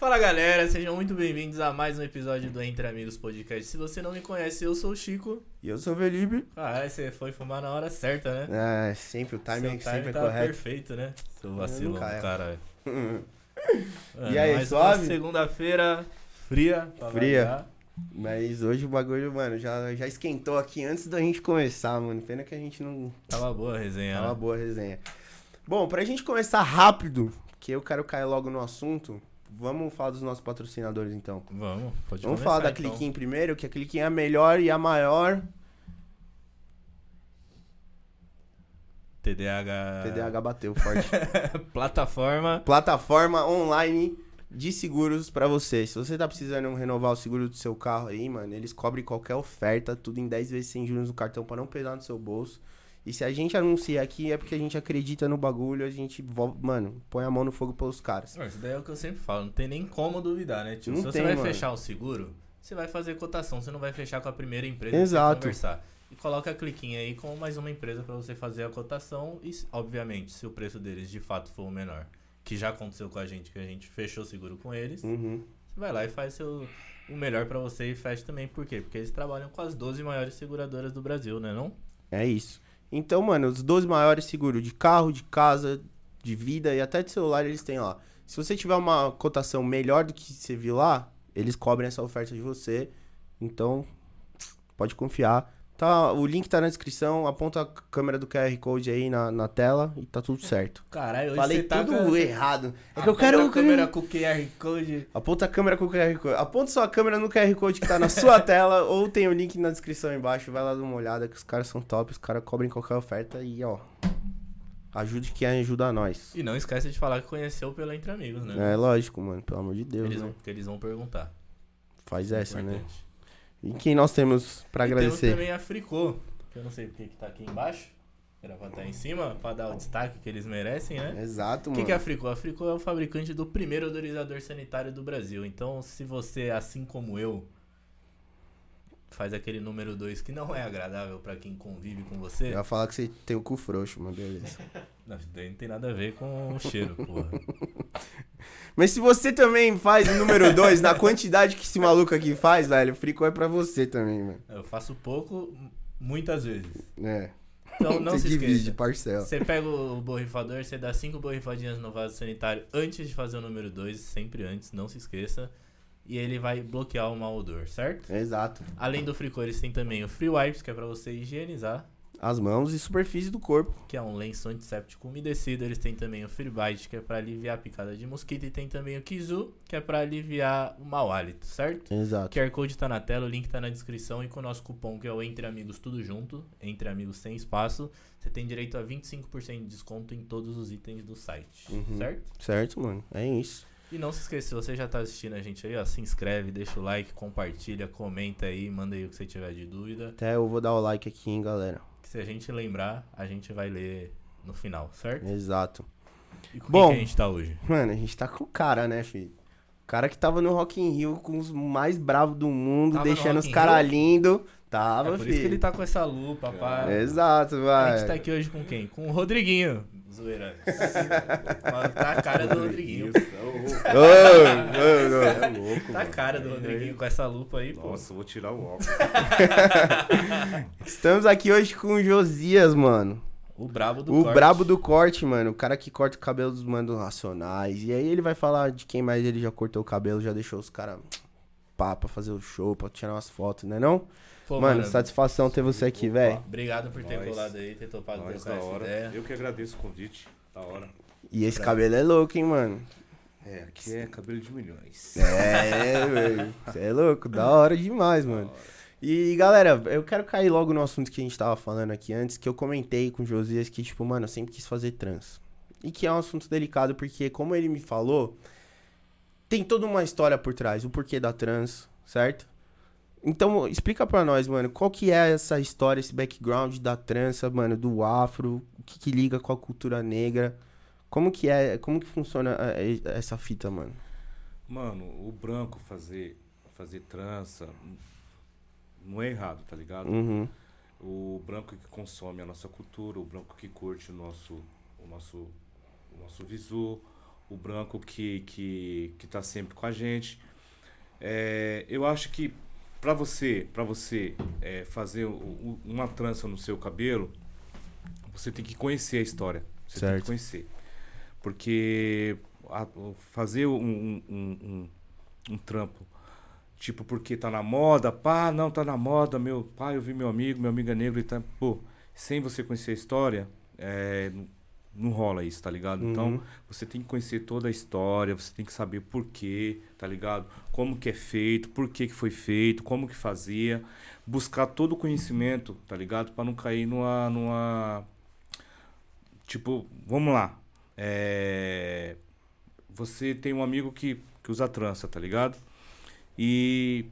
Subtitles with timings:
[0.00, 3.64] Fala galera, sejam muito bem-vindos a mais um episódio do Entre Amigos Podcast.
[3.64, 5.42] Se você não me conhece, eu sou o Chico.
[5.62, 6.42] E eu sou o Felipe.
[6.56, 8.90] Ah, você foi fumar na hora certa, né?
[8.90, 10.46] É, sempre o timing, Seu sempre é tá correto.
[10.46, 11.12] perfeito, né?
[11.38, 12.22] Seu vacilão, erro.
[12.22, 12.58] caralho.
[14.32, 15.06] E aí, mais suave?
[15.06, 16.06] segunda-feira
[16.48, 16.88] fria.
[16.96, 17.12] Fria.
[17.12, 17.66] variar.
[18.10, 22.22] Mas hoje o bagulho, mano, já, já esquentou aqui antes da gente começar, mano.
[22.22, 24.34] Pena que a gente não Tava boa a resenha, Tava né?
[24.34, 24.98] boa a resenha.
[25.68, 27.30] Bom, pra gente começar rápido,
[27.60, 29.20] que eu quero cair logo no assunto,
[29.58, 31.42] vamos falar dos nossos patrocinadores então.
[31.50, 32.90] Vamos, pode vamos falar da então.
[32.90, 35.42] Cliquim primeiro, que a Cliquim é a melhor e a maior
[39.22, 40.02] TDAH...
[40.04, 41.08] TDAH bateu forte.
[41.72, 42.62] Plataforma.
[42.64, 44.16] Plataforma online
[44.50, 45.86] de seguros pra você.
[45.86, 49.34] Se você tá precisando renovar o seguro do seu carro aí, mano, eles cobrem qualquer
[49.34, 52.60] oferta, tudo em 10 vezes sem juros no cartão pra não pesar no seu bolso.
[53.10, 56.24] E se a gente anuncia aqui é porque a gente acredita no bagulho, a gente,
[56.62, 58.36] mano, põe a mão no fogo pelos caras.
[58.36, 60.92] Isso daí é o que eu sempre falo, não tem nem como duvidar, né, tio?
[60.92, 61.44] Não Se você tem, vai mano.
[61.46, 64.96] fechar o seguro, você vai fazer cotação, você não vai fechar com a primeira empresa
[64.96, 65.34] Exato.
[65.40, 65.84] que conversar.
[66.08, 69.50] E coloca a cliquinha aí com mais uma empresa pra você fazer a cotação e,
[69.72, 72.06] obviamente, se o preço deles de fato for o menor,
[72.44, 75.42] que já aconteceu com a gente, que a gente fechou o seguro com eles, Uhum.
[75.74, 76.64] você vai lá e faz seu,
[77.08, 78.46] o melhor pra você e fecha também.
[78.46, 78.80] Por quê?
[78.80, 81.72] Porque eles trabalham com as 12 maiores seguradoras do Brasil, né não?
[82.12, 82.60] É isso.
[82.92, 85.80] Então, mano, os 12 maiores seguros de carro, de casa,
[86.22, 87.98] de vida e até de celular eles têm lá.
[88.26, 92.34] Se você tiver uma cotação melhor do que você viu lá, eles cobrem essa oferta
[92.34, 92.90] de você.
[93.40, 93.84] Então,
[94.76, 95.52] pode confiar.
[95.80, 99.48] Tá, o link tá na descrição, aponta a câmera do QR Code aí na, na
[99.48, 100.84] tela e tá tudo certo.
[100.90, 102.16] Caralho, Falei tá tudo com...
[102.16, 102.66] errado.
[102.66, 103.46] É que Aponta eu quero...
[103.46, 105.08] a câmera com o QR Code.
[105.14, 106.34] Aponta a câmera com o QR Code.
[106.34, 109.58] Aponta sua câmera no QR Code que tá na sua tela ou tem o link
[109.58, 110.52] na descrição embaixo.
[110.52, 113.42] Vai lá dar uma olhada que os caras são top, os caras cobrem qualquer oferta
[113.42, 113.78] e ó.
[114.94, 116.34] Ajude quem ajuda nós.
[116.34, 118.74] E não esquece de falar que conheceu pelo Entre Amigos, né?
[118.74, 119.40] É lógico, mano.
[119.40, 120.24] Pelo amor de Deus, Eles né?
[120.24, 121.32] vão, porque eles vão perguntar.
[122.04, 122.82] Faz essa, né?
[123.62, 125.20] E quem nós temos pra e agradecer?
[125.20, 126.16] temos também a Fricô,
[126.50, 127.88] que eu não sei porque que tá aqui embaixo.
[128.42, 131.14] Era pra estar em cima, pra dar o destaque que eles merecem, né?
[131.22, 131.82] Exato, O mano.
[131.82, 132.26] que, que é a Fricô?
[132.26, 135.44] A Fricô é o fabricante do primeiro odorizador sanitário do Brasil.
[135.44, 137.44] Então, se você, assim como eu,
[139.10, 142.64] faz aquele número 2 que não é agradável pra quem convive com Eu você, ia
[142.64, 144.58] falar que você tem o cu frouxo, mas beleza.
[145.06, 147.30] não, isso daí não tem nada a ver com o cheiro, porra.
[148.76, 152.68] mas se você também faz o número 2 na quantidade que esse maluco aqui faz,
[152.68, 154.40] velho, o frico é pra você também, mano.
[154.48, 155.52] Eu faço pouco,
[155.98, 156.70] muitas vezes.
[157.02, 157.30] É.
[157.80, 158.76] Então, não você se divide, esqueça.
[158.76, 159.24] parcela.
[159.24, 163.40] Você pega o borrifador, você dá cinco borrifadinhas no vaso sanitário antes de fazer o
[163.40, 165.50] número 2, sempre antes, não se esqueça.
[166.06, 168.10] E ele vai bloquear o mau odor, certo?
[168.12, 168.62] Exato.
[168.76, 171.88] Além do Fricô, eles têm também o Free Wipes, que é pra você higienizar,
[172.20, 173.72] As mãos e superfície do corpo.
[173.88, 175.64] que é um lenço antisséptico umedecido.
[175.64, 178.44] Eles têm também o Free Bite, que é pra aliviar a picada de mosquito.
[178.44, 181.90] E tem também o Kizu, que é pra aliviar o mau hálito, certo?
[181.94, 182.36] O Exato.
[182.38, 184.22] QR Code tá na tela, o link tá na descrição.
[184.22, 187.34] E com o nosso cupom, que é o Entre Amigos Tudo Junto, Entre Amigos Sem
[187.36, 191.96] Espaço, você tem direito a 25% de desconto em todos os itens do site, Uhum.
[191.96, 192.22] certo?
[192.38, 193.02] Certo, mano.
[193.14, 193.66] É isso.
[193.92, 196.52] E não se esqueça, se você já tá assistindo a gente aí, ó, se inscreve,
[196.52, 200.10] deixa o like, compartilha, comenta aí, manda aí o que você tiver de dúvida.
[200.10, 201.80] Até eu vou dar o like aqui, hein, galera.
[202.02, 204.12] Que se a gente lembrar, a gente vai ler
[204.44, 205.26] no final, certo?
[205.28, 205.84] Exato.
[206.54, 206.88] E com Bom.
[206.88, 207.58] quem que a gente tá hoje?
[207.68, 209.32] Mano, a gente tá com o cara, né, filho?
[209.82, 213.04] O cara que tava no Rock in Rio com os mais bravos do mundo, Tava
[213.04, 214.40] deixando os caras lindos.
[214.40, 215.30] É Tava, por filho.
[215.32, 216.86] isso que ele tá com essa lupa, pá.
[216.92, 217.98] Exato, A vai.
[217.98, 218.86] gente tá aqui hoje com quem?
[218.86, 219.84] Com o Rodriguinho.
[220.20, 220.56] Zoeira.
[221.94, 223.12] tá a cara do Rodriguinho.
[223.12, 225.44] Ô, ô, ô.
[225.44, 226.10] É louco, Tá a mano.
[226.10, 227.90] cara do Rodriguinho com essa lupa aí, pô.
[227.90, 228.86] Nossa, eu vou tirar o óculos.
[230.84, 233.20] Estamos aqui hoje com o Josias, mano.
[233.56, 234.34] O brabo do o corte.
[234.34, 235.50] brabo do corte, mano.
[235.50, 237.82] O cara que corta o cabelo dos mandos racionais.
[237.82, 240.58] E aí ele vai falar de quem mais ele já cortou o cabelo, já deixou
[240.58, 240.98] os caras
[241.76, 244.02] pá pra fazer o show, pra tirar umas fotos, né não?
[244.50, 246.38] Pô, mano, satisfação ter você aqui, velho.
[246.38, 247.28] Obrigado por ter Nós.
[247.28, 248.84] colado aí, ter topado trocar da essa hora.
[248.84, 249.10] ideia.
[249.14, 250.26] Eu que agradeço o convite.
[250.52, 250.88] Da hora.
[251.30, 252.82] E esse cabelo é louco, hein, mano?
[253.46, 255.16] É, aqui é cabelo de milhões.
[255.16, 256.54] É, velho.
[256.66, 258.50] Você é louco, da hora demais, mano.
[259.00, 262.36] E galera, eu quero cair logo no assunto que a gente tava falando aqui antes,
[262.36, 265.40] que eu comentei com o Josias que, tipo, mano, eu sempre quis fazer trans.
[265.84, 268.36] E que é um assunto delicado, porque, como ele me falou,
[269.48, 272.49] tem toda uma história por trás, o porquê da trans, certo?
[273.22, 277.76] Então, explica pra nós, mano, qual que é essa história, esse background da trança, mano,
[277.76, 280.58] do afro, o que, que liga com a cultura negra,
[281.10, 283.94] como que é, como que funciona eh, essa fita, mano?
[284.66, 287.68] Mano, o branco fazer, fazer trança
[289.04, 290.08] não é errado, tá ligado?
[290.08, 290.48] Uhum.
[291.00, 294.62] O branco que consome a nossa cultura, o branco que curte o nosso,
[294.98, 295.48] o nosso,
[296.12, 297.00] o nosso visu,
[297.50, 300.40] o branco que, que, que tá sempre com a gente.
[301.20, 302.54] É, eu acho que
[303.00, 307.30] para você, para você é, fazer o- o- uma trança no seu cabelo,
[308.34, 309.64] você tem que conhecer a história.
[309.86, 310.20] Você tem Certo.
[310.22, 310.68] que conhecer.
[311.42, 312.36] Porque
[312.68, 312.86] a-
[313.32, 314.88] fazer um, um, um, um-
[315.54, 316.06] um trampo,
[316.78, 320.28] tipo, porque tá na moda, pá, não, tá na moda, meu pai, eu vi meu
[320.28, 321.42] amigo, meu amigo é negro e tá.
[321.58, 321.78] Pô,
[322.14, 324.30] sem você conhecer a história, é,
[324.94, 326.04] não, rola isso, tá ligado?
[326.04, 326.40] Então, Uhum.
[326.68, 330.46] você tem que conhecer toda a história, você tem que saber por quê, tá ligado?
[330.72, 333.82] Como que é feito, por que que foi feito, como que fazia,
[334.26, 336.32] buscar todo o conhecimento, tá ligado?
[336.32, 338.04] Pra não cair numa numa
[339.46, 340.58] tipo, vamos lá.
[340.96, 342.16] É,
[342.88, 345.56] você tem um amigo que que usa trança, tá ligado?
[346.38, 347.06] E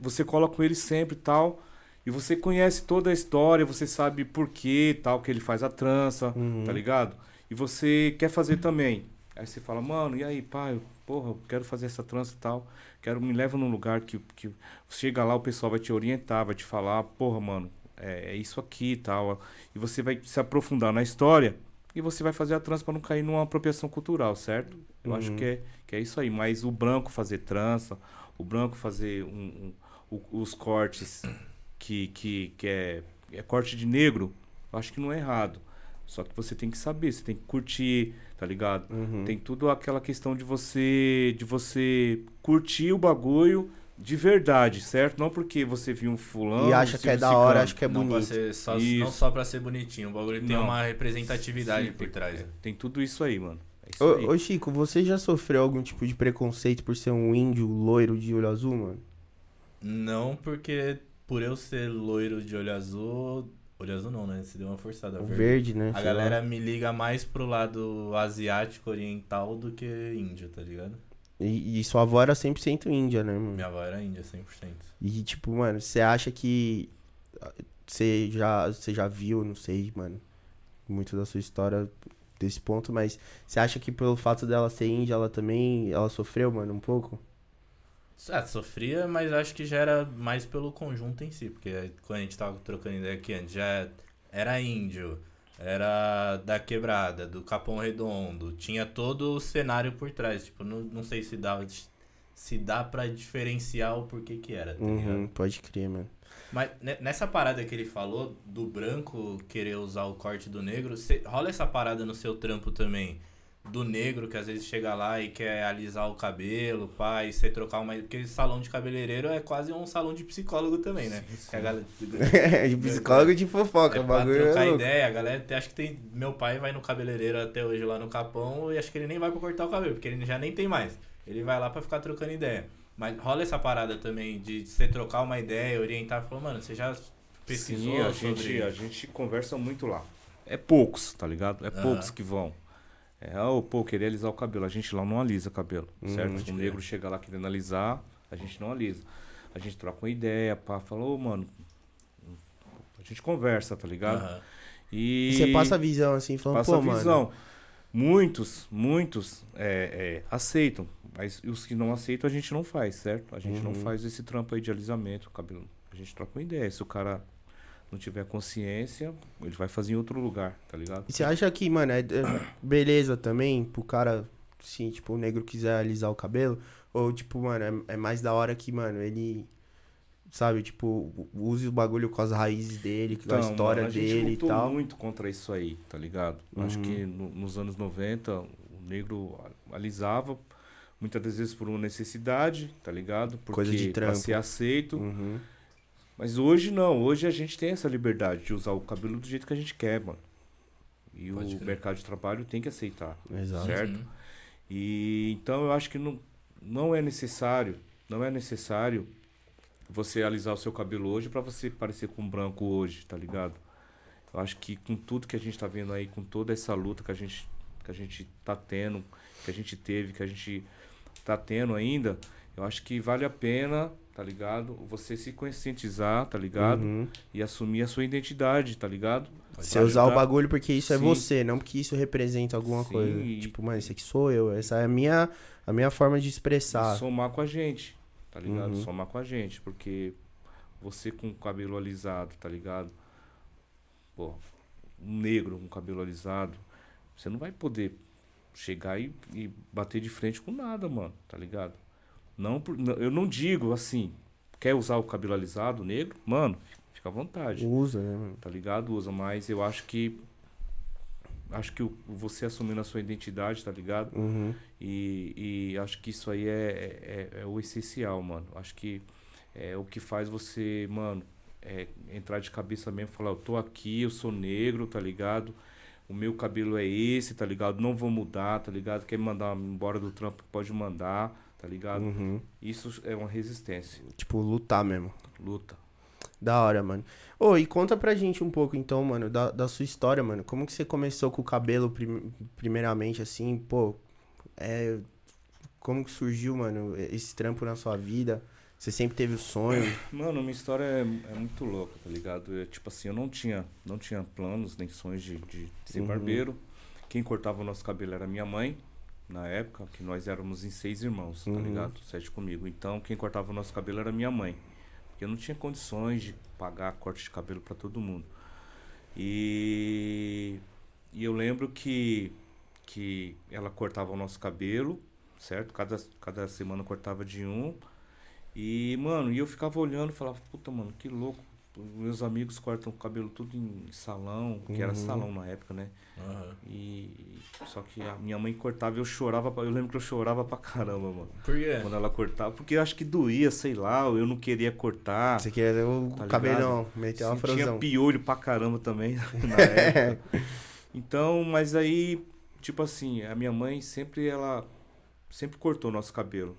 [0.00, 1.62] você cola com ele sempre e tal,
[2.06, 5.68] e você conhece toda a história, você sabe por que tal que ele faz a
[5.68, 6.64] trança, Uhum.
[6.64, 7.14] tá ligado?
[7.50, 9.04] E você quer fazer também.
[9.36, 12.66] Aí você fala, mano, e aí, pai, porra, eu quero fazer essa trança e tal.
[13.00, 14.50] Quero, me leva num lugar que, que
[14.88, 18.60] chega lá, o pessoal vai te orientar, vai te falar, porra, mano, é, é isso
[18.60, 19.40] aqui e tal.
[19.74, 21.56] E você vai se aprofundar na história
[21.94, 24.76] e você vai fazer a trança pra não cair numa apropriação cultural, certo?
[25.02, 25.36] Eu acho Uhum.
[25.36, 26.28] que é, que é isso aí.
[26.30, 27.98] Mas o branco fazer trança,
[28.38, 29.72] o branco fazer um, um-
[30.10, 31.22] o- os cortes
[31.80, 34.32] que, que, que é, é corte de negro,
[34.72, 35.58] eu acho que não é errado.
[36.06, 38.92] Só que você tem que saber, você tem que curtir, tá ligado?
[38.92, 39.24] Uhum.
[39.24, 45.18] Tem tudo aquela questão de você de você curtir o bagulho de verdade, certo?
[45.20, 47.36] Não porque você viu um fulano E acha que é da ciclano.
[47.46, 48.24] hora, acha que é não, bonito.
[48.26, 48.98] ser só, Isso.
[49.04, 50.64] não só pra ser bonitinho, o bagulho tem Não.
[50.64, 52.40] uma representatividade Sim, por tem- trás.
[52.40, 53.60] é, tem tudo isso aí, mano.
[53.84, 54.24] É isso aí.
[54.24, 58.16] Ô, ô, Chico, você já sofreu algum tipo de preconceito por ser um índio loiro
[58.18, 58.98] de olho azul, mano?
[59.82, 60.98] Não porque
[61.30, 63.48] por eu ser loiro de olho azul.
[63.78, 64.42] Olho azul não, né?
[64.42, 65.22] Se deu uma forçada.
[65.22, 65.72] O verde.
[65.72, 65.92] verde, né?
[65.94, 66.42] A galera lá.
[66.42, 70.98] me liga mais pro lado asiático, oriental do que índio, tá ligado?
[71.38, 73.52] E, e sua avó era 100% índia, né, mano?
[73.52, 74.42] Minha avó era índia, 100%.
[75.00, 76.90] E, tipo, mano, você acha que.
[77.40, 77.52] ah,
[77.86, 80.20] Você já, você já viu, não sei, mano,
[80.88, 81.88] muito da sua história
[82.40, 85.92] desse ponto, mas você acha que pelo fato dela ser índia, ela também.
[85.92, 87.20] Ela sofreu, mano, um pouco?
[88.28, 92.22] Ah, sofria, mas acho que já era mais pelo conjunto em si, porque quando a
[92.22, 93.88] gente tava trocando ideia aqui antes, já
[94.30, 95.18] era índio,
[95.58, 101.02] era da quebrada, do Capão Redondo, tinha todo o cenário por trás, tipo, não, não
[101.02, 101.64] sei se dá,
[102.34, 104.84] se dá pra diferenciar o porquê que era, tá?
[104.84, 106.08] Uhum, pode crer, mano.
[106.52, 110.96] Mas ne- nessa parada que ele falou, do branco querer usar o corte do negro,
[110.96, 113.20] cê- rola essa parada no seu trampo também?
[113.64, 117.50] Do negro que às vezes chega lá e quer alisar o cabelo, pá, e você
[117.50, 117.94] trocar uma.
[117.94, 121.22] Porque salão de cabeleireiro é quase um salão de psicólogo também, né?
[121.48, 121.86] Que a galera-
[122.68, 125.74] de psicólogo de fofoca, é o pra bagulho trocar é ideia, a galera acho que
[125.74, 125.98] tem.
[126.12, 129.18] Meu pai vai no cabeleireiro até hoje lá no Capão e acho que ele nem
[129.18, 130.98] vai pra cortar o cabelo, porque ele já nem tem mais.
[131.26, 132.66] Ele vai lá pra ficar trocando ideia.
[132.96, 136.94] Mas rola essa parada também de você trocar uma ideia, orientar, falou, mano, você já
[137.46, 138.42] pesquisou Sim, a sobre...
[138.42, 140.04] gente, a gente conversa muito lá.
[140.46, 141.64] É poucos, tá ligado?
[141.64, 142.52] É poucos que vão.
[143.20, 144.64] É, oh, pô, querer alisar o cabelo.
[144.64, 146.50] A gente lá não alisa cabelo, Hum, certo?
[146.50, 149.02] O negro chega lá querendo alisar, a gente não alisa.
[149.54, 151.46] A gente troca uma ideia, pá, falou, mano.
[152.98, 154.42] A gente conversa, tá ligado?
[154.92, 156.98] E E você passa a visão assim, falando, passa pô, a mano.
[156.98, 157.32] visão.
[157.92, 160.86] Muitos, muitos é, é, aceitam,
[161.18, 163.34] mas os que não aceitam a gente não faz, certo?
[163.34, 163.82] A gente não Uhum.
[163.82, 165.68] faz esse trampo aí de alisamento, cabelo.
[165.90, 166.70] A gente troca uma ideia.
[166.70, 167.20] Se o cara
[167.90, 171.04] não tiver consciência, ele vai fazer em outro lugar, tá ligado?
[171.08, 172.04] E você acha que, mano, é, é
[172.62, 174.28] beleza também pro cara,
[174.60, 176.58] sim, tipo, o negro quiser alisar o cabelo?
[176.92, 179.46] Ou, tipo, mano, é, é mais da hora que, mano, ele,
[180.30, 183.98] sabe, tipo, use o bagulho com as raízes dele, com a Então, história mano, a
[183.98, 184.70] dele e tal.
[184.72, 186.38] muito contra isso aí, tá ligado?
[186.58, 186.82] Acho Uhum.
[186.82, 188.48] que no- nos anos 90 o
[188.86, 189.38] negro
[189.72, 190.38] alisava,
[191.00, 193.38] muitas das vezes por uma necessidade, tá ligado?
[193.38, 194.16] Porque Coisa de pra trampo.
[194.18, 194.96] ser aceito.
[194.96, 195.38] Uhum.
[196.20, 199.46] Mas hoje não, hoje a gente tem essa liberdade de usar o cabelo do jeito
[199.46, 200.18] que a gente quer, mano.
[201.14, 201.66] E Pode o crer.
[201.66, 203.16] mercado de trabalho tem que aceitar.
[203.32, 203.64] Exato.
[203.64, 203.96] Certo.
[203.96, 204.04] Uhum.
[204.68, 206.20] E então eu acho que não,
[206.60, 207.74] não é necessário,
[208.06, 209.08] não é necessário
[209.88, 213.54] você alisar o seu cabelo hoje pra você parecer com um branco hoje, tá ligado?
[214.34, 217.02] Eu acho que com tudo que a gente tá vendo aí, com toda essa luta
[217.02, 217.48] que a gente
[217.82, 219.02] que a gente tá tendo,
[219.42, 220.62] que a gente teve, que a gente
[221.24, 222.18] tá tendo ainda,
[222.60, 224.74] eu acho que vale a pena, tá ligado?
[224.86, 226.82] Você se conscientizar, tá ligado?
[226.82, 227.08] Uhum.
[227.32, 229.30] E assumir a sua identidade, tá ligado?
[229.56, 231.04] Você usar o bagulho porque isso é Sim.
[231.04, 233.40] você, não porque isso representa alguma Sim, coisa.
[233.40, 234.52] Tipo, mano, esse aqui sou eu.
[234.52, 235.30] Essa é a minha,
[235.66, 236.96] a minha forma de expressar.
[236.96, 237.96] E somar com a gente,
[238.30, 238.74] tá ligado?
[238.74, 238.82] Uhum.
[238.82, 240.12] Somar com a gente, porque
[240.82, 242.90] você com o cabelo alisado, tá ligado?
[244.14, 244.34] Pô,
[245.02, 246.58] um negro com cabelo alisado,
[247.16, 247.96] você não vai poder
[248.52, 251.72] chegar e, e bater de frente com nada, mano, tá ligado?
[252.40, 252.62] Não,
[252.98, 254.12] eu não digo assim,
[254.58, 256.16] quer usar o cabelo alisado, negro?
[256.24, 256.56] Mano,
[256.94, 258.36] fica à vontade, Usa, né, mano?
[258.40, 258.94] tá ligado?
[258.94, 260.18] Usa, mas eu acho que.
[261.52, 264.16] Acho que você assumindo a sua identidade, tá ligado?
[264.16, 264.54] Uhum.
[264.80, 268.46] E, e acho que isso aí é, é, é o essencial, mano.
[268.54, 269.02] Acho que
[269.52, 271.22] é o que faz você, mano,
[271.60, 275.52] é entrar de cabeça mesmo e falar, eu tô aqui, eu sou negro, tá ligado?
[276.08, 277.80] O meu cabelo é esse, tá ligado?
[277.80, 279.04] Não vou mudar, tá ligado?
[279.04, 282.02] Quer me mandar embora do trampo, pode mandar, tá ligado?
[282.02, 282.40] Uhum.
[282.62, 284.02] Isso é uma resistência.
[284.16, 285.12] Tipo, lutar mesmo.
[285.38, 285.76] Luta.
[286.40, 287.04] Da hora, mano.
[287.38, 290.42] Ô, e conta pra gente um pouco, então, mano, da, da sua história, mano.
[290.42, 293.94] Como que você começou com o cabelo, prim- primeiramente, assim, pô,
[294.56, 294.98] é...
[295.78, 298.42] Como que surgiu, mano, esse trampo na sua vida?
[298.78, 299.82] Você sempre teve o sonho?
[300.12, 302.52] Mano, minha história é, é muito louca, tá ligado?
[302.54, 306.06] Eu, tipo assim, eu não tinha, não tinha planos nem sonhos de, de ser Uhum.
[306.06, 306.54] barbeiro.
[307.08, 308.76] Quem cortava o nosso cabelo era minha mãe,
[309.32, 311.62] na época, que nós éramos em seis irmãos, tá Uhum.
[311.62, 312.00] ligado?
[312.00, 312.66] Sete comigo.
[312.66, 314.56] Então, quem cortava o nosso cabelo era minha mãe.
[315.10, 318.24] Porque eu não tinha condições de pagar corte de cabelo pra todo mundo.
[319.16, 320.58] E,
[321.12, 322.32] e eu lembro que,
[322.86, 325.00] que ela cortava o nosso cabelo,
[325.38, 325.72] certo?
[325.74, 327.74] Cada, cada semana cortava de um.
[328.54, 331.42] E, mano, e eu ficava olhando e falava, puta, mano, que louco.
[331.76, 334.94] Meus amigos cortam o cabelo tudo em salão, que era Uhum.
[335.06, 335.88] salão na época, né?
[336.18, 336.56] Aham.
[336.66, 337.10] E
[337.64, 340.44] só que a minha mãe cortava e eu chorava, pra- eu lembro que eu chorava
[340.44, 341.28] pra caramba, mano.
[341.44, 341.78] Por quê?
[341.80, 345.40] Quando ela cortava, porque eu acho que doía, sei lá, eu não queria cortar.
[345.40, 349.56] Você queria ter o Tá cabelão, meter uma Sim, tinha piolho pra caramba também na
[349.62, 350.20] época.
[350.92, 352.26] Então, mas aí,
[352.60, 354.66] tipo assim, a minha mãe sempre ela
[355.30, 356.56] sempre cortou nosso cabelo.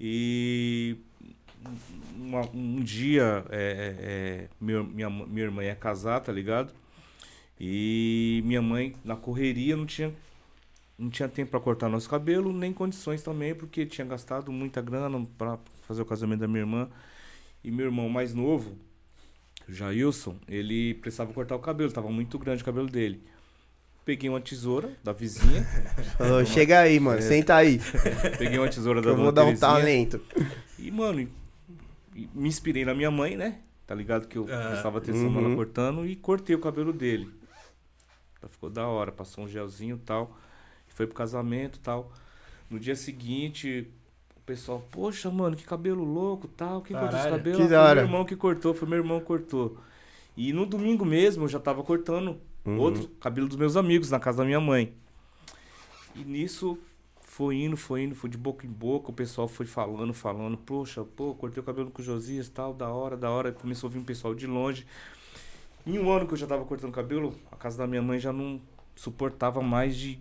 [0.00, 0.96] E
[2.16, 6.72] uma- um dia é, é, é, meu- minha, minha irmã ia casar, tá ligado?
[7.60, 10.12] E minha mãe, na correria, não tinha,
[10.98, 15.24] não tinha tempo pra cortar nosso cabelo, nem condições também, porque tinha gastado muita grana
[15.38, 16.88] pra fazer o casamento da minha irmã.
[17.62, 18.76] E meu irmão mais novo,
[19.68, 23.22] Jailson, ele precisava cortar o cabelo, tava muito grande o cabelo dele.
[24.04, 25.62] Peguei uma tesoura da vizinha,
[26.18, 27.78] Falou, chega aí, mano, senta aí.
[28.36, 30.20] peguei uma tesoura da eu vou dar um talento.
[30.76, 31.28] E, mano,
[32.14, 33.60] me inspirei na minha mãe, né?
[33.86, 34.26] Tá ligado?
[34.28, 35.40] Que eu Ah, prestava atenção uhum.
[35.42, 37.30] nela cortando e cortei o cabelo dele.
[38.38, 40.36] Então, Ficou da hora, passou um gelzinho e tal.
[40.88, 42.12] Foi pro casamento e tal.
[42.70, 43.88] No dia seguinte,
[44.36, 46.82] o pessoal, poxa, mano, que cabelo louco tal.
[46.82, 47.36] Quem cortou esse Caralho.
[47.42, 47.56] cabelo?
[47.56, 47.94] Que Ah, da foi hora.
[47.96, 49.78] meu irmão que cortou, foi meu irmão que cortou.
[50.36, 52.78] E no domingo mesmo eu já tava cortando Uhum.
[52.78, 54.94] outro cabelo dos meus amigos na casa da minha mãe.
[56.14, 56.78] E nisso
[57.42, 61.02] foi indo, foi indo, foi de boca em boca, o pessoal foi falando, falando, poxa,
[61.02, 63.50] pô, cortei o cabelo com o Josias, tal, da hora, da hora.
[63.50, 64.86] Começou a vir um pessoal de longe.
[65.84, 68.32] Em um ano que eu já tava cortando cabelo, a casa da minha mãe já
[68.32, 68.60] não
[68.94, 70.20] suportava mais de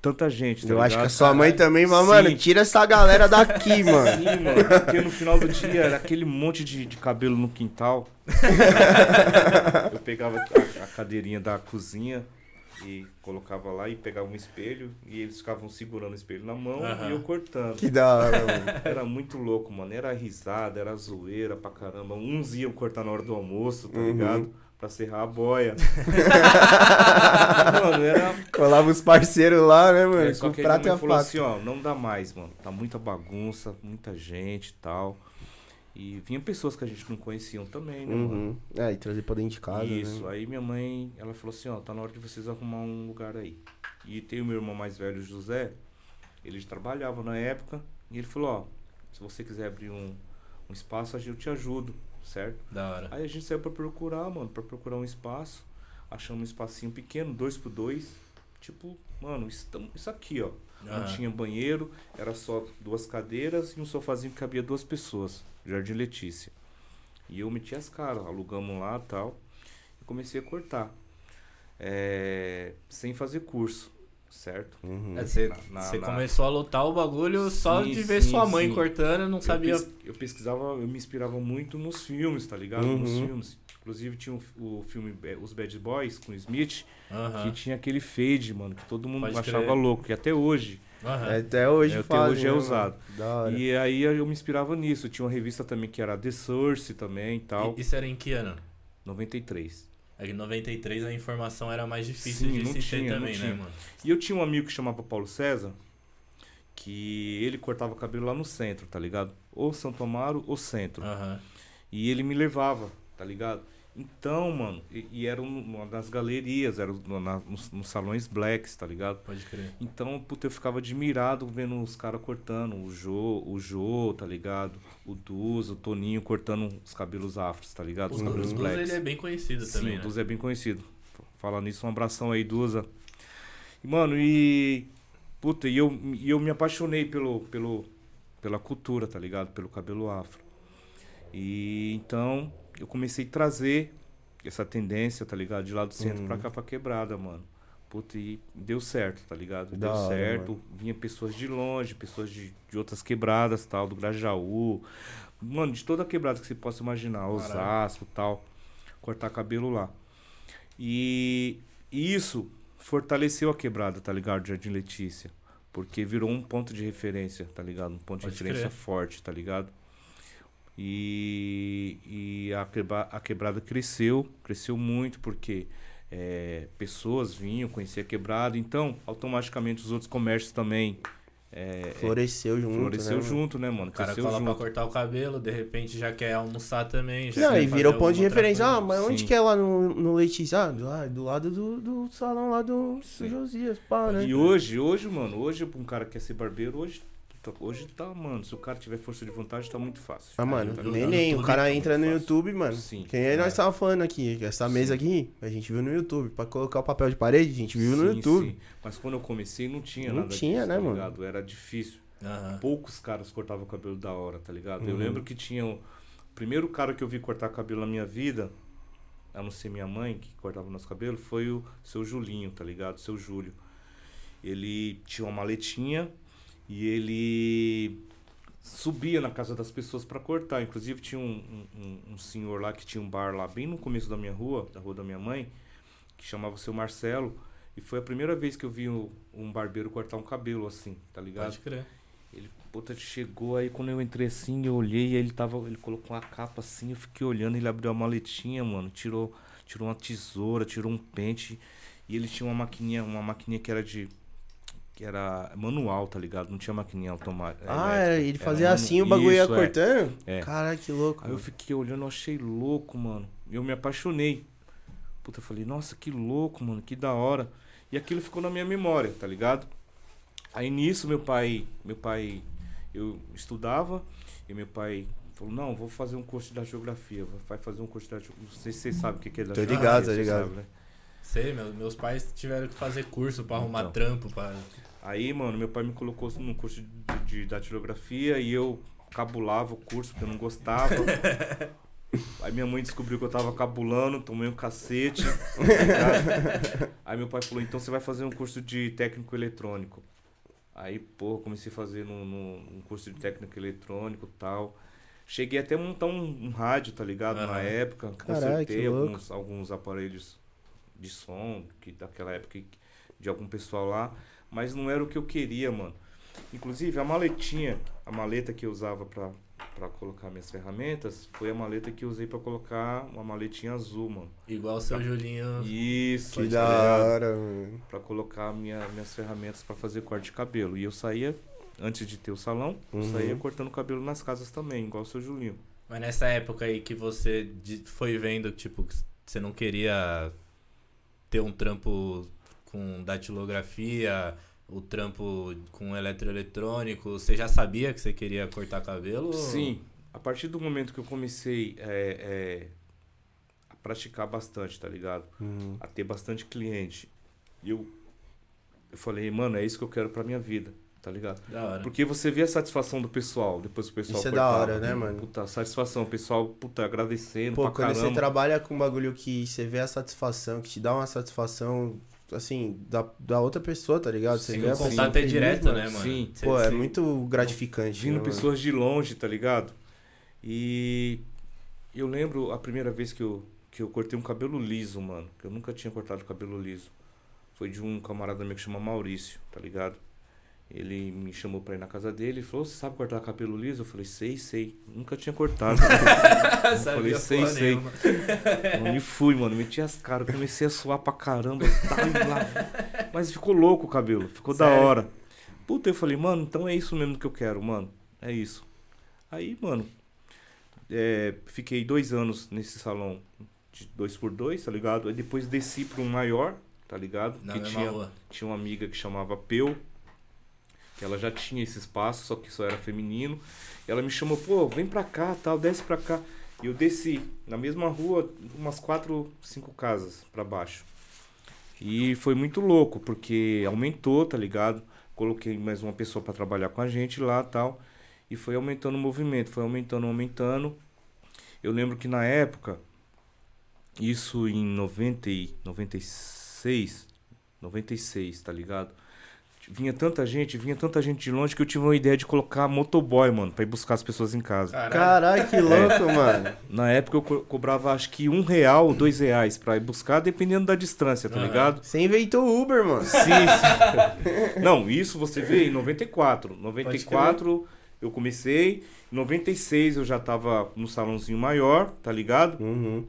[0.00, 1.10] tanta gente, tá Eu acho que a ligado?
[1.10, 2.06] sua mãe também, mas, Sim.
[2.06, 4.10] mano, tira essa galera daqui, mano.
[4.16, 8.08] Sim, mano, porque no final do dia era aquele monte de, de cabelo no quintal.
[9.92, 12.24] eu pegava a, a cadeirinha da cozinha
[12.84, 16.82] e colocava lá e pegava um espelho e eles ficavam segurando o espelho na mão
[16.84, 17.08] Aham.
[17.08, 17.76] e eu cortando.
[17.76, 18.64] Que da hora, mano.
[18.84, 19.92] Era muito louco, mano.
[19.92, 22.14] Era risada, era zoeira pra caramba.
[22.14, 24.06] Uns iam cortar na hora do almoço, tá Uhum.
[24.06, 24.54] ligado?
[24.78, 25.76] Pra serrar a boia.
[27.84, 30.28] mano, era Colava os parceiros lá, né, mano?
[30.28, 31.14] é, só com que prato e a faca.
[31.16, 32.50] assim, ó, não dá mais, mano.
[32.62, 35.16] Tá muita bagunça, muita gente e tal.
[35.94, 38.34] E vinha pessoas que a gente não conheciam também, né, mano?
[38.34, 38.56] Uhum.
[38.76, 40.30] É, e trazer pra dentro de casa, Isso, né?
[40.30, 43.36] aí minha mãe, ela falou assim, ó, tá na hora de vocês arrumar um lugar
[43.36, 43.58] aí.
[44.06, 45.72] E tem o meu irmão mais velho, José,
[46.42, 48.64] ele trabalhava na época, e ele falou, ó,
[49.12, 50.14] se você quiser abrir um,
[50.68, 52.58] um espaço, eu te ajudo, certo?
[52.70, 53.08] Da hora.
[53.10, 55.64] Aí a gente saiu pra procurar, mano, pra procurar um espaço.
[56.10, 58.16] Achamos um espacinho pequeno, dois por dois.
[58.60, 60.50] Tipo, mano, isso, aqui, ó.
[60.82, 61.14] Não Aham.
[61.14, 65.44] tinha banheiro, era só duas cadeiras e um sofazinho que cabia duas pessoas.
[65.66, 66.52] Jardim Letícia.
[67.28, 69.36] E eu meti as caras, alugamos lá e tal.
[70.00, 70.92] E comecei a cortar.
[71.78, 73.90] É, sem fazer curso,
[74.30, 74.76] certo?
[74.82, 75.18] Uhum.
[75.18, 78.22] É, Você Na- na- você na- começou a lutar o bagulho só Sim, de ver
[78.22, 78.74] sim, sua mãe sim.
[78.74, 79.72] cortando, não sabia.
[79.72, 82.84] Eu, pes- eu pesquisava, eu me inspirava muito nos filmes, tá ligado?
[82.84, 82.98] Uhum.
[82.98, 83.58] Nos filmes.
[83.80, 87.42] Inclusive tinha o, o filme Ba- Os Bad Boys com o Smith, Aham.
[87.42, 89.74] que tinha aquele fade, mano, que todo mundo Pode achava crer.
[89.76, 90.80] louco, que até hoje.
[91.04, 92.92] É, Até hoje É, até fazem, hoje é usado.
[92.92, 93.18] mano?
[93.18, 93.58] Da hora.
[93.58, 95.08] E aí eu me inspirava nisso.
[95.08, 97.74] Tinha uma revista também que era The Source também e tal.
[97.76, 98.56] E- Isso era em que ano?
[99.04, 99.90] 93.
[100.18, 103.10] É que em 93 a informação era mais difícil Sim, de não se tinha, ter
[103.10, 103.54] não também, né, tinha.
[103.56, 103.70] mano?
[104.04, 105.72] E eu tinha um amigo que chamava Paulo César,
[106.74, 109.32] que ele cortava cabelo lá no centro, tá ligado?
[109.52, 111.02] Ou Santo Amaro ou centro.
[111.02, 111.40] Aham.
[111.90, 113.62] E ele me levava, tá ligado?
[113.94, 118.74] Então, mano, e, e era uma das galerias, era no- na- nos, nos salões blacks,
[118.74, 119.18] tá ligado?
[119.22, 119.70] Pode crer.
[119.78, 124.78] Então, puta, eu ficava admirado vendo os caras cortando, o Jô, o Jô, tá ligado?
[125.04, 128.12] O Duz, o Toninho cortando os cabelos afros, tá ligado?
[128.12, 128.88] O Os Duz cabelos blacks.
[128.88, 130.02] ele é bem conhecido Sim, também, o né?
[130.02, 130.82] Duz é bem conhecido.
[131.36, 132.86] Fala nisso, um abração aí, Duza.
[133.84, 134.86] E, mano, e.
[135.38, 137.84] Puta, e eu, e eu me apaixonei pelo, pelo,
[138.40, 139.52] pela cultura, tá ligado?
[139.52, 140.40] Pelo cabelo afro.
[141.34, 142.50] E então
[142.82, 143.94] eu comecei a trazer
[144.44, 145.64] essa tendência, tá ligado?
[145.64, 146.26] De lá do centro Uhum.
[146.26, 147.44] pra cá pra quebrada, mano.
[147.88, 149.76] Puta, e deu certo, tá ligado?
[149.76, 150.60] Da deu hora, certo.
[150.74, 154.82] Vinha pessoas de longe, pessoas de, de outras quebradas, tal, do Grajaú.
[155.40, 158.42] Mano, de toda a quebrada que você possa imaginar, Osasco tal.
[159.00, 159.90] Cortar cabelo lá.
[160.78, 161.58] E,
[161.90, 164.46] isso fortaleceu a quebrada, tá ligado?
[164.46, 165.30] Jardim Letícia.
[165.72, 167.94] Porque virou um ponto de referência, tá ligado?
[167.94, 168.76] Um ponto de Pode referência crer.
[168.78, 169.70] forte, tá ligado?
[170.84, 171.98] E,
[172.48, 175.68] e a, quebra, a quebrada cresceu, cresceu muito, porque
[176.10, 180.98] é, pessoas vinham conhecer a quebrada, então automaticamente os outros comércios também
[181.54, 183.28] é, Floresceu junto, floresceu né, mano?
[183.28, 183.90] junto, né, mano?
[183.90, 184.58] O cara Cresceu cola pra junto.
[184.58, 187.30] cortar o cabelo, de repente já quer almoçar também.
[187.30, 188.64] Já Não, e virou ponto de referência.
[188.64, 188.78] coisa.
[188.78, 189.26] Ah, mas onde Sim.
[189.26, 190.62] que é lá no, no Letícia?
[190.64, 193.28] Ah, do, lá- do lado do, do salão lá do, do.
[193.28, 194.24] Josias, pá, né?
[194.24, 197.02] E hoje, hoje, mano, hoje pra um cara que quer ser barbeiro, hoje,
[197.58, 200.32] hoje tá, mano, se o cara tiver força de vontade, tá muito fácil.
[200.38, 201.34] Ah, mano, tá nem.
[201.34, 202.76] O cara e entra no YouTube, mano.
[202.76, 203.04] Sim.
[203.08, 204.38] Quem é, nós tava falando aqui?
[204.44, 206.30] Essa mesa aqui, a gente viu no YouTube.
[206.30, 208.50] Pra colocar o papel de parede, a gente viu no Sim, YouTube.
[208.50, 208.56] sim.
[208.84, 210.94] Mas quando eu comecei, não tinha Não nada tinha, disso, né, tá mano?
[210.94, 211.24] ligado?
[211.24, 212.00] Era difícil.
[212.22, 212.58] Aham.
[212.60, 214.84] Poucos caras cortavam o cabelo da hora, tá ligado?
[214.84, 215.00] Eu Uhum.
[215.00, 215.64] lembro que tinha.
[215.66, 215.80] O
[216.34, 218.52] primeiro cara que eu vi cortar cabelo na minha vida,
[219.34, 222.98] a não ser minha mãe, que cortava nosso cabelo, foi o seu Julinho, tá ligado?
[223.00, 223.52] Seu Júlio.
[224.44, 226.08] Ele tinha uma maletinha
[226.74, 227.98] e ele
[228.62, 230.62] subia na casa das pessoas pra cortar.
[230.62, 234.08] Inclusive tinha um, um- um- senhor lá que tinha um bar lá bem no começo
[234.08, 235.48] da minha rua, da rua da minha mãe,
[236.16, 237.38] que chamava seu Marcelo.
[237.76, 240.96] E foi a primeira vez que eu vi um, um barbeiro cortar um cabelo assim,
[241.12, 241.44] tá ligado?
[241.46, 241.86] Pode crer.
[242.32, 245.58] Ele, puta, chegou aí quando eu entrei assim, eu olhei e ele tava.
[245.66, 249.34] Ele colocou uma capa assim, eu fiquei olhando, ele abriu a maletinha, mano, tirou,
[249.66, 251.58] tirou uma tesoura, tirou um pente.
[252.08, 254.08] E ele tinha uma maquininha, uma maquininha que era de.
[254.94, 256.50] Que era manual, tá ligado?
[256.50, 257.64] Não tinha maquininha automática.
[257.66, 258.10] Ah, elétrica.
[258.12, 259.56] é, ele Era fazia manu- assim, o bagulho ia Isso, é.
[259.56, 260.12] cortando?
[260.26, 260.40] É.
[260.40, 261.20] Caralho, que louco.
[261.22, 261.44] Aí eu mano.
[261.44, 263.26] fiquei olhando, eu achei louco, mano.
[263.50, 264.44] Eu me apaixonei.
[265.22, 267.48] Puta, eu falei, nossa, que louco, mano, que da hora.
[267.90, 269.66] E aquilo ficou na minha memória, tá ligado?
[270.54, 272.42] Aí nisso meu pai, meu pai,
[272.92, 274.02] eu estudava
[274.48, 278.06] e meu pai falou, não, vou fazer um curso de geografia, vai fazer um curso
[278.06, 278.34] de geografia.
[278.42, 279.78] Não sei se vocês sabem o que que é da Tô geografia.
[280.00, 280.40] ligado, tô ligado.
[280.48, 280.64] sabem, né?
[281.22, 283.92] Sei, meu, meus pais tiveram que fazer curso pra arrumar Então.
[283.92, 284.28] trampo.
[284.32, 284.54] Pra...
[285.02, 286.88] Aí, mano, meu pai me colocou no curso de,
[287.24, 288.78] de datilografia e eu
[289.10, 290.94] cabulava o curso porque eu não gostava.
[292.42, 295.22] Aí minha mãe descobriu que eu tava cabulando, tomei um cacete.
[295.24, 296.92] tá ligado?
[297.04, 300.02] Aí meu pai falou, então você vai fazer um curso de técnico eletrônico.
[300.74, 304.76] Aí, pô, comecei a fazer no, no- um curso de técnico eletrônico e tal.
[305.24, 307.36] Cheguei até a montar um, um rádio, tá ligado?
[307.36, 307.60] Na Aham.
[307.60, 308.12] época.
[308.18, 310.38] Caralho, Consertei alguns, alguns aparelhos
[311.02, 312.60] de som que daquela época
[313.20, 314.14] de algum pessoal lá.
[314.50, 315.94] Mas não era o que eu queria, mano.
[316.52, 319.30] Inclusive, a maletinha, a maleta que eu usava pra,
[319.74, 324.08] pra colocar minhas ferramentas, foi a maleta que eu usei pra colocar uma maletinha azul,
[324.10, 324.30] mano.
[324.48, 325.62] Igual o seu Julinho.
[325.64, 327.80] Isso, Que da hora, mano.
[327.88, 330.76] Pra colocar minha, minhas ferramentas pra fazer corte de cabelo.
[330.76, 331.36] E eu saía,
[331.80, 333.12] antes de ter o salão, eu Uhum.
[333.12, 335.58] saía cortando cabelo nas casas também, igual o seu Julinho.
[335.88, 337.50] Mas nessa época aí que você
[337.86, 338.94] foi vendo, tipo, que
[339.26, 340.32] você não queria
[341.32, 342.28] ter um trampo
[342.66, 344.36] com datilografia,
[344.68, 349.28] o trampo com eletroeletrônico, você já sabia que você queria cortar cabelo?
[349.28, 349.80] ou- Sim,
[350.12, 351.86] a partir do momento que eu comecei é,
[352.20, 352.68] é,
[353.70, 355.24] a praticar bastante, tá ligado?
[355.40, 355.76] Hum.
[355.80, 357.08] a ter bastante cliente.
[357.62, 357.86] E eu,
[358.90, 361.42] eu falei, mano, é isso que eu quero pra minha vida, tá ligado?
[361.48, 361.82] Da hora.
[361.82, 364.94] Porque você vê a satisfação do pessoal, depois o pessoal Isso é da hora, né,
[364.94, 365.18] mano?
[365.18, 368.08] Puta, satisfação, o pessoal, puta, agradecendo Pô, pra quando caramba.
[368.08, 372.00] você trabalha com um bagulho que você vê a satisfação, que te dá uma satisfação,
[372.30, 374.38] assim, da, da outra pessoa, tá ligado?
[374.38, 375.78] Você Sim, vê a o contato é feliz, direto, mano.
[375.78, 375.98] né, mano?
[376.04, 376.32] Sim.
[376.40, 378.00] Pô, é muito gratificante.
[378.00, 378.32] Vindo né, mano?
[378.32, 379.72] pessoas de longe, tá ligado?
[380.42, 381.18] E
[381.92, 385.28] eu lembro a primeira vez que eu, que eu cortei um cabelo liso, mano.
[385.36, 386.92] Que eu nunca tinha cortado cabelo liso.
[387.54, 389.96] Foi de um camarada meu que chama Maurício, tá ligado?
[390.74, 393.82] Ele me chamou pra ir na casa dele e falou: Você sabe cortar cabelo liso?
[393.82, 394.74] Eu falei: Sei, sei.
[394.88, 395.78] Nunca tinha cortado.
[396.64, 397.62] eu Sabia falei: Sei, sei.
[397.74, 397.92] nenhuma.
[398.80, 399.54] Mano, e fui, mano.
[399.54, 401.66] Meti as caras, comecei a suar pra caramba.
[401.66, 403.10] Lá.
[403.12, 404.82] Mas ficou louco o cabelo, ficou da Sério?
[404.82, 405.08] hora.
[405.66, 407.90] Puta, eu falei, mano, então é isso mesmo que eu quero, mano.
[408.20, 408.64] É isso.
[409.30, 409.86] Aí, mano,
[410.90, 413.20] é, fiquei dois anos nesse salão
[413.72, 415.08] de dois por dois, tá ligado?
[415.08, 416.54] Aí depois desci pra um maior,
[416.88, 417.38] tá ligado?
[417.42, 418.12] Na que tinha, rua.
[418.30, 419.74] tinha uma amiga que chamava Peu,
[421.02, 423.40] que ela já tinha esse espaço, só que só era feminino.
[423.88, 426.20] E ela me chamou, pô, vem pra cá, tal, desce pra cá.
[426.62, 430.84] E eu desci, na mesma rua, umas quatro, cinco casas pra baixo.
[431.80, 434.80] E foi muito louco, porque aumentou, tá ligado?
[435.16, 437.82] Coloquei mais uma pessoa pra trabalhar com a gente lá tal.
[438.30, 440.78] E foi aumentando o movimento, foi aumentando, aumentando.
[441.60, 442.78] Eu lembro que na época,
[444.00, 447.08] isso em 90, e 96,
[447.60, 449.02] 96, tá ligado?
[449.74, 452.68] Vinha tanta gente, vinha tanta gente de longe que eu tive uma ideia de colocar
[452.68, 454.72] motoboy, mano, pra ir buscar as pessoas em casa.
[454.72, 454.92] Caralho.
[454.92, 456.12] Caralho, que louco, É.
[456.14, 456.50] mano.
[456.68, 460.66] Na época eu co- cobrava acho que um real, dois reais pra ir buscar, dependendo
[460.66, 461.46] da distância, tá Aham.
[461.46, 461.82] ligado?
[461.82, 463.02] Você inventou o Uber, mano.
[463.04, 464.60] Sim, sim.
[464.60, 466.54] Não, isso você vê em 94.
[466.54, 467.66] 94
[468.02, 472.62] eu comecei, em 96 eu já tava no salãozinho maior, tá ligado?
[472.62, 473.04] Uhum.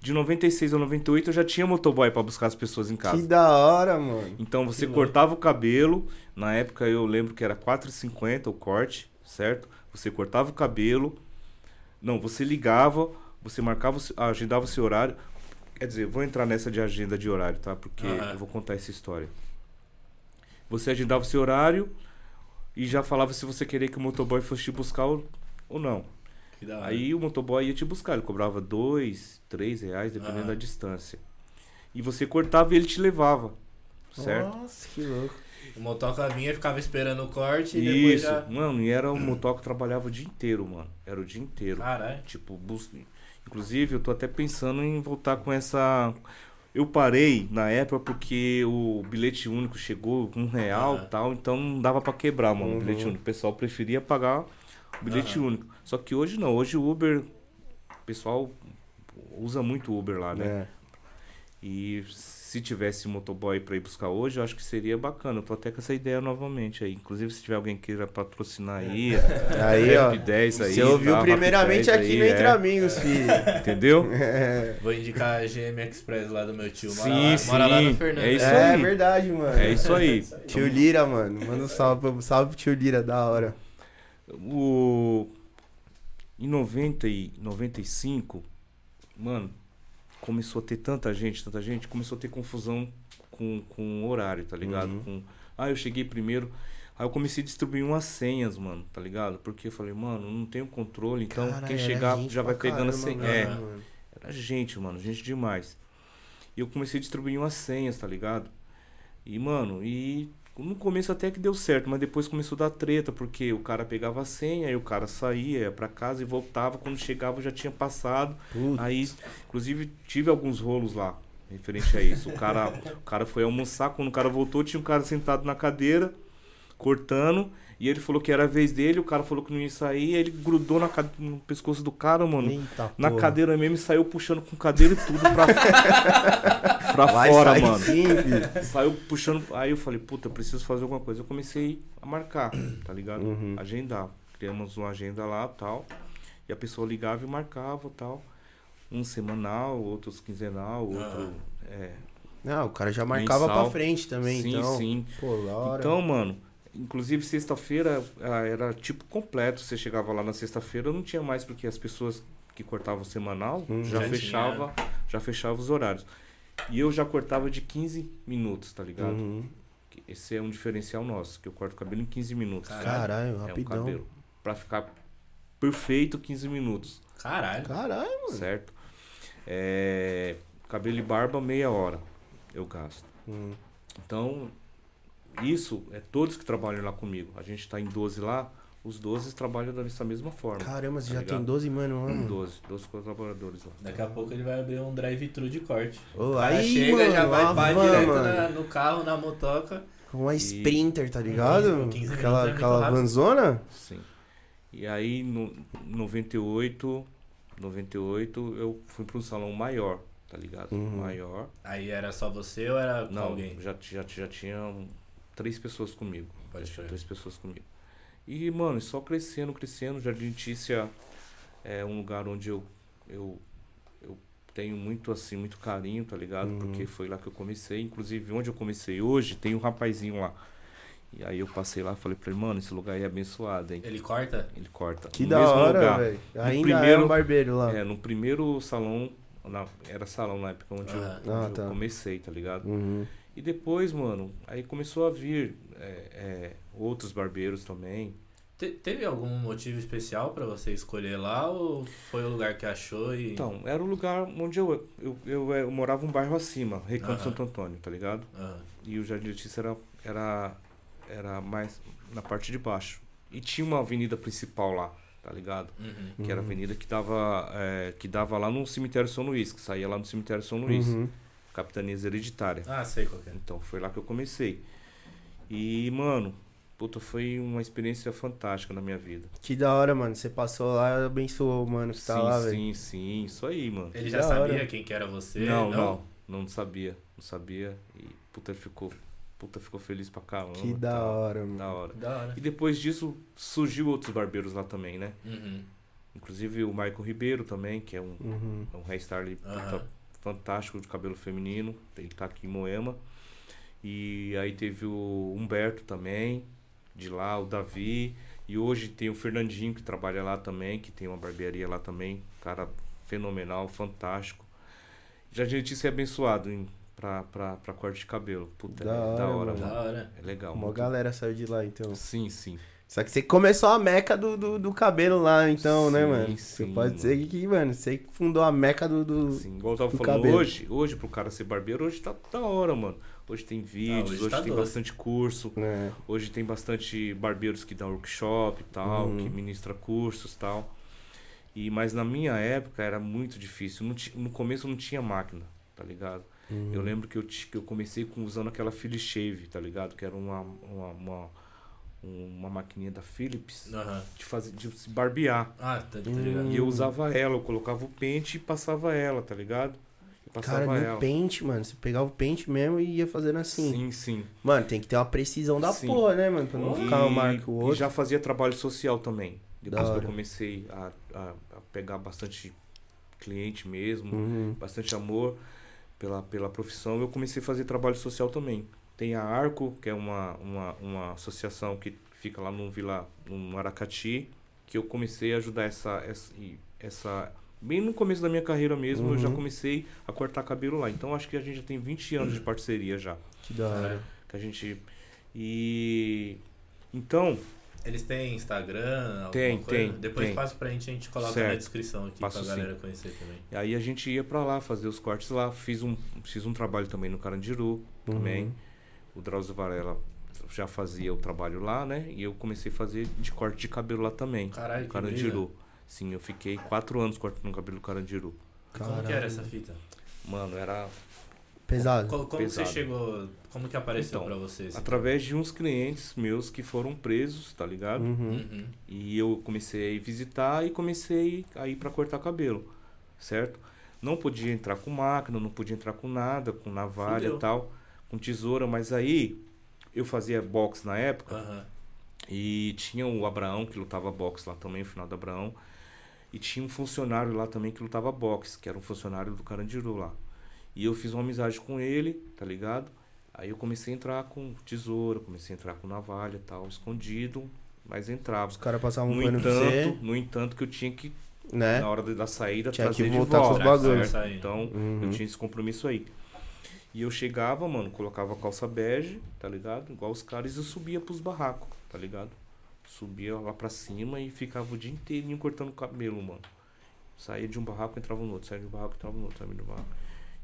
[0.00, 3.26] De 96 a 98 eu já tinha motoboy pra buscar as pessoas em Que casa.
[3.26, 4.36] da hora, mano.
[4.38, 5.00] Então você louco.
[5.00, 6.06] cortava o cabelo,
[6.36, 9.68] na época eu lembro que era 4,50 o corte, certo?
[9.92, 11.16] Você cortava o cabelo,
[12.00, 13.10] não, você ligava,
[13.42, 15.16] você marcava, agendava o seu horário.
[15.74, 17.74] Quer dizer, vou entrar nessa de agenda de horário, tá?
[17.74, 19.28] Porque eu vou contar essa história.
[20.70, 21.88] Você agendava o seu horário
[22.76, 25.26] e já falava se você queria que o motoboy fosse te buscar ou,
[25.68, 26.04] ou não.
[26.82, 30.46] Aí o motoboy ia te buscar, ele cobrava dois, três reais, dependendo Aham.
[30.48, 31.18] da distância.
[31.94, 33.52] E você cortava e ele te levava,
[34.12, 34.56] certo?
[34.56, 35.34] Nossa, que louco.
[35.76, 38.46] O motoca vinha, ficava esperando o corte e depois Isso, já...
[38.48, 40.88] mano, e era o motoca trabalhava o dia inteiro, mano.
[41.06, 41.78] Era o dia inteiro.
[41.78, 42.22] Caralho.
[42.22, 42.90] Tipo, bus...
[43.46, 46.12] inclusive eu tô até pensando em voltar com essa.
[46.74, 51.56] Eu parei na época porque o bilhete único chegou com um real e tal, então
[51.56, 52.76] não dava pra quebrar, mano, Uhum.
[52.76, 53.20] o bilhete único.
[53.20, 54.44] O pessoal preferia pagar
[55.02, 55.48] bilhete Aham.
[55.48, 55.66] único.
[55.84, 58.50] Só que hoje não, hoje o Uber, o pessoal
[59.32, 60.46] usa muito o Uber lá, né?
[60.46, 60.78] É.
[61.60, 65.40] E se tivesse motoboy pra ir buscar hoje, eu acho que seria bacana.
[65.40, 66.92] Eu tô até com essa ideia novamente aí.
[66.92, 69.16] Inclusive, se tiver alguém que queira patrocinar aí,
[69.60, 70.10] Aí, ó.
[70.10, 70.72] Rap 10 aí.
[70.74, 71.22] Você ouviu tá?
[71.22, 72.46] Primeiramente 10 aqui aí, no Entre é.
[72.46, 73.26] Amigos, filho.
[73.58, 74.08] Entendeu?
[74.12, 76.94] É, Vou indicar a GM Express lá do meu tio.
[76.94, 77.50] Mora Sim, lá, sim.
[77.50, 78.24] Mora lá no Fernando.
[78.24, 78.82] É isso é aí.
[78.82, 79.58] verdade, mano.
[79.58, 80.24] É isso aí.
[80.46, 81.44] Tio Lira, mano.
[81.44, 83.54] Manda um salve, salve pro tio Lira, da hora.
[84.34, 85.28] O...
[86.38, 88.44] Em 90 e 95,
[89.16, 89.50] mano,
[90.20, 92.92] começou a ter tanta gente, tanta gente, começou a ter confusão
[93.30, 94.92] com, com o horário, tá ligado?
[94.92, 95.02] Uhum.
[95.02, 95.22] Com,
[95.56, 96.52] ah, eu cheguei primeiro.
[96.96, 99.38] Aí eu comecei a distribuir umas senhas, mano, tá ligado?
[99.38, 102.92] Porque eu falei, mano, não tenho controle, então Caralho, quem chegar já vai pegando a
[102.92, 103.16] caramba, senha.
[103.16, 103.82] mano, É, mano.
[104.20, 105.76] era gente, mano, gente demais.
[106.56, 108.50] E eu comecei a distribuir umas senhas, tá ligado?
[109.24, 113.12] E, mano, e no começo até que deu certo, mas depois começou a dar treta,
[113.12, 116.76] porque o cara pegava a senha, aí o cara saía, ia pra casa e voltava.
[116.78, 118.34] Quando chegava já tinha passado.
[118.52, 118.78] Putz.
[118.80, 119.08] Aí,
[119.48, 121.16] inclusive, tive alguns rolos lá,
[121.50, 122.28] referente a isso.
[122.28, 125.54] O cara, o cara foi almoçar, quando o cara voltou, tinha um cara sentado na
[125.54, 126.12] cadeira,
[126.76, 127.50] cortando.
[127.80, 130.16] E ele falou que era a vez dele, o cara falou que não ia sair,
[130.16, 132.50] aí ele grudou na, cade- no pescoço do cara, mano.
[132.50, 133.20] Eita, Na porra.
[133.22, 135.46] cadeira mesmo e saiu puxando com cadeira e tudo pra,
[137.06, 137.78] pra Vai fora, sair mano.
[137.78, 138.04] sim.
[138.64, 139.44] Saiu puxando.
[139.54, 141.20] Aí eu falei, puta, eu preciso fazer alguma coisa.
[141.20, 142.50] Eu comecei a marcar,
[142.84, 143.22] tá ligado?
[143.24, 143.54] Uhum.
[143.58, 144.08] Agendar.
[144.38, 145.84] Criamos uma agenda lá tal.
[146.48, 148.22] E a pessoa ligava e marcava tal.
[148.90, 151.32] Um semanal, outros quinzenal, outro.
[151.70, 151.90] É,
[152.42, 153.62] Não, o cara já marcava Mensal.
[153.64, 154.76] pra frente também, sim, então.
[154.78, 155.06] sim.
[155.20, 155.78] Pô, da hora.
[155.80, 156.36] Então, mano,
[156.74, 159.60] inclusive sexta-feira ah, era tipo completo.
[159.60, 162.22] Você chegava lá na sexta-feira, não tinha mais, porque as pessoas
[162.54, 164.72] que cortavam semanal Hum, já, já fechava,
[165.06, 166.06] já fechava os horários.
[166.70, 169.12] E eu já cortava de 15 minutos, tá ligado?
[169.14, 169.48] Uhum.
[169.88, 172.68] Que Esse é um diferencial nosso, que eu corto o cabelo em 15 minutos.
[172.70, 173.78] Caralho, é um rapidão.
[173.84, 174.06] cabelo.
[174.42, 174.92] Pra ficar
[175.58, 177.66] perfeito 15 minutos, Caralho.
[177.66, 178.32] Caralho, mano.
[178.38, 178.72] certo?
[179.46, 180.36] É,
[180.68, 182.00] cabelo e barba, meia hora
[182.54, 183.04] eu gasto.
[183.26, 183.52] Hum.
[184.04, 184.50] Então,
[185.42, 187.32] isso é todos que trabalham lá comigo.
[187.36, 188.50] A gente tá em 12 lá,
[188.88, 190.64] os 12 trabalham dessa mesma forma.
[190.64, 191.36] Caramba, você Tá já ligado?
[191.36, 192.26] tem 12 mano, mano.
[192.28, 193.72] 12, 12 colaboradores lá.
[193.80, 196.00] Daqui a pouco ele vai abrir um drive-thru de corte.
[196.16, 199.84] Ô, O cara aí, chega, mano, já vai pá direto na- no carro, na motoca.
[200.10, 201.64] Com uma Sprinter, tá ligado?
[201.64, 203.62] 15 minutos aquela é aquela vanzona?
[203.70, 204.00] Sim.
[204.72, 205.52] E aí, no
[205.84, 207.06] 98,
[207.60, 209.98] 98, eu fui para um salão maior,
[210.30, 210.72] tá ligado?
[210.72, 210.98] Uhum.
[211.00, 211.48] Maior.
[211.64, 213.56] Aí era só você ou era com Não, alguém?
[213.60, 214.74] já, já, já tinha
[215.34, 216.28] três pessoas comigo.
[216.50, 216.86] Pode crer.
[216.86, 217.64] Três pessoas comigo.
[218.28, 220.00] E, mano, só crescendo, crescendo.
[220.02, 220.86] Jardim Tícia
[221.64, 222.62] é um lugar onde eu,
[223.08, 223.40] eu,
[224.02, 224.18] eu
[224.52, 226.48] tenho muito, assim, muito carinho, tá ligado?
[226.50, 226.58] Uhum.
[226.58, 227.80] Porque foi lá que eu comecei.
[227.80, 230.34] Inclusive, onde eu comecei hoje, tem um rapazinho lá.
[231.10, 233.72] E aí eu passei lá e falei pra ele, mano, esse lugar aí é abençoado,
[233.72, 233.80] hein?
[233.82, 234.46] Ele corta?
[234.54, 235.08] Ele corta.
[235.08, 235.98] Que no da mesmo hora, lugar.
[236.00, 236.20] velho.
[236.34, 237.72] Ainda é primeiro- um barbeiro lá.
[237.74, 239.10] É, no primeiro salão
[239.42, 241.18] na- era salão na época onde, eu, Ah.
[241.22, 241.66] onde Ah, eu tá.
[241.66, 242.68] comecei, tá ligado?
[242.68, 243.06] Uhum.
[243.34, 248.14] E depois, mano, aí começou a vir é, é, outros barbeiros também.
[248.58, 253.14] Te- teve algum motivo especial pra você escolher lá ou foi o lugar que achou
[253.14, 253.32] e.
[253.32, 257.24] Então, era o lugar onde eu, eu, eu, eu morava um bairro acima, Recanto Aham.
[257.30, 258.26] Santo Antônio, tá ligado?
[258.36, 260.56] Ah, E o Jardim Letícia era, era,
[261.08, 261.80] era mais
[262.12, 263.00] na parte de baixo.
[263.30, 265.68] E tinha uma avenida principal lá, tá ligado?
[265.78, 266.24] uhum.
[266.24, 266.46] Que era a Uhum.
[266.46, 270.04] avenida que dava, é, que dava lá no cemitério São Luís, que saía lá no
[270.04, 271.08] cemitério São Luís, Uhum.
[271.54, 272.64] Capitanias Hereditária.
[272.66, 273.34] Ah, sei qual que é.
[273.34, 274.64] Então foi lá que eu comecei.
[275.50, 276.34] E, mano,
[276.76, 279.28] puta, foi uma experiência fantástica na minha vida.
[279.42, 280.14] Que da hora, mano.
[280.14, 282.50] Você passou lá e abençoou, mano, que tá sim, lá, velho.
[282.56, 283.90] sim, sim, isso aí, mano.
[283.94, 284.66] Ele Que já sabia hora.
[284.66, 285.40] quem que era você?
[285.40, 287.76] Não, não, não sabia, não sabia.
[287.98, 288.92] E puta, ele ficou,
[289.38, 290.52] puta, ficou feliz pra caramba.
[290.54, 291.06] Que da tal.
[291.14, 291.58] hora, mano.
[291.58, 291.94] Da hora.
[291.94, 292.34] Da hora.
[292.36, 295.12] E depois disso surgiu outros barbeiros lá também, né?
[295.24, 295.62] Uhum.
[296.14, 298.66] Inclusive o Michael Ribeiro também, que é um, Uhum.
[298.72, 299.82] é um hairstyle Aham.
[300.20, 301.74] fantástico de cabelo feminino.
[301.96, 302.96] Ele tá aqui em Moema.
[303.82, 306.44] E aí teve o Humberto também,
[306.94, 308.14] de lá, o Davi.
[308.48, 312.22] E hoje tem o Fernandinho que trabalha lá também, que tem uma barbearia lá também.
[312.40, 312.68] Cara
[313.06, 314.44] fenomenal, fantástico.
[315.30, 316.66] Jardim Letícia é abençoado em,
[316.96, 318.50] pra, pra, pra corte de cabelo.
[318.58, 319.60] Puta, Da é hora, da hora, mano.
[319.60, 319.74] mano.
[319.74, 320.12] Da hora.
[320.18, 320.54] É legal.
[320.54, 321.94] Uma muito- galera saiu de lá, então.
[321.94, 322.58] Sim, sim.
[322.88, 326.38] Só que você começou a meca do, do, do cabelo lá, então, né, Sim, mano?
[326.38, 329.04] Você sim, pode dizer que, mano, você que fundou a meca do.
[329.04, 329.32] do...
[329.32, 330.38] Sim, igual eu tava do falando cabelo.
[330.38, 332.96] hoje, hoje pro cara ser barbeiro, hoje tá da hora, mano.
[333.28, 334.60] Hoje tem vídeos, hoje hoje, tá tem doce.
[334.62, 335.90] bastante curso, É.
[336.06, 339.18] hoje tem bastante barbeiros que dão workshop e tal, Uhum.
[339.18, 340.74] que ministra cursos e tal.
[341.54, 343.86] E, mas na minha época era muito difícil.
[343.86, 345.42] Não ti- no começo não tinha máquina,
[345.76, 346.24] tá ligado?
[346.50, 346.70] Uhum.
[346.72, 349.94] Eu lembro que eu, que eu comecei com, usando aquela Philips Shave, tá ligado?
[349.94, 351.30] Que era uma, uma, uma,
[352.02, 354.02] uma maquininha da Philips Aham.
[354.16, 355.52] de, fazer, de se barbear.
[355.58, 356.50] Ah, tá, tá ligado.
[356.50, 359.74] E eu usava ela, eu colocava o pente e passava ela, tá ligado?
[360.40, 360.94] Cara, ela.
[360.94, 361.64] no pente, mano.
[361.64, 363.72] Você pegava o pente mesmo e ia fazendo assim.
[363.72, 364.24] Sim, sim.
[364.42, 365.86] Mano, tem que ter uma precisão da Sim.
[365.88, 366.46] porra, né, mano?
[366.46, 367.74] Pra não ficar uma marca o e outro.
[367.76, 369.40] já fazia trabalho social também.
[369.60, 372.52] Depois que eu comecei a, a, a pegar bastante
[373.18, 374.54] cliente mesmo, Uhum.
[374.58, 375.36] bastante amor
[375.98, 378.66] pela, pela profissão, eu comecei a fazer trabalho social também.
[378.96, 383.58] Tem a Arco, que é uma, uma, uma associação que fica lá no Vila, no
[383.58, 384.30] Aracati,
[384.66, 388.76] que eu comecei a ajudar essa, essa, e- essa bem no começo da minha carreira
[388.76, 389.34] mesmo, eu já Uhum.
[389.34, 390.88] comecei a cortar cabelo lá.
[390.90, 394.02] Então acho que a gente já tem 20 anos de parceria já, Que da hora.
[394.28, 394.76] que a gente
[395.34, 396.36] e
[396.92, 397.38] então,
[397.84, 399.12] Eles têm Instagram?
[399.14, 399.70] alguma Tem, coisa?
[399.70, 400.34] tem, Depois tem.
[400.34, 401.48] passa pra gente, a gente coloca Certo.
[401.48, 402.56] na descrição aqui Passo pra sim.
[402.60, 403.38] galera conhecer também.
[403.52, 405.50] E aí a gente ia pra lá fazer os cortes lá.
[405.52, 408.44] Fiz um, fiz um trabalho também no Carandiru, também.
[408.44, 408.52] Uhum.
[409.16, 409.96] O Drauzio Varela
[410.50, 412.06] já fazia o trabalho lá, né?
[412.10, 414.48] E eu comecei a fazer de corte de cabelo lá também.
[414.50, 415.50] Caralho, que Carandiru.
[415.88, 418.32] Sim, eu fiquei quatro anos cortando cabelo no Carandiru.
[418.72, 419.14] Como que Caralho.
[419.16, 419.74] era essa fita?
[420.24, 420.86] Mano, era
[421.66, 422.08] Pesado.
[422.08, 422.68] Co- Como, você Pesado.
[422.68, 423.28] chegou.
[423.50, 424.64] Como que apareceu Então, pra você?
[424.66, 428.02] esse através de uns clientes meus que foram presos, tá ligado?
[428.04, 428.30] Uhum.
[428.50, 428.64] Uhum.
[428.86, 432.70] E eu comecei a ir visitar e comecei a ir pra cortar cabelo,
[433.18, 433.58] certo?
[434.00, 437.36] Não podia entrar com máquina, não podia entrar com nada, com navalha Fudeu.
[437.36, 437.72] e tal,
[438.08, 439.42] com tesoura, mas aí
[439.94, 441.66] eu fazia boxe na época Aham.
[442.30, 445.54] e tinha o Abraão que lutava boxe lá também, o final do Abraão.
[446.32, 449.96] E tinha um funcionário lá também que lutava boxe, que era um funcionário do Carandiru
[449.96, 450.12] lá.
[450.76, 452.90] E eu fiz uma amizade com ele, tá ligado?
[453.32, 457.48] Aí eu comecei a entrar com tesoura, comecei a entrar com navalha e tal, escondido,
[457.88, 458.50] mas entrava.
[458.50, 461.12] Os caras passavam um No pra entanto, você, no entanto que eu tinha que,
[461.52, 461.80] né?
[461.80, 463.64] na hora da saída, Tinha que trazer de voltar com os volta.
[463.64, 464.08] bagulhos.
[464.08, 464.28] certo?
[464.34, 465.00] Então, Uhum.
[465.04, 466.06] eu tinha esse compromisso aí.
[466.92, 469.92] E eu chegava, mano, colocava a calça bege, tá ligado?
[469.92, 472.30] Igual os caras, e eu subia pros barracos, tá ligado?
[472.88, 476.40] Subia lá pra cima e ficava o dia inteirinho cortando o cabelo, mano.
[477.16, 479.54] Saía de um barraco, entrava no outro, saía de um barraco, entrava no outro, saía
[479.54, 479.88] de um barraco.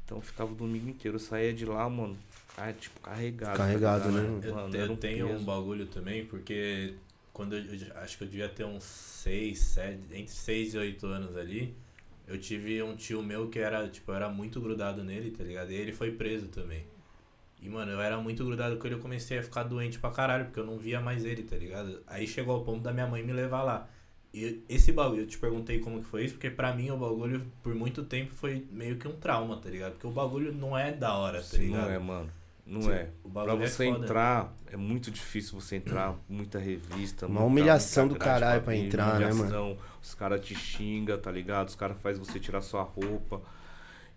[0.05, 1.15] Então eu ficava o domingo inteiro.
[1.15, 2.15] Eu saía de lá, mano,
[2.55, 3.57] ah, tipo, carregado.
[3.57, 4.39] Carregado, né?
[4.43, 5.39] Eu, Mano, eu um tenho peso.
[5.39, 6.93] um bagulho também, porque
[7.33, 11.07] quando eu, eu acho que eu devia ter uns 6, 7, entre 6 e 8
[11.07, 11.75] anos ali,
[12.27, 15.71] eu tive um tio meu que era, tipo, eu era muito grudado nele, tá ligado?
[15.71, 16.85] E ele foi preso também.
[17.61, 20.45] E, mano, eu era muito grudado com ele, eu comecei a ficar doente pra caralho,
[20.45, 22.01] porque eu não via mais ele, tá ligado?
[22.05, 23.87] Aí chegou ao ponto da minha mãe me levar lá.
[24.33, 27.41] E esse bagulho, eu te perguntei como que foi isso, porque pra mim o bagulho,
[27.63, 29.93] por muito tempo, foi meio que um trauma, tá ligado?
[29.93, 31.81] Porque o bagulho não é da hora, tá Sim, ligado?
[31.85, 32.29] não é, mano.
[32.65, 33.09] Não Sim, é.
[33.23, 34.03] O Pra é você foda.
[34.05, 37.27] entrar, é muito difícil você entrar, muita revista.
[37.27, 39.77] Uma humilhação do caralho pra entrar, né, humilhação.
[40.01, 41.69] Os caras te xingam, tá ligado?
[41.69, 43.41] Os caras fazem você tirar sua roupa.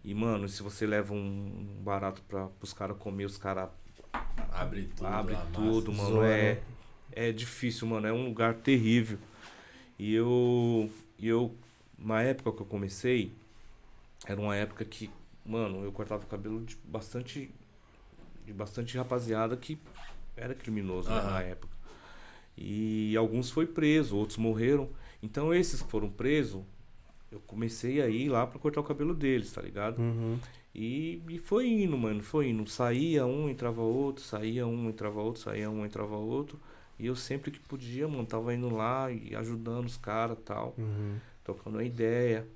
[0.05, 3.69] E, mano, se você leva um barato pra, pros caras comer, os caras
[4.53, 5.53] Abre tudo, abrem amassa.
[5.53, 6.11] tudo, mano.
[6.11, 6.63] Zoa, é, né?
[7.13, 8.07] é difícil, mano.
[8.07, 9.19] É um lugar terrível.
[9.99, 10.91] E eu,
[11.21, 11.55] eu,
[11.99, 13.33] na época que eu comecei,
[14.27, 15.11] era uma época que,
[15.45, 17.51] mano, eu cortava o cabelo de bastante.
[18.47, 19.79] de bastante rapaziada que
[20.37, 21.77] era criminoso né, na época.
[22.57, 24.89] E alguns foi preso, outros morreram.
[25.23, 26.63] Então esses que foram presos,
[27.31, 29.99] eu comecei a ir lá pra cortar o cabelo deles, tá ligado?
[30.01, 30.39] Uhum.
[30.75, 32.67] E, e foi indo, mano, foi indo.
[32.69, 36.59] Saía um, entrava outro, saía um, entrava outro, saía um, entrava outro.
[36.99, 41.17] E eu sempre que podia, mano, tava indo lá e ajudando os caras tal, Uhum.
[41.45, 42.47] trocando uma ideia.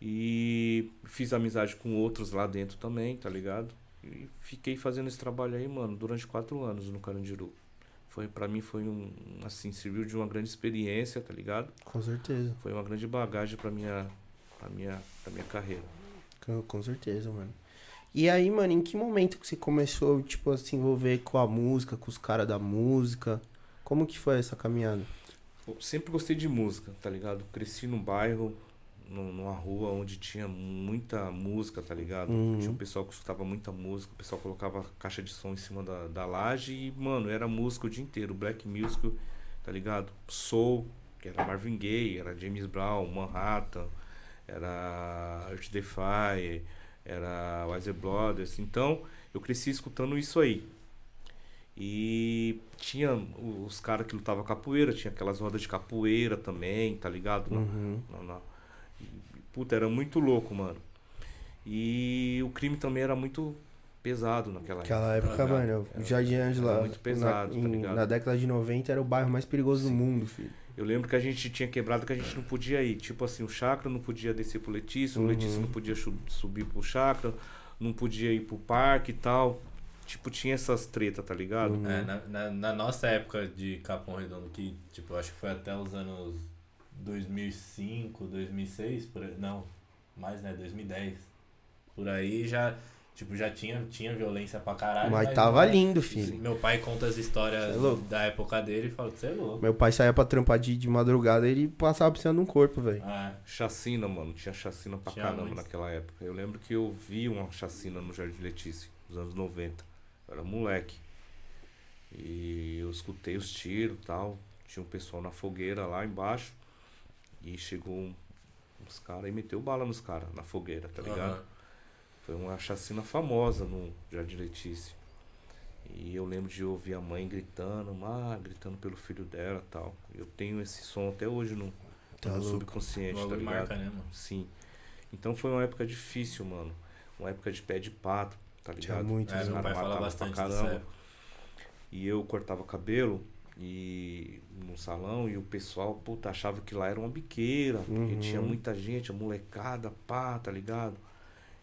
[0.00, 3.74] E fiz amizade com outros lá dentro também, tá ligado?
[4.02, 7.52] E fiquei fazendo esse trabalho aí, mano, durante quatro anos no Carandiru.
[8.14, 9.10] Foi, pra mim foi um,
[9.44, 11.72] assim, serviu de uma grande experiência, tá ligado?
[11.84, 12.54] Com certeza.
[12.62, 14.06] Foi uma grande bagagem pra minha,
[14.56, 15.82] pra minha, pra minha carreira.
[16.46, 17.52] Com, com certeza, mano.
[18.14, 21.46] E aí, mano, em que momento que você começou, tipo, a se envolver com a
[21.48, 23.42] música, com os caras da música?
[23.82, 25.02] Como que foi essa caminhada?
[25.66, 27.44] Eu sempre gostei de música, tá ligado?
[27.52, 28.56] Cresci num bairro,
[29.08, 32.30] numa rua onde tinha muita música, tá ligado?
[32.30, 32.58] Uhum.
[32.58, 35.82] Tinha um pessoal que escutava muita música, o pessoal colocava caixa de som em cima
[35.82, 38.32] da, da laje e, mano, era música o dia inteiro.
[38.34, 39.12] Black music,
[39.62, 40.10] tá ligado?
[40.28, 40.86] Soul,
[41.20, 43.86] que era Marvin Gaye, era James Brown, Manhattan,
[44.48, 46.62] era Earth Defy,
[47.04, 48.58] era Wise Brothers.
[48.58, 49.02] Então,
[49.32, 50.66] eu cresci escutando isso aí.
[51.76, 57.50] E tinha os caras que lutavam capoeira, tinha aquelas rodas de capoeira também, tá ligado?
[57.52, 58.00] Na- Uhum.
[58.10, 58.40] na- na-
[59.54, 60.76] Puta, era muito louco, mano.
[61.64, 63.54] E o crime também era muito
[64.02, 64.94] pesado naquela época.
[64.94, 67.94] Naquela época, mano, o Jardim Ângela, muito pesado, na, tá ligado?
[67.94, 70.50] na década de 90 era o bairro mais perigoso do mundo, filho.
[70.76, 72.96] Eu lembro que a gente tinha quebrado que a gente não podia ir.
[72.96, 75.26] Tipo assim, o Chakra não podia descer pro Letícia, Uhum.
[75.26, 75.94] o Letícia não podia
[76.26, 77.32] subir pro Chakra,
[77.78, 79.62] não podia ir pro parque e tal.
[80.04, 81.74] Tipo, tinha essas tretas, tá ligado?
[81.74, 81.88] Uhum.
[81.88, 85.74] É, na, na, na nossa época de Capão Redondo, que tipo, acho que foi até
[85.74, 86.34] os anos
[86.96, 89.64] 2005, 2006, por aí, não,
[90.16, 91.18] mais né, 2010.
[91.94, 92.76] Por aí já,
[93.14, 95.10] tipo, já tinha, tinha violência pra caralho.
[95.10, 96.36] Mas tava não é- lindo, filho.
[96.38, 99.62] Meu pai conta as histórias é da época dele e fala, você é louco.
[99.62, 102.80] Meu pai saía pra trampar de, de madrugada e ele passava precisando de um corpo,
[102.80, 103.02] velho.
[103.04, 104.32] Ah, Chacina, mano.
[104.32, 105.56] Tinha chacina pra Tinha caramba muito.
[105.56, 106.24] naquela época.
[106.24, 109.84] Eu lembro que eu vi uma chacina no Jardim Letícia, nos anos 90.
[110.26, 110.96] Eu era moleque.
[112.16, 114.38] E eu escutei os tiros e tal.
[114.66, 116.52] Tinha um pessoal na fogueira lá embaixo.
[117.44, 118.14] E chegou um-
[118.86, 121.34] uns caras e meteu bala nos caras na fogueira, tá ligado?
[121.34, 121.44] aham.
[122.26, 124.96] Foi uma chacina famosa no Jardim Letícia.
[125.90, 129.94] E eu lembro de ouvir a mãe gritando, ah, gritando pelo filho dela e tal.
[130.14, 131.72] Eu tenho esse som até hoje no,
[132.20, 133.54] Tá no subconsciente, O tá ligado?
[133.58, 134.04] marca, né, mano?
[134.10, 134.48] Sim.
[135.12, 136.74] Então foi uma época difícil, mano.
[137.18, 139.06] Uma época de pé de pato, tá Tinha ligado?
[139.06, 139.50] muito, É, né?
[139.50, 140.82] meu pai fala bastante pra caramba.
[141.92, 143.22] E eu cortava cabelo
[143.56, 148.16] e no salão e o pessoal, puta, achava que lá era uma biqueira, porque Uhum.
[148.16, 150.96] tinha muita gente, a molecada, pá, tá ligado?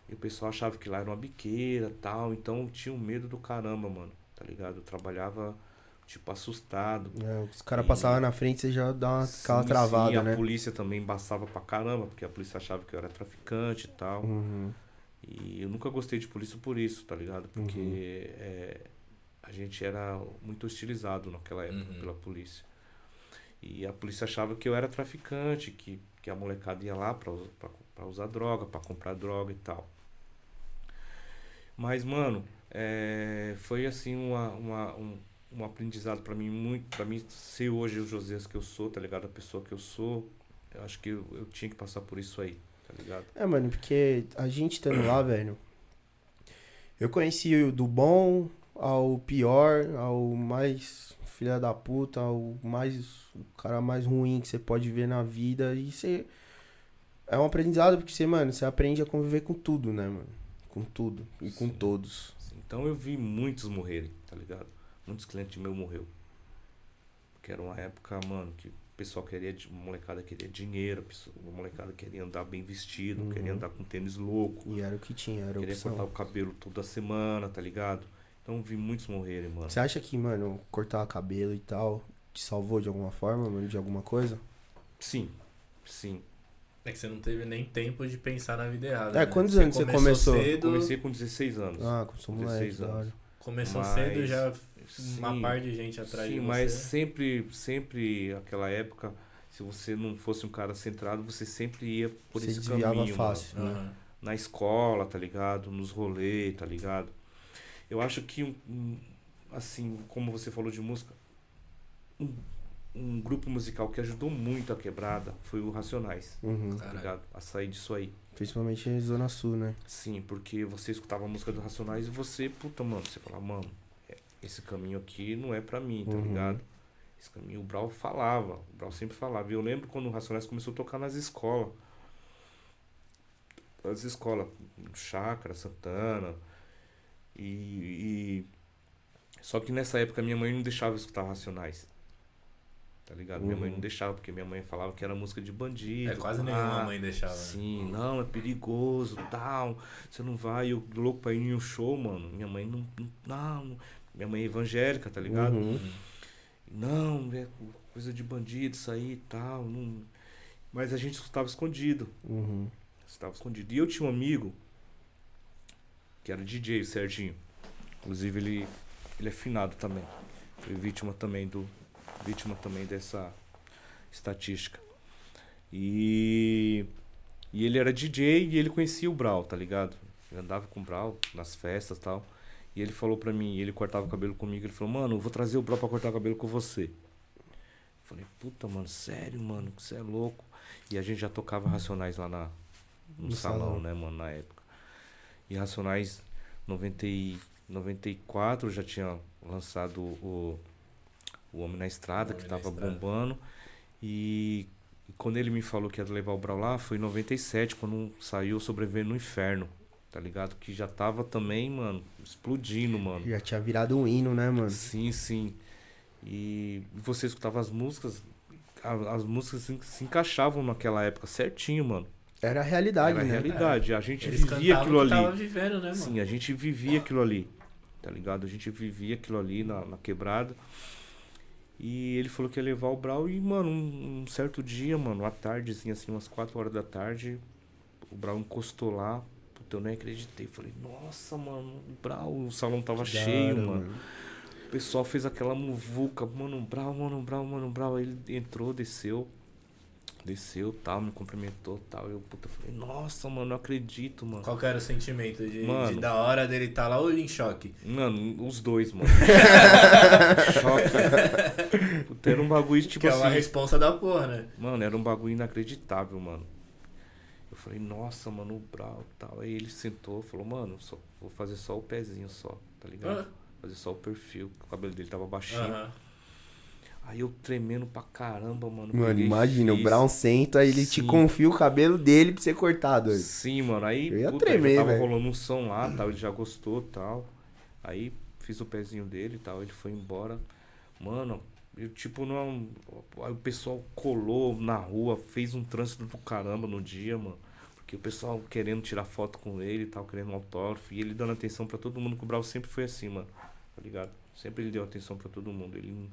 [0.10, 3.28] E o pessoal achava que lá era uma biqueira tal, então eu tinha um medo
[3.28, 4.78] do caramba, mano, tá ligado?
[4.78, 5.56] Eu trabalhava,
[6.08, 7.12] tipo, assustado.
[7.24, 10.16] É, os caras passavam na frente e você já dá uma, aquela Sim, travada, sim,
[10.16, 10.36] a né?
[10.36, 14.24] polícia também embaçava pra caramba, porque a polícia achava que eu era traficante e tal.
[14.24, 14.74] Uhum.
[15.28, 17.50] E eu nunca gostei de polícia por isso, tá ligado?
[17.50, 17.98] Porque Uhum.
[18.40, 18.82] é,
[19.44, 22.00] a gente era muito hostilizado naquela época Uhum.
[22.00, 22.64] pela polícia.
[23.62, 27.32] E a polícia achava que eu era traficante, que, que a molecada ia lá pra,
[27.32, 29.88] us- pra, pra usar droga, pra comprar droga e tal.
[31.78, 35.20] Mas, mano, é, foi assim uma, uma, um,
[35.52, 36.96] um aprendizado pra mim muito.
[36.96, 39.26] para mim ser hoje o Josias que eu sou, tá ligado?
[39.26, 40.30] A pessoa que eu sou.
[40.74, 43.26] Eu acho que eu, eu tinha que passar por isso aí, tá ligado?
[43.36, 45.58] É, mano, porque a gente estando lá, velho.
[47.00, 48.48] Eu conheci o do bom
[48.82, 53.32] ao pior, ao mais filha da puta, ao mais.
[53.36, 55.76] o cara mais ruim que você pode ver na vida.
[55.76, 56.26] E você.
[57.28, 60.28] É um aprendizado porque você, mano, você aprende a conviver com tudo, né, mano?
[60.68, 61.26] Com tudo.
[61.40, 61.76] E com Sim.
[61.76, 62.34] todos.
[62.58, 64.66] Então eu vi muitos morrerem, tá ligado?
[65.06, 66.06] Muitos clientes meus morreu.
[67.34, 71.06] Porque era uma época, mano, que o pessoal queria, a molecada queria dinheiro,
[71.48, 73.30] a molecada queria andar bem vestido, Uhum.
[73.30, 76.10] queria andar com tênis louco, E era o que tinha, era a queria cortar o
[76.10, 78.06] cabelo toda semana, tá ligado?
[78.44, 79.70] Então vi muitos morrerem, mano.
[79.70, 83.78] Você acha que, mano, cortar cabelo e tal te salvou de alguma forma, mano, de
[83.78, 84.40] alguma coisa?
[85.00, 85.30] Sim,
[85.86, 86.22] sim.
[86.84, 89.18] É que você não teve nem tempo de pensar na vida errada.
[89.22, 89.32] É, né?
[89.32, 90.36] quantos anos você começou?
[90.36, 91.86] Cedo, Comecei com 16 anos.
[91.86, 92.96] Ah, sou moleque, 16 da hora.
[93.02, 93.14] anos.
[93.40, 94.54] Começou Mas- cedo já
[95.20, 95.42] uma Sim.
[95.42, 96.48] par de gente atrás Sim, de você.
[96.48, 99.14] mas sempre, sempre, aquela época,
[99.50, 103.06] se você não fosse um cara centrado, você sempre ia por Você esse desviava caminho.
[103.06, 103.16] mano.
[103.16, 103.94] fácil, né?
[104.22, 105.72] Na escola, tá ligado?
[105.72, 107.10] Nos rolês, tá ligado?
[107.92, 108.98] Eu acho que, um- um,
[109.52, 111.14] assim, como você falou de música,
[112.18, 112.34] um-
[112.96, 116.70] um grupo musical que ajudou muito a quebrada foi o Racionais, Uhum.
[116.78, 117.22] tá ligado?
[117.34, 118.14] A sair disso aí.
[118.34, 119.76] Principalmente em Zona Sul, né?
[119.86, 123.70] Sim, porque você escutava a música do Racionais e você, puta, mano, você fala, mano,
[124.08, 126.22] é, esse caminho aqui não é pra mim, tá Uhum.
[126.22, 126.62] ligado?
[127.20, 129.50] Esse caminho, o Brau falava, o Brau sempre falava.
[129.52, 131.74] E eu lembro quando o Racionais começou a tocar nas escolas.
[133.84, 134.48] As escolas,
[134.94, 136.36] Chácara, Santana.
[137.36, 138.46] E, e-
[139.42, 141.88] Só que nessa época minha mãe não deixava escutar Racionais.
[143.06, 143.44] Tá ligado?
[143.44, 143.74] Minha mãe Uhum.
[143.76, 146.12] não deixava, porque minha mãe falava que era música de bandido.
[146.12, 146.46] É, quase pá.
[146.46, 147.34] nenhuma mãe deixava.
[147.34, 147.40] né?
[147.40, 149.78] Sim, não, é perigoso, tal.
[150.10, 152.30] Você não vai, eu louco pra ir em um show, mano.
[152.30, 152.88] Minha mãe não.
[153.26, 153.78] Não,
[154.16, 155.56] minha mãe é evangélica, tá ligado?
[155.56, 155.80] Uhum.
[156.72, 157.48] Não, é
[157.92, 159.66] coisa de bandido isso aí e tal.
[159.66, 160.04] Não...
[160.72, 162.08] Mas a gente escutava escondido.
[162.24, 162.70] Uhum.
[163.06, 163.74] Escutava escondido.
[163.74, 164.54] E eu tinha um amigo
[166.24, 167.36] que era DJ, o Serginho.
[168.00, 168.68] Inclusive ele,
[169.20, 170.04] ele é finado também.
[170.60, 171.68] Foi vítima também do.
[172.26, 173.34] Vítima também dessa
[174.12, 174.80] estatística.
[175.72, 176.86] E.
[177.54, 179.96] E ele era DJ e ele conhecia o Brau, tá ligado?
[180.32, 182.26] Ele andava com o Brau nas festas e tal.
[182.74, 185.30] E ele falou pra mim, ele cortava o cabelo comigo, ele falou, mano, eu vou
[185.30, 186.84] trazer o Brau pra cortar o cabelo com você.
[186.86, 187.54] Eu
[188.04, 190.46] falei, puta, mano, sério, mano, que você é louco.
[190.90, 192.50] E a gente já tocava Racionais lá na,
[193.18, 193.80] no, No salão, salão.
[193.82, 194.61] né, mano, na época.
[195.52, 196.24] E Racionais
[196.66, 197.38] 90 e
[197.68, 200.58] 94 já tinha lançado o,
[201.52, 202.94] o Homem na Estrada, que Homem na tava Estrada.
[202.94, 203.38] bombando.
[204.02, 204.66] E,
[205.18, 208.62] quando ele me falou que ia levar o Brau lá, foi em 97, quando saiu
[208.62, 209.68] Sobrevivendo no Inferno.
[210.10, 210.56] Tá ligado?
[210.56, 213.28] Que já tava também, mano, explodindo, mano.
[213.28, 214.70] Já tinha virado um hino, né, mano?
[214.70, 215.54] Sim, sim.
[216.24, 218.24] E você escutava as músicas,
[218.82, 222.08] as músicas se, se encaixavam naquela época certinho, mano.
[222.42, 223.32] Era a realidade, Era a né?
[223.32, 223.94] realidade.
[223.94, 225.24] A gente Eles vivia aquilo o que ali.
[225.24, 225.96] tava vivendo, né, mano?
[225.96, 227.48] Sim, a gente vivia aquilo ali.
[228.02, 228.46] Tá ligado?
[228.46, 230.56] A gente vivia aquilo ali na, na quebrada.
[231.80, 235.26] E ele falou que ia levar o Brau e, mano, um, um certo dia, mano,
[235.26, 237.40] à tardezinha, assim, umas 4 horas da tarde,
[238.12, 239.24] o Brau encostou lá.
[239.56, 240.46] Puta, eu nem acreditei.
[240.48, 243.94] Falei, nossa, mano, o Brau, o salão tava Que cheio, hora, mano.
[244.68, 247.96] O pessoal fez aquela muvuca, mano, Brau, mano, Brau, mano, Brau.
[247.98, 249.28] Aí ele entrou, desceu.
[250.24, 252.08] Desceu, tal, me cumprimentou, tal.
[252.10, 254.44] Eu, puta, falei, nossa, mano, não acredito, mano.
[254.44, 255.96] Qual que era o sentimento de, Mano.
[255.96, 257.74] de da hora dele estar lá ou em choque?
[257.84, 259.10] Mano, os dois, mano.
[260.62, 262.04] Choque.
[262.08, 263.36] Puta, era um bagulho, tipo que é uma assim.
[263.36, 264.48] responsa da porra, né?
[264.58, 266.46] Mano, era um bagulho inacreditável, mano.
[267.50, 269.40] Eu falei, nossa, mano, o Brau e tal.
[269.42, 273.22] Aí ele sentou, falou, mano, só, vou fazer só o pezinho só, tá ligado?
[273.22, 273.26] Ah.
[273.62, 275.62] Fazer só o perfil, o cabelo dele tava baixinho.
[275.62, 275.92] Aham.
[277.04, 278.94] Aí eu tremendo pra caramba, mano.
[278.96, 279.84] Mano, imagina, o fiz.
[279.84, 281.08] Brown senta, ele te Sim.
[281.08, 283.12] confia o cabelo dele pra ser cortado.
[283.16, 283.86] Sim, mano.
[283.86, 285.02] Aí, Eu ia puta, tremer, tava velho.
[285.02, 287.26] rolando um som lá, tal, ele já gostou tal.
[287.84, 290.40] Aí fiz o pezinho dele e tal, ele foi embora.
[291.00, 291.42] Mano,
[291.76, 292.70] eu tipo, não.
[293.24, 297.38] Aí o pessoal colou na rua, fez um trânsito do caramba no dia, mano.
[297.76, 300.94] Porque o pessoal querendo tirar foto com ele e tal, querendo um autógrafo.
[300.94, 303.28] E ele dando atenção pra todo mundo, que o Brau sempre foi assim, mano.
[303.76, 304.12] Tá ligado?
[304.36, 305.78] Sempre ele deu atenção pra todo mundo.
[305.78, 306.08] Ele, não-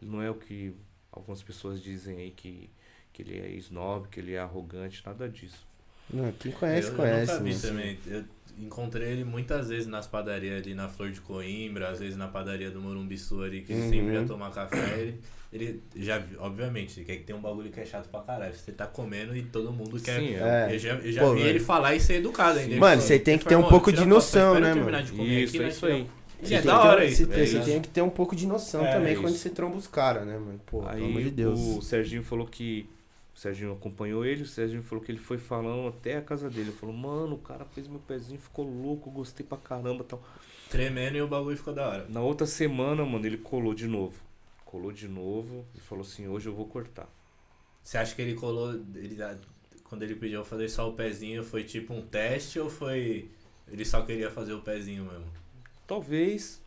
[0.00, 0.74] ele não é o que
[1.12, 2.68] algumas pessoas dizem aí que,
[3.12, 5.64] que ele é snob, que ele é arrogante, nada disso.
[6.12, 7.32] Não, quem conhece, eu, eu conhece.
[7.32, 7.98] nunca vi também.
[8.06, 8.24] Eu
[8.58, 12.70] encontrei ele muitas vezes nas padarias ali na Flor de Coimbra, às vezes na padaria
[12.70, 13.90] do Morumbiçu ali, que ele Uhum.
[13.90, 14.78] sempre ia tomar café.
[15.00, 15.20] Ele,
[15.52, 18.54] ele já, vi- obviamente, ele quer que tem um bagulho que é chato pra caralho.
[18.54, 20.20] Você tá comendo e todo mundo quer.
[20.20, 20.68] Sim, É.
[20.74, 21.50] Eu já, eu já Pô, vi velho.
[21.50, 22.76] ele falar e ser educado ainda.
[22.76, 25.06] Mano, você tem que "Foi, ter um pouco de noção, eu né, terminar mano?
[25.06, 25.92] de comer Isso, aqui, é nós isso aí.
[25.92, 27.26] tiramos." E Você é tem da que- hora você isso.
[27.26, 29.48] tem, é você tem que ter um pouco de noção É, também é quando você
[29.50, 30.60] tromba os caras, né, mano?
[30.66, 31.58] Pô, pelo amor Aí de Deus.
[31.60, 32.88] o Serginho falou que.
[33.34, 36.70] O Serginho acompanhou ele, o Serginho falou que ele foi falando até a casa dele.
[36.70, 40.22] Ele falou, mano, o cara fez meu pezinho, ficou louco, gostei pra caramba e tal.
[40.70, 42.06] Tremendo e o bagulho ficou da hora.
[42.08, 44.14] Na outra semana, mano, ele colou de novo.
[44.64, 47.06] Colou de novo e falou assim, hoje eu vou cortar.
[47.84, 48.72] Você acha que ele colou.
[48.94, 49.18] Ele,
[49.84, 53.28] quando ele pediu pra fazer só o pezinho, foi tipo um teste ou foi.
[53.70, 55.26] Ele só queria fazer o pezinho mesmo?
[55.86, 56.62] Talvez.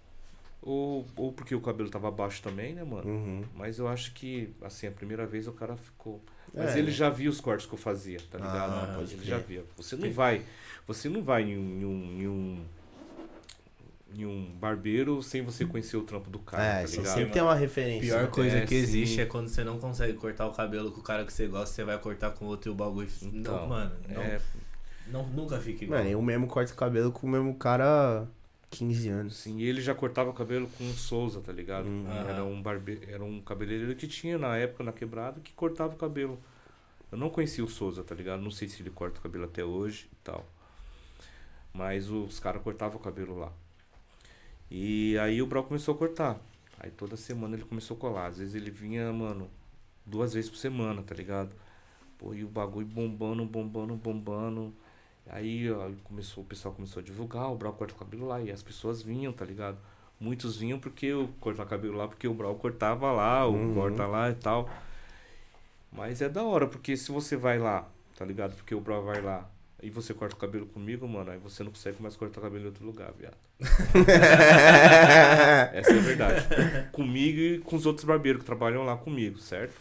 [0.62, 3.10] Ou, ou porque o cabelo tava baixo também, né, mano?
[3.10, 3.44] Uhum.
[3.56, 6.22] Mas eu acho que, assim, a primeira vez o cara ficou.
[6.54, 8.72] Mas É, ele já viu os cortes que eu fazia, tá ligado?
[8.74, 9.30] Ah, pode ele crer.
[9.30, 9.64] já via.
[9.78, 10.42] Você não vai.
[10.86, 12.66] Você não vai em um, em um, em um,
[14.16, 17.14] em um barbeiro sem você conhecer o trampo do cara, É, tá você ligado?
[17.16, 18.02] sempre tem uma referência.
[18.10, 18.28] Pior né?
[18.28, 19.22] coisa É, que existe sim.
[19.22, 21.84] é quando você não consegue cortar o cabelo com o cara que você gosta, você
[21.84, 23.08] vai cortar com outro e o bagulho.
[23.22, 24.42] Então, não, mano, não, É,
[25.08, 26.00] não, nunca fica igual.
[26.00, 28.28] Mano, eu mesmo corto o cabelo com o mesmo cara
[28.70, 29.38] 15 anos.
[29.38, 31.88] Sim, e ele já cortava o cabelo com o Souza, tá ligado?
[31.88, 32.06] Hum.
[32.28, 33.02] Era um barbe...
[33.08, 36.40] era um cabeleireiro que tinha na época na quebrada que cortava o cabelo.
[37.12, 38.42] Eu não conhecia o Souza, tá ligado?
[38.42, 40.46] Não sei se ele corta o cabelo até hoje e tal.
[41.74, 43.52] Mas os caras cortavam o cabelo lá.
[44.70, 46.40] E aí o Brau começou a cortar.
[46.80, 48.28] Aí toda semana ele começou a colar.
[48.28, 49.50] Às vezes ele vinha, mano,
[50.06, 51.56] duas vezes por semana, tá ligado?
[52.18, 54.74] Pô, e o bagulho bombando, bombando, bombando.
[55.28, 58.42] Aí ó, começou, o pessoal começou a divulgar o Brau corta o cabelo lá.
[58.42, 59.78] E as pessoas vinham, tá ligado?
[60.20, 63.74] Muitos vinham porque eu cortava cabelo lá, porque o Brau cortava lá, o Uhum.
[63.74, 64.70] corta lá e tal.
[65.92, 68.56] Mas é da hora, porque se você vai lá, tá ligado?
[68.56, 69.50] Porque o Brau vai lá
[69.82, 72.64] e você corta o cabelo comigo, mano, aí você não consegue mais cortar o cabelo
[72.64, 73.38] em outro lugar, viado.
[75.74, 76.46] Essa é a verdade.
[76.92, 79.74] comigo e com os outros barbeiros que trabalham lá comigo, certo?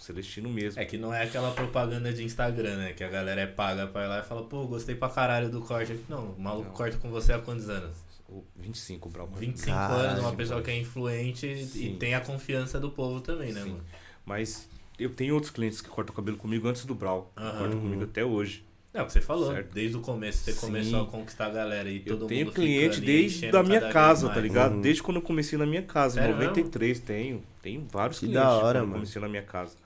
[0.00, 0.80] Celestino mesmo.
[0.80, 2.92] É que não é aquela propaganda de Instagram, né?
[2.92, 5.60] Que a galera é paga pra ir lá e fala, pô, gostei pra caralho do
[5.60, 5.98] corte.
[6.08, 6.74] Não, o maluco Não.
[6.74, 7.96] corta com você há quantos anos?
[8.28, 11.96] O 25, o Brau corta 25 Caralho, anos, uma pessoa que é influente e Sim.
[11.98, 13.70] tem a confiança do povo também, né, Sim.
[13.70, 13.84] mano?
[14.24, 17.32] Mas eu tenho outros clientes que cortam o cabelo comigo antes do Brau.
[17.36, 17.58] Aham.
[17.58, 18.64] Cortam comigo até hoje.
[18.92, 19.72] É o que você falou, Certo.
[19.72, 20.60] desde o começo você Sim.
[20.66, 23.62] começou a conquistar a galera e todo eu tenho mundo cliente e desde enchendo da
[23.62, 24.74] minha casa, tá ligado?
[24.74, 24.80] Uhum.
[24.80, 27.42] Desde quando eu comecei na minha casa, em Sério 93 tenho.
[27.62, 28.92] Tenho vários Que clientes da hora, quando eu mano.
[28.94, 29.76] comecei na minha casa.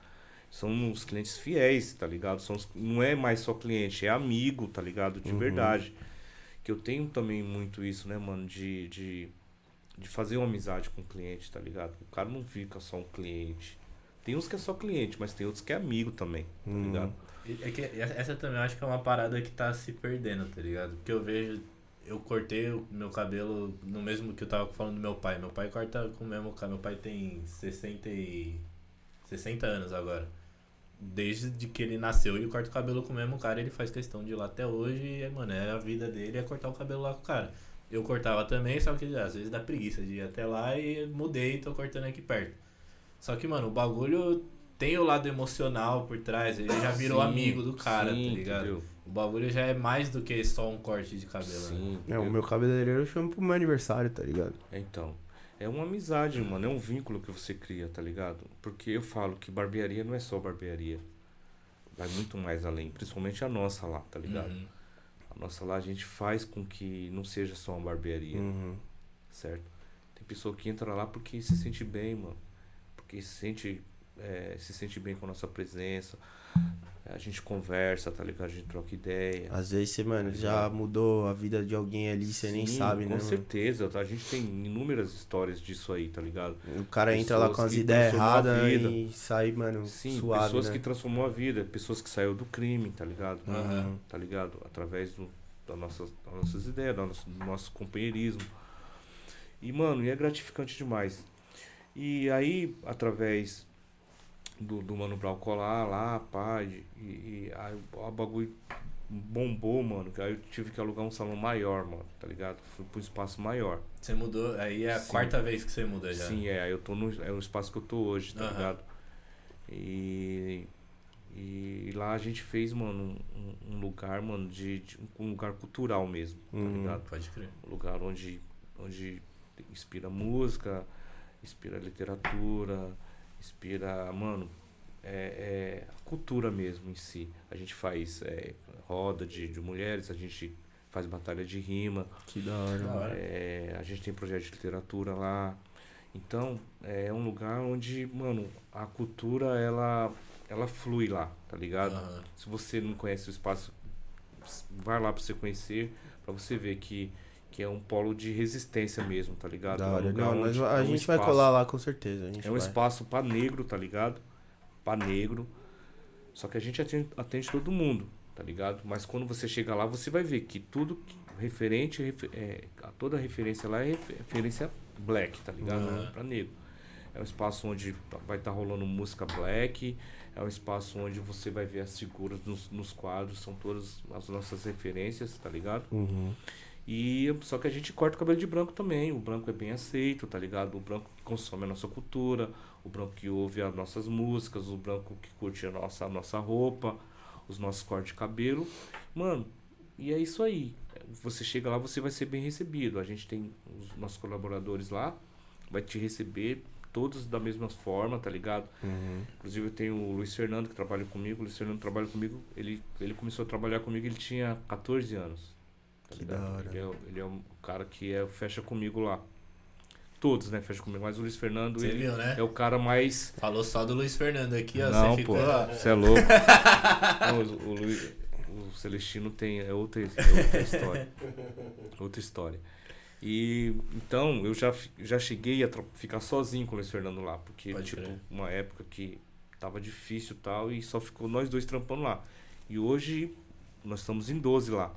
[0.54, 2.40] São os clientes fiéis, tá ligado?
[2.40, 5.20] São os- não é mais só cliente, é amigo, tá ligado?
[5.20, 5.38] De Uhum.
[5.38, 5.92] verdade.
[6.64, 8.46] Que eu tenho também muito isso, né, mano?
[8.46, 9.28] De, de,
[9.98, 11.94] de fazer uma amizade com o cliente, tá ligado?
[12.02, 13.78] O cara não fica só um cliente.
[14.24, 16.84] Tem uns que é só cliente, mas tem outros que é amigo também, tá Uhum.
[16.86, 17.14] ligado?
[17.62, 20.62] É que essa também eu acho que é uma parada que tá se perdendo, tá
[20.62, 20.96] ligado?
[20.96, 21.62] Porque eu vejo,
[22.06, 25.38] eu cortei o meu cabelo no mesmo que eu tava falando do meu pai.
[25.38, 26.74] Meu pai corta com o mesmo cabelo.
[26.74, 28.58] Meu pai tem 60, e...
[29.26, 30.28] 60 anos agora.
[31.06, 34.24] Desde que ele nasceu, ele corta o cabelo com o mesmo cara, ele faz questão
[34.24, 37.02] de ir lá até hoje, e, mano, é a vida dele é cortar o cabelo
[37.02, 37.52] lá com o cara.
[37.90, 41.56] Eu cortava também, só que às vezes dá preguiça de ir até lá e mudei
[41.56, 42.56] e tô cortando aqui perto.
[43.20, 44.44] Só que, mano, o bagulho
[44.78, 48.34] tem o lado emocional por trás, ele já virou Sim, amigo do cara, sim, tá
[48.34, 48.60] ligado?
[48.64, 48.82] entendeu?
[49.06, 51.52] O bagulho já é mais do que só um corte de cabelo.
[51.52, 51.58] né?
[51.68, 51.98] Sim.
[52.08, 54.54] É, o eu- meu cabeleireiro eu chamo pro meu aniversário, tá ligado?
[54.72, 55.14] Então,
[55.58, 56.66] é uma amizade, mano.
[56.66, 58.44] É um vínculo que você cria, tá ligado?
[58.60, 61.00] Porque eu falo que barbearia não é só barbearia.
[61.96, 62.90] Vai muito mais além.
[62.90, 64.50] Principalmente a nossa lá, tá ligado?
[64.50, 64.66] Uhum.
[65.30, 68.76] A nossa lá a gente faz com que não seja só uma barbearia, Uhum.
[69.30, 69.64] certo?
[70.14, 72.36] Tem pessoa que entra lá porque se sente bem, mano.
[72.96, 73.82] Porque se sente,
[74.18, 76.18] é, se sente bem com a nossa presença.
[77.06, 78.46] A gente conversa, tá ligado?
[78.46, 79.48] A gente troca ideia.
[79.50, 83.02] Às vezes você, mano, já mudou a vida de alguém ali, você nem Sim, sabe,
[83.04, 83.16] com né?
[83.16, 83.28] mano?
[83.28, 83.88] certeza.
[83.88, 84.00] tá?
[84.00, 86.56] A gente tem inúmeras histórias disso aí, tá ligado?
[86.78, 90.66] O cara entra lá Pessoas com as ideias erradas e sai, mano, Sim, suave, pessoas
[90.66, 90.72] né?
[90.72, 93.40] que transformou a vida, pessoas que saiu do crime, tá ligado?
[93.46, 93.98] Aham.
[94.08, 94.58] Tá ligado?
[94.64, 95.28] Através do,
[95.66, 98.40] da nossas, das nossas ideias, do nosso, do nosso companheirismo.
[99.60, 101.22] E, mano, e é gratificante demais.
[101.94, 103.66] E aí, através
[104.60, 108.54] do, do Mano Brau colar lá, pá, e, e aí o bagulho
[109.08, 110.10] bombou, mano.
[110.10, 112.58] que Aí eu tive que alugar um salão maior, mano, tá ligado?
[112.76, 113.80] Fui um espaço maior.
[114.00, 115.10] Você mudou, aí é a Sim.
[115.10, 116.24] quarta vez que você muda já.
[116.28, 116.62] Sim, é.
[116.62, 117.10] Aí eu tô no.
[117.22, 118.52] É o espaço que eu tô hoje, tá Aham.
[118.52, 118.84] ligado?
[119.70, 120.66] E.
[121.36, 126.06] E lá a gente fez, mano, um, um lugar, mano, de, de- um lugar cultural
[126.06, 126.72] mesmo, tá Uhum.
[126.74, 127.08] ligado?
[127.10, 127.48] Pode crer.
[127.66, 128.40] Um lugar onde,
[128.78, 129.20] onde
[129.72, 130.86] inspira música,
[131.42, 132.92] inspira literatura,
[133.44, 134.48] inspira, mano,
[135.02, 137.28] é, é cultura mesmo em si.
[137.50, 138.54] A gente faz é,
[138.88, 140.56] roda de, de mulheres, a gente
[140.90, 145.56] faz batalha de rima, Que da hora, é, a gente tem projeto de literatura lá.
[146.14, 150.12] Então, é um lugar onde, mano, a cultura, ela,
[150.48, 151.96] ela flui lá, tá ligado?
[151.96, 152.22] Aham.
[152.36, 153.72] Se você não conhece o espaço,
[154.70, 155.92] vai lá pra você conhecer,
[156.24, 157.10] pra você ver que,
[157.54, 159.78] que é um polo de resistência mesmo, tá ligado?
[159.78, 160.12] Da É hora.
[160.12, 162.24] Não, mas onde a é um gente vai colar lá com certeza.
[162.24, 162.58] A gente É um vai.
[162.60, 164.20] espaço pra negro, tá ligado?
[164.84, 165.46] Pra negro.
[166.34, 168.80] Só que a gente atende, atende todo mundo, tá ligado?
[168.84, 172.88] Mas quando você chega lá, você vai ver que tudo que- referente, refe- é, a
[172.88, 175.82] toda referência lá é refe- referência black, tá ligado?
[175.88, 176.10] Uhum.
[176.10, 176.50] Pra negro.
[177.14, 177.94] É um espaço onde
[178.26, 179.96] vai estar rolando música black,
[180.34, 184.28] é um espaço onde você vai ver as figuras nos, nos quadros, são todas as
[184.28, 185.84] nossas referências, tá ligado?
[185.92, 186.34] Uhum.
[186.86, 189.10] E só que a gente corta o cabelo de branco também.
[189.10, 190.76] O branco é bem aceito, tá ligado?
[190.76, 192.50] O branco que consome a nossa cultura,
[192.84, 196.38] o branco que ouve as nossas músicas, o branco que curte a nossa, a nossa
[196.38, 196.96] roupa,
[197.48, 198.68] os nossos cortes de cabelo.
[199.14, 199.46] Mano,
[199.98, 200.74] e é isso aí.
[201.22, 202.98] Você chega lá, você vai ser bem recebido.
[202.98, 205.16] A gente tem os nossos colaboradores lá,
[205.70, 206.62] vai te receber
[206.92, 208.68] todos da mesma forma, tá ligado?
[208.82, 209.22] Uhum.
[209.38, 211.40] Inclusive eu tenho o Luiz Fernando que trabalha comigo.
[211.40, 212.42] O Luiz Fernando trabalha comigo.
[212.54, 215.53] Ele, ele começou a trabalhar comigo, ele tinha 14 anos.
[216.08, 216.40] Tá Que ligado?
[216.40, 216.68] da hora.
[216.70, 219.20] Ele, é, o- ele é um cara que é, fecha comigo lá.
[220.20, 220.60] Todos, né?
[220.62, 221.02] Fecha comigo.
[221.04, 222.34] Mas o Luiz Fernando, Você ele viu, né?
[222.38, 223.34] é o cara mais.
[223.36, 224.90] Falou só do Luiz Fernando aqui, ó.
[224.90, 225.34] Não, você pô.
[225.36, 226.20] Você é louco.
[227.26, 228.12] Não, o, o Luiz-
[228.48, 229.60] o Celestino tem.
[229.60, 231.08] É outra, é outra história.
[232.00, 232.60] outra história.
[233.22, 237.72] E então eu já, já cheguei a ficar sozinho com o Luiz Fernando lá, porque
[237.72, 238.16] Pode tipo, crer.
[238.30, 239.18] uma época que
[239.58, 242.22] tava difícil e tal, e só ficou nós dois trampando lá.
[242.68, 243.34] E hoje
[243.82, 244.94] nós estamos em 12 lá.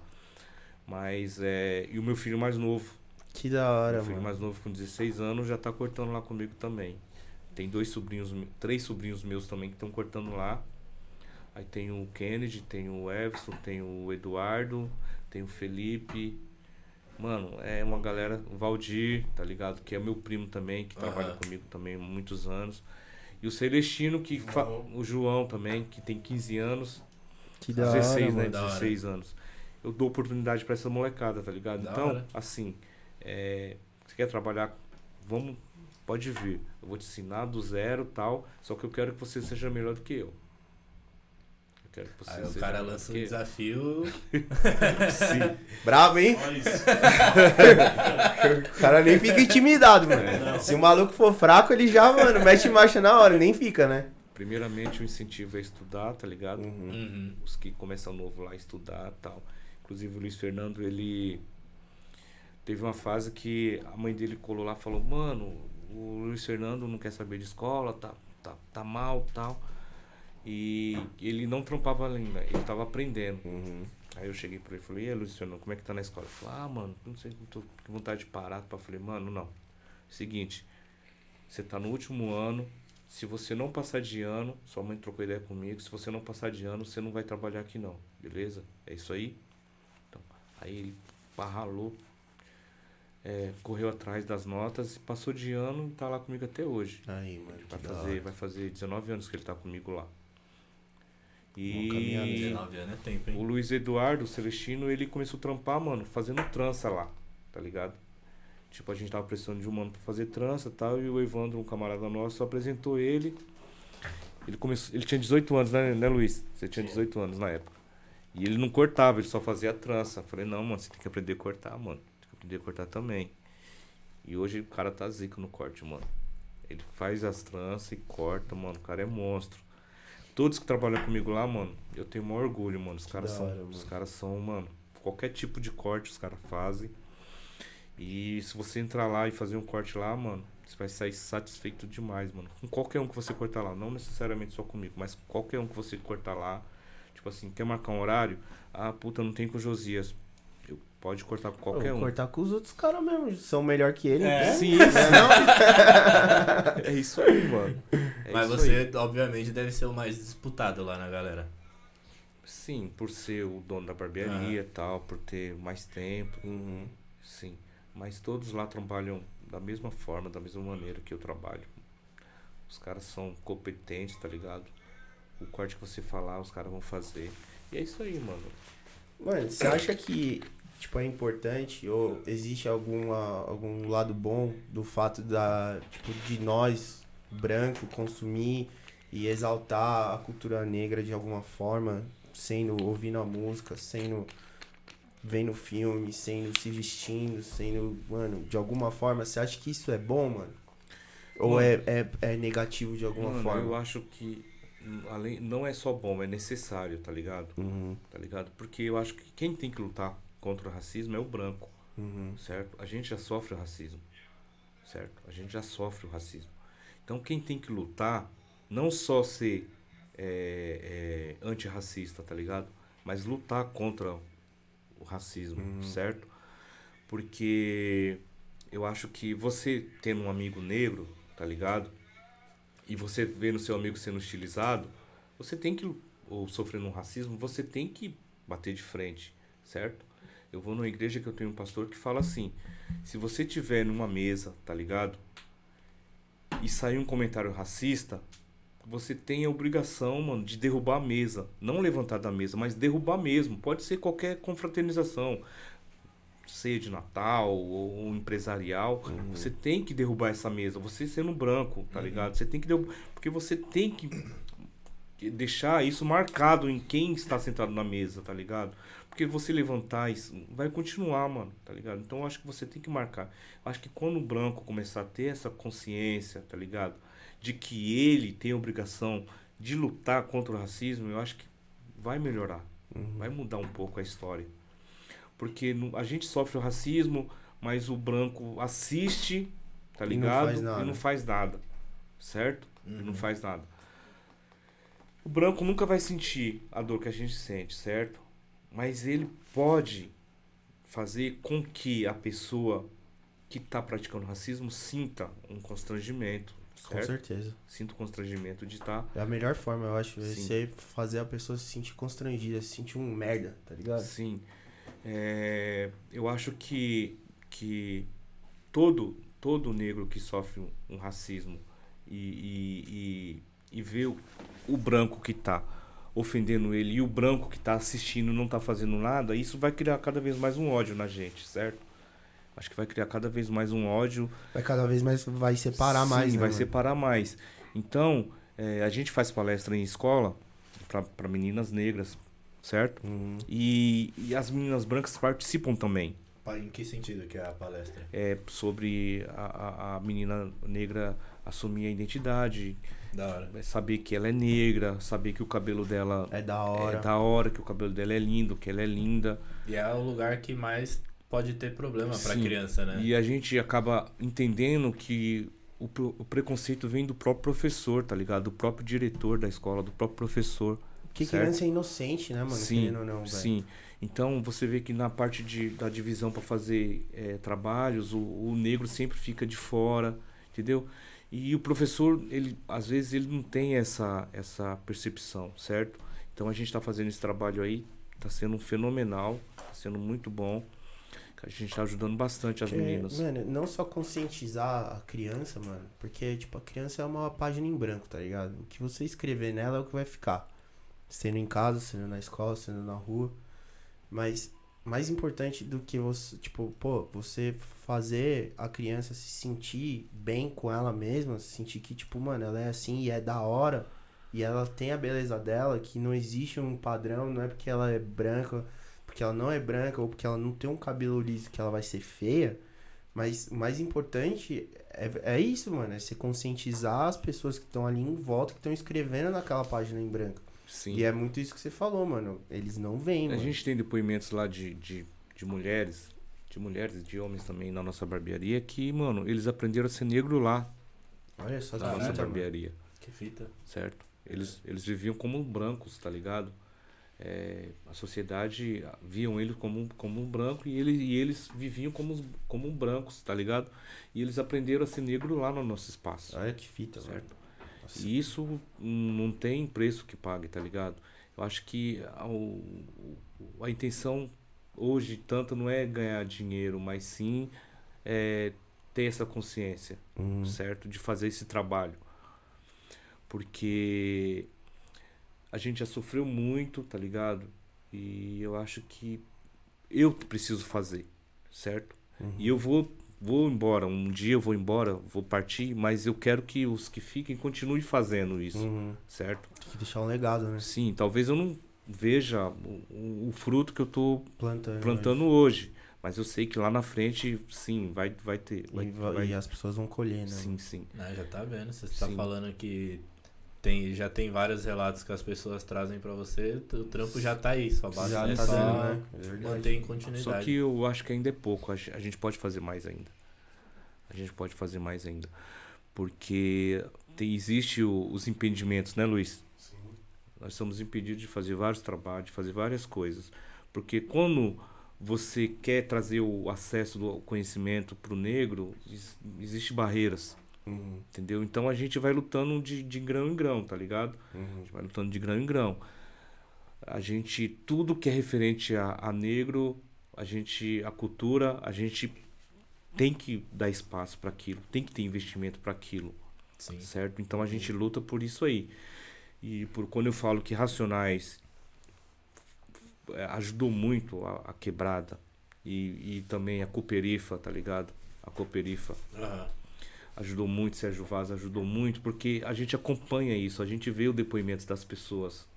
[0.87, 1.87] Mas é.
[1.91, 2.93] E o meu filho mais novo,
[3.33, 4.27] Que da hora, meu filho mano.
[4.29, 6.95] mais novo com 16 anos já tá cortando lá comigo também.
[7.53, 10.61] Tem dois sobrinhos, três sobrinhos meus também que estão cortando lá.
[11.53, 14.89] Aí tem o Kennedy, tem o Everson, tem o Eduardo,
[15.29, 16.39] tem o Felipe.
[17.17, 19.81] Mano, é uma galera, o Valdir, tá ligado?
[19.81, 21.37] Que é meu primo também, que trabalha Aham.
[21.37, 22.83] comigo também há muitos anos.
[23.41, 27.01] E o Celestino, que fa- o João também, que tem 15 anos.
[27.59, 28.41] Que da hora, 16, né?
[28.43, 28.51] mano.
[28.51, 28.69] Da hora.
[28.69, 29.35] 16 anos.
[29.87, 31.83] Eu dou oportunidade pra essa molecada, tá ligado?
[31.83, 32.27] Da então, hora.
[32.33, 32.75] assim,
[33.21, 34.77] é, você quer trabalhar,
[35.25, 35.55] vamos,
[36.05, 36.59] pode vir.
[36.81, 39.93] Eu vou te ensinar do zero tal, só que eu quero que você seja melhor
[39.93, 40.33] do que eu.
[41.85, 44.03] Eu quero que você Aí o seja cara melhor lança um que desafio.
[45.09, 45.57] Sim.
[45.85, 46.37] Brabo, hein?
[46.43, 46.83] Olha isso.
[48.77, 50.21] O cara nem fica intimidado, mano.
[50.45, 50.59] Não.
[50.59, 54.07] Se o maluco for fraco, ele já, mano, mete marcha na hora, nem fica, né?
[54.33, 56.61] Primeiramente, o incentivo é estudar, tá ligado?
[56.61, 56.89] Uhum.
[56.89, 57.35] Uhum.
[57.43, 59.41] Os que começam novo lá a estudar tal.
[59.87, 61.39] Inclusive o Luiz Fernando, ele
[62.65, 65.57] teve uma fase que a mãe dele colou lá e falou, mano,
[65.89, 68.13] o Luiz Fernando não quer saber de escola, tá,
[68.43, 69.61] tá, tá mal tal.
[70.45, 73.39] E ele não trampava ainda, ele tava aprendendo.
[73.45, 73.83] Uhum.
[74.17, 75.93] Aí eu cheguei pra ele e falei, e aí, Luiz Fernando, como é que tá
[75.93, 76.25] na escola?
[76.25, 78.65] Ele falou, ah, mano, não sei, tô com vontade de parar.
[78.69, 79.47] Eu falei, mano, não.
[80.09, 80.65] Seguinte,
[81.47, 82.67] você tá no último ano,
[83.07, 86.51] se você não passar de ano, sua mãe trocou ideia comigo, se você não passar
[86.51, 88.65] de ano, você não vai trabalhar aqui não, beleza?
[88.85, 89.37] É isso aí?
[90.61, 90.95] Aí ele
[91.37, 91.93] ralou,
[93.23, 97.01] é, correu atrás das notas, passou de ano e tá lá comigo até hoje.
[97.07, 98.21] Aí, mano, Vai fazer, hora.
[98.21, 100.07] vai fazer 19 anos que ele tá comigo lá.
[101.55, 103.45] E 19 anos é tempo, o hein?
[103.45, 107.09] Luiz Eduardo, o Celestino, ele começou a trampar, mano, fazendo trança lá,
[107.51, 107.93] tá ligado?
[108.69, 111.19] Tipo, a gente tava precisando de um mano pra fazer trança e tal, e o
[111.19, 113.35] Evandro, um camarada nosso, apresentou ele.
[114.47, 116.45] Ele começou, ele tinha 18 anos, né, né Luiz?
[116.53, 117.76] Você tinha 18 anos na época.
[118.33, 120.19] E ele não cortava, ele só fazia trança.
[120.19, 121.99] Eu falei, não, mano, você tem que aprender a cortar, mano.
[122.21, 123.31] Tem que aprender a cortar também.
[124.25, 126.03] E hoje o cara tá zica no corte, mano.
[126.69, 128.75] Ele faz as tranças e corta, mano.
[128.77, 129.59] O cara é monstro.
[130.35, 132.97] Todos que trabalham comigo lá, mano, eu tenho maior orgulho, mano.
[132.97, 133.47] Os caras são.
[133.47, 134.67] hora, Os caras são, mano.
[135.01, 136.91] Qualquer tipo de corte os caras fazem.
[137.97, 141.87] E se você entrar lá e fazer um corte lá, mano, você vai sair satisfeito
[141.87, 142.49] demais, mano.
[142.61, 143.73] Com qualquer um que você cortar lá.
[143.73, 146.61] Não necessariamente só comigo, mas qualquer um que você cortar lá.
[147.17, 148.37] Tipo assim, quer marcar um horário?
[148.71, 150.13] Ah, puta, não tem com o Josias.
[150.69, 151.99] Eu, pode cortar com qualquer um.
[151.99, 154.23] cortar com os outros caras mesmo, são melhor que ele.
[154.23, 154.43] É.
[154.43, 154.55] então.
[154.55, 154.77] Sim,
[156.85, 157.81] é isso aí, mano.
[158.23, 158.95] É Mas isso você, aí.
[158.95, 161.49] obviamente, deve ser o mais disputado lá na galera.
[162.45, 166.37] Sim, por ser o dono da barbearia e tal, por ter mais tempo.
[166.43, 166.87] Uhum.
[167.23, 167.57] Sim.
[167.95, 171.63] Mas todos lá trabalham da mesma forma, da mesma maneira que eu trabalho.
[172.69, 174.65] Os caras são competentes, tá ligado?
[175.41, 177.31] O corte que você falar, os caras vão fazer.
[177.71, 178.43] E é isso aí, mano.
[179.19, 180.41] Mano, você acha que
[180.79, 183.17] tipo, é importante ou existe alguma,
[183.47, 188.69] algum lado bom do fato da, tipo, de nós, branco, consumir
[189.11, 194.25] e exaltar a cultura negra de alguma forma, sendo ouvindo a música, sendo
[195.23, 199.97] vendo filme, sendo se vestindo, sendo, mano, de alguma forma, você acha que isso é
[199.97, 200.53] bom, mano?
[201.39, 201.61] Ou Mano.
[201.61, 203.61] é, é, é negativo de alguma Mano, forma?
[203.61, 204.43] eu acho que
[205.09, 207.53] além, não é só bom, é necessário, tá ligado?
[207.57, 208.51] Uhum, Tá ligado?
[208.57, 211.69] Porque eu acho que quem tem que lutar contra o racismo é o branco.
[211.97, 212.77] uhum, certo?
[212.81, 213.99] A gente já sofre o racismo,
[214.85, 215.21] certo?
[215.27, 216.49] A gente já sofre o racismo.
[217.03, 218.29] Então quem tem que lutar,
[218.69, 219.69] não só ser
[220.17, 222.67] é, é, antirracista, tá ligado?
[223.03, 224.13] Mas lutar contra
[224.99, 225.81] o racismo, Uhum.
[225.83, 226.27] certo?
[227.07, 228.17] Porque
[228.71, 231.89] eu acho que você tendo um amigo negro, tá ligado?
[232.87, 234.87] E você vendo seu amigo sendo estilizado,
[235.37, 235.91] você tem que,
[236.27, 238.15] ou sofrendo um racismo, você tem que
[238.47, 239.33] bater de frente,
[239.63, 240.05] certo?
[240.51, 242.51] Eu vou numa igreja que eu tenho um pastor que fala assim:
[243.03, 245.17] se você tiver numa mesa, tá ligado?
[246.61, 248.21] E sair um comentário racista,
[248.85, 251.49] você tem a obrigação, mano, de derrubar a mesa.
[251.59, 253.57] Não levantar da mesa, mas derrubar mesmo.
[253.57, 255.41] Pode ser qualquer confraternização,
[256.47, 259.03] seja de Natal ou empresarial.
[259.31, 260.79] Você tem que derrubar essa mesa.
[260.79, 262.35] Você sendo branco, tá ligado?
[262.35, 262.95] Você tem que derrubar.
[263.13, 264.09] Porque você tem que
[265.29, 268.75] deixar isso marcado em quem está sentado na mesa, tá ligado?
[269.09, 272.01] Porque você levantar isso vai continuar, mano, tá ligado?
[272.01, 273.33] Então eu acho que você tem que marcar.
[273.65, 276.95] Acho que quando o branco começar a ter essa consciência, tá ligado?
[277.41, 279.25] De que ele tem a obrigação
[279.59, 281.45] de lutar contra o racismo, eu acho que
[281.97, 282.63] vai melhorar.
[283.17, 284.45] Vai mudar um pouco a história.
[285.37, 287.29] Porque a gente sofre o racismo,
[287.61, 289.51] mas o branco assiste,
[289.97, 290.45] tá E não ligado?
[290.47, 290.81] faz nada.
[290.81, 291.61] E não faz nada.
[292.19, 292.67] Certo?
[292.85, 293.03] Uhum.
[293.05, 293.63] não faz nada.
[295.23, 298.19] O branco nunca vai sentir a dor que a gente sente, certo?
[298.71, 300.09] Mas ele pode
[300.85, 302.89] fazer com que a pessoa
[303.49, 307.07] que está praticando racismo sinta um constrangimento, Com certo?
[307.07, 307.53] certeza.
[307.67, 310.19] Sinta o constrangimento de tá estar É a melhor forma, eu acho.
[310.19, 310.41] é Sim.
[310.41, 314.01] Você fazer a pessoa se sentir constrangida, se sentir um merda, tá ligado?
[314.01, 314.41] Sim.
[315.09, 317.17] É, eu acho que,
[317.49, 318.05] que
[318.73, 321.57] todo, todo negro que sofre um, um racismo
[322.05, 323.41] e, e,
[323.71, 324.17] e, e vê o,
[324.67, 325.63] o branco que tá
[326.13, 329.97] ofendendo ele e o branco que tá assistindo não tá fazendo nada, isso vai criar
[329.99, 331.79] cada vez mais um ódio na gente, certo?
[332.57, 336.03] Acho que vai criar cada vez mais um ódio Vai cada vez mais, vai separar
[336.03, 336.57] Sim, mais, né, vai mano?
[336.57, 337.37] separar mais.
[337.73, 338.27] Então,
[338.57, 340.35] é, a gente faz palestra em escola
[341.15, 342.17] para meninas negras,
[342.67, 343.01] certo?
[343.05, 343.37] Uhum.
[343.47, 346.15] E, e as meninas brancas participam também.
[346.57, 348.01] Em que sentido que é a palestra?
[348.13, 352.75] É sobre a, a, a menina negra assumir a identidade,
[353.13, 353.49] Da hora.
[353.53, 356.97] é saber que ela é negra, saber que o cabelo dela É da hora.
[356.97, 359.37] é da hora, que o cabelo dela é lindo, que ela é linda.
[359.67, 362.43] E é o lugar que mais pode ter problema pra Sim.
[362.43, 363.01] criança, né?
[363.01, 365.85] E a gente acaba entendendo que o,
[366.17, 368.43] o preconceito vem do próprio professor, tá ligado?
[368.45, 370.79] Do próprio diretor da escola, do próprio professor.
[371.17, 371.41] Porque certo?
[371.41, 372.55] criança é inocente, né, mano?
[372.55, 373.63] sim, não, sim.
[373.99, 378.55] Então você vê que na parte de, da divisão para fazer é, trabalhos, o, o
[378.55, 380.17] negro sempre fica de fora,
[380.53, 380.87] entendeu?
[381.31, 385.99] E o professor, ele às vezes ele não tem essa, essa percepção, certo?
[386.33, 387.83] Então a gente está fazendo esse trabalho aí,
[388.15, 390.63] está sendo fenomenal, está sendo muito bom.
[391.41, 393.19] A gente está ajudando bastante as Porque, meninas.
[393.19, 397.75] Mano, não só conscientizar a criança, mano, porque, tipo, a criança é uma página em
[397.75, 398.59] branco, tá ligado?
[398.59, 400.49] O que você escrever nela é o que vai ficar.
[401.09, 403.31] Sendo em casa, sendo na escola, sendo na rua.
[404.09, 404.53] Mas
[404.87, 407.55] mais importante do que você, tipo, pô, você
[407.85, 412.59] fazer a criança se sentir bem com ela mesma, se sentir que, tipo, mano, ela
[412.59, 413.85] é assim e é da hora.
[414.33, 417.89] E ela tem a beleza dela, que não existe um padrão, não é porque ela
[417.91, 418.65] é branca,
[419.05, 421.71] porque ela não é branca ou porque ela não tem um cabelo liso que ela
[421.71, 422.59] vai ser feia.
[423.13, 425.93] Mas o mais importante é, é isso, mano.
[425.93, 429.99] É você conscientizar as pessoas que estão ali em volta, que estão escrevendo naquela página
[429.99, 430.41] em branco.
[430.67, 430.95] Sim.
[430.95, 432.41] E é muito isso que você falou, mano.
[432.49, 433.41] Eles não veem, A mano.
[433.41, 435.05] gente tem depoimentos lá de, de,
[435.35, 436.09] de mulheres,
[436.49, 440.05] de mulheres e de homens também na nossa barbearia que, mano, eles aprenderam a ser
[440.05, 440.69] negro lá
[441.37, 442.33] Olha só que na nossa fita, mano.
[442.33, 443.49] barbearia, Que fita.
[443.65, 444.05] certo?
[444.25, 446.51] Eles, eles viviam como brancos, tá ligado?
[447.19, 452.23] É, a sociedade viam eles como, como um branco e, ele, e eles viviam como,
[452.47, 453.69] como brancos, tá ligado?
[454.13, 457.23] E eles aprenderam a ser negro lá no nosso espaço, Olha que fita, mano.
[457.87, 458.07] Nossa.
[458.07, 460.95] E isso não tem preço que pague, tá ligado?
[461.37, 462.25] Eu acho que a,
[463.65, 464.29] a intenção
[464.75, 467.49] hoje tanto não é ganhar dinheiro, mas sim
[468.05, 468.51] é,
[468.93, 470.45] ter essa consciência, Uhum.
[470.45, 470.87] certo?
[470.87, 471.93] De fazer esse trabalho.
[473.29, 474.45] Porque
[475.51, 477.47] a gente já sofreu muito, tá ligado?
[477.91, 479.19] E eu acho que
[479.89, 481.05] eu preciso fazer,
[481.51, 481.95] certo?
[482.19, 482.33] Uhum.
[482.37, 486.41] E eu vou vou embora, um dia eu vou embora, vou partir, mas eu quero
[486.41, 488.93] que os que fiquem continuem fazendo isso, Uhum.
[489.07, 489.49] certo?
[489.59, 490.59] Tem que deixar um legado, né?
[490.59, 491.57] Sim, talvez eu não
[491.87, 494.81] veja o, o- fruto que eu tô Plantando.
[494.81, 495.71] plantando hoje,
[496.03, 499.27] mas eu sei que lá na frente, sim, vai vai ter, vai, E, va- vai-
[499.27, 500.27] e as pessoas vão colher, né?
[500.27, 500.85] sim, sim.
[500.99, 501.71] Ah, já tá vendo.
[501.73, 502.15] Você tá Sim.
[502.15, 502.99] falando que
[503.67, 506.61] tem, já tem vários relatos que as pessoas trazem pra você.
[506.73, 507.69] O trampo já tá aí.
[507.69, 509.03] Só basta Já é tá só dando, né?
[509.23, 510.23] É manter em continuidade.
[510.23, 512.85] Só que eu acho que ainda é pouco, a ge- a gente pode fazer mais
[512.87, 513.11] ainda.
[514.09, 515.27] A gente pode fazer mais ainda.
[515.93, 516.83] Porque
[517.15, 519.43] tem, existe o- os impedimentos, né, Luiz?
[520.39, 523.31] Nós somos impedidos de fazer vários trabalhos, de fazer várias coisas.
[523.73, 524.55] Porque quando
[524.99, 530.37] você quer trazer o acesso do conhecimento para o negro, ex- existe barreiras,
[530.67, 530.99] Uhum.
[531.09, 531.43] entendeu?
[531.43, 534.17] Então a gente vai lutando de, de grão em grão, tá ligado?
[534.33, 534.57] A Uhum.
[534.59, 535.77] gente vai lutando de grão em grão.
[536.85, 539.77] A gente, tudo que é referente a, a negro,
[540.15, 542.11] a gente, a cultura, a gente
[542.95, 546.13] tem que dar espaço para aquilo, tem que ter investimento para aquilo,
[546.57, 546.79] Sim.
[546.79, 547.21] certo?
[547.21, 548.69] Então a gente luta por isso aí.
[549.43, 551.39] E por quando eu falo que Racionais
[553.29, 555.19] ajudou muito a, a quebrada
[555.65, 557.93] e, e também a Cooperifa, tá ligado?
[558.23, 559.49] A Cooperifa Aham.
[560.17, 564.13] Ajudou muito, Sérgio Vaz ajudou muito, porque a gente acompanha isso, a gente vê o
[564.13, 565.47] depoimento das pessoas.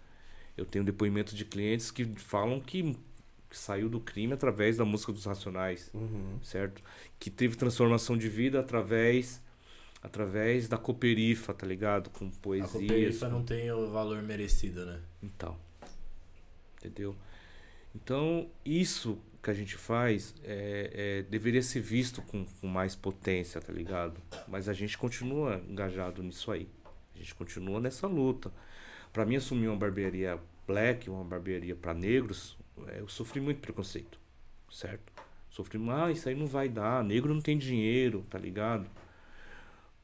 [0.56, 2.96] Eu tenho depoimentos de clientes que falam que,
[3.48, 6.38] que saiu do crime através da música dos Racionais, Uhum.
[6.42, 6.82] certo?
[7.18, 9.42] Que teve transformação de vida através
[10.02, 12.08] através da Cooperifa, tá ligado?
[12.08, 12.70] Com A poesias.
[12.72, 14.98] cooperifa com- não tem o valor merecido, né?
[15.22, 15.56] Então.
[16.78, 17.14] Entendeu?
[17.94, 23.60] Então, isso que a gente faz é, é, deveria ser visto com, com mais potência,
[23.60, 24.20] tá ligado?
[24.46, 26.68] Mas a gente continua engajado nisso aí.
[27.14, 28.52] A gente continua nessa luta.
[29.12, 32.56] Para mim, assumir uma barbearia black, uma barbearia para negros,
[32.88, 34.18] é, eu sofri muito preconceito,
[34.70, 35.12] certo?
[35.48, 38.88] Sofri, ah, isso aí não vai dar, negro não tem dinheiro, tá ligado?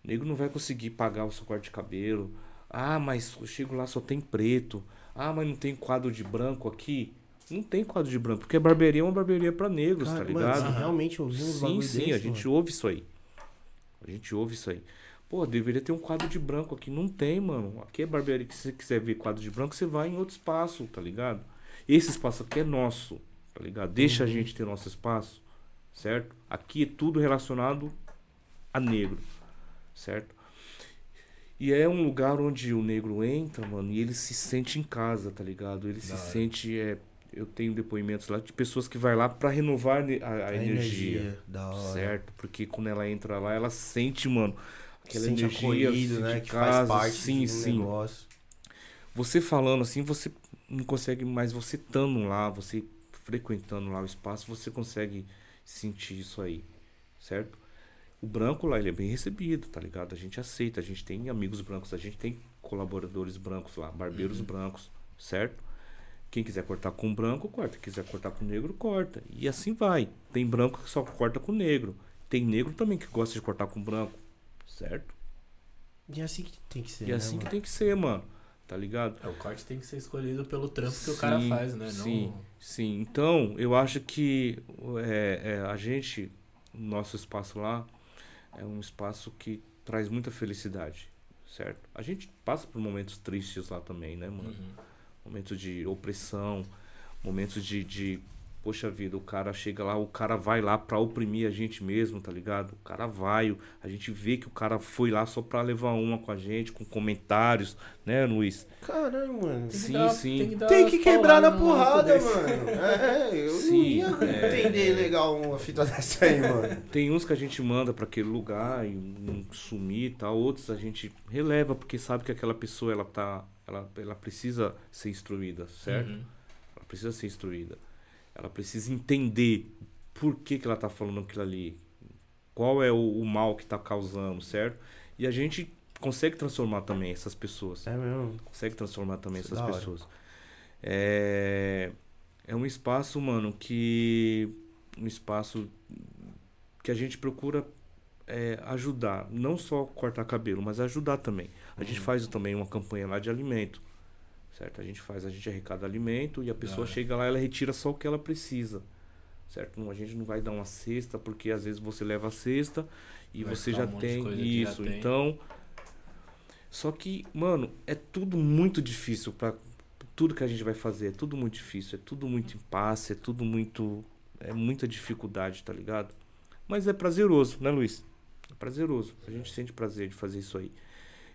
[0.03, 2.37] Negro não vai conseguir pagar o seu corte de cabelo.
[2.69, 4.83] Ah, mas eu chego lá só tem preto.
[5.15, 7.15] Ah, mas não tem quadro de branco aqui.
[7.51, 10.33] Não tem quadro de branco, porque a barbearia é uma barbearia para negros, Cara, tá
[10.33, 10.73] mano, ligado?
[10.73, 12.57] você realmente ouviu uns Sim, sim, desse, a gente mano?
[12.57, 13.05] ouve isso aí.
[14.07, 14.83] A gente ouve isso aí.
[15.29, 16.91] Pô, deveria ter um quadro de branco aqui.
[16.91, 17.81] Não tem, mano.
[17.83, 20.33] Aqui é barbearia que se você quiser ver quadro de branco, você vai em outro
[20.33, 21.41] espaço, tá ligado?
[21.89, 23.21] Esse espaço aqui é nosso,
[23.55, 23.93] tá ligado?
[23.93, 24.31] Deixa Uhum.
[24.31, 25.41] a gente ter nosso espaço,
[25.93, 26.35] certo?
[26.51, 27.93] Aqui é tudo relacionado
[28.73, 29.19] a negro,
[29.95, 30.35] certo?
[31.59, 35.31] E é um lugar onde o negro entra, mano, e ele se sente em casa,
[35.31, 35.89] tá ligado?
[35.89, 36.25] Ele se Da hora.
[36.25, 36.79] sente.
[36.79, 36.99] É,
[37.37, 41.39] eu tenho depoimentos lá de pessoas que vai lá pra renovar a, a A energia.
[41.47, 41.93] da hora.
[41.93, 42.33] Certo?
[42.37, 44.57] Porque quando ela entra lá, ela sente, mano,
[45.05, 46.35] aquela Sente energia acolhido, assim, né?
[46.37, 46.87] de Que casa.
[46.87, 47.79] faz parte sim, sim.
[47.79, 48.27] negócio.
[49.15, 50.31] Você falando assim, você
[50.69, 52.85] não consegue mais, você estando lá, você
[53.25, 55.27] frequentando lá o espaço, você consegue
[55.65, 56.65] sentir isso aí,
[57.19, 57.59] certo?
[58.21, 60.15] O branco lá, ele é bem recebido, tá ligado?
[60.15, 64.41] A gente aceita, a gente tem amigos brancos, a gente tem colaboradores brancos lá, barbeiros
[64.41, 65.65] brancos, certo?
[66.37, 67.79] Quem quiser cortar com branco, corta.
[67.79, 69.23] Quem quiser cortar com negro, corta.
[69.31, 70.11] E assim vai.
[70.35, 71.97] Tem branco que só corta com negro.
[72.29, 74.13] Tem negro também que gosta de cortar com branco,
[74.67, 75.15] certo?
[76.07, 77.51] E é assim que tem que ser, E né, é assim que mano?
[77.53, 78.23] tem que ser, mano.
[78.67, 79.17] Tá ligado?
[79.27, 81.91] É, o corte tem que ser escolhido pelo trampo que o cara Sim, faz, né?
[81.91, 82.45] Sim, Não...
[82.61, 83.01] sim.
[83.01, 84.59] Então, eu acho que
[85.07, 86.31] é, é, a gente,
[86.75, 87.87] o nosso espaço lá,
[88.59, 91.09] é um espaço que traz muita felicidade,
[91.47, 91.89] certo?
[91.95, 94.51] A gente passa por momentos tristes lá também, né, mano?
[94.51, 94.87] Uhum.
[95.27, 96.65] Momentos de opressão,
[97.23, 98.21] momentos de, de.
[98.67, 102.21] Poxa vida, o cara chega lá, o cara vai lá pra oprimir a gente mesmo,
[102.21, 102.73] tá ligado?
[102.73, 106.19] O cara vai, a gente vê que o cara foi lá só pra levar uma
[106.19, 108.67] com a gente, com comentários, né, Luiz?
[108.85, 109.71] Caralho, mano.
[109.71, 110.39] Sim, dar- sim.
[110.39, 112.71] Tem que, Tem que quebrar na porrada, mano.
[112.71, 114.61] É, eu não Sim, ia é.
[114.61, 116.83] entender legal uma fita dessa aí, mano.
[116.91, 120.71] Tem uns que a gente manda pra aquele lugar e não sumir e tal, outros
[120.71, 125.69] a gente releva porque sabe que aquela pessoa ela tá, ela, ela precisa ser instruída,
[125.69, 126.09] certo?
[126.09, 126.23] Uhum.
[126.77, 127.79] Ela precisa ser instruída.
[128.37, 129.67] Ela precisa entender
[130.15, 131.79] por que, que ela tá falando aquilo ali.
[132.55, 134.79] Qual é o, o mal que tá causando, certo?
[135.19, 138.37] E a gente consegue transformar também essas pessoas É mesmo.
[138.45, 140.07] consegue transformar também Isso é essas pessoas.
[140.83, 141.93] É,
[142.47, 144.49] é um espaço, mano, que.
[144.99, 145.69] Um espaço
[146.83, 147.67] que a gente procura
[148.27, 149.29] é, ajudar.
[149.31, 151.51] Não só cortar cabelo, mas ajudar também.
[151.77, 152.05] A gente Uhum.
[152.05, 153.83] faz também uma campanha lá de alimento.
[154.57, 154.81] Certo?
[154.81, 156.91] A gente faz, a gente arrecada alimento e a pessoa hora.
[156.91, 158.83] chega lá ela retira só o que ela precisa.
[159.49, 159.79] Certo?
[159.79, 162.89] Não, a gente não vai dar uma cesta, porque às vezes você leva a cesta
[163.35, 164.83] e Vai você já um tem que já isso.
[164.83, 164.99] tem.
[164.99, 165.39] Então,
[166.71, 169.55] só que, mano, é tudo muito difícil para
[170.17, 173.17] tudo que a gente vai fazer, é tudo muito difícil, é tudo muito impasse, é
[173.17, 174.03] tudo muito
[174.41, 176.15] é muita dificuldade, tá ligado?
[176.67, 178.03] Mas é prazeroso, né, Luiz?
[178.51, 179.15] É prazeroso.
[179.27, 180.73] A gente sente prazer de fazer isso aí.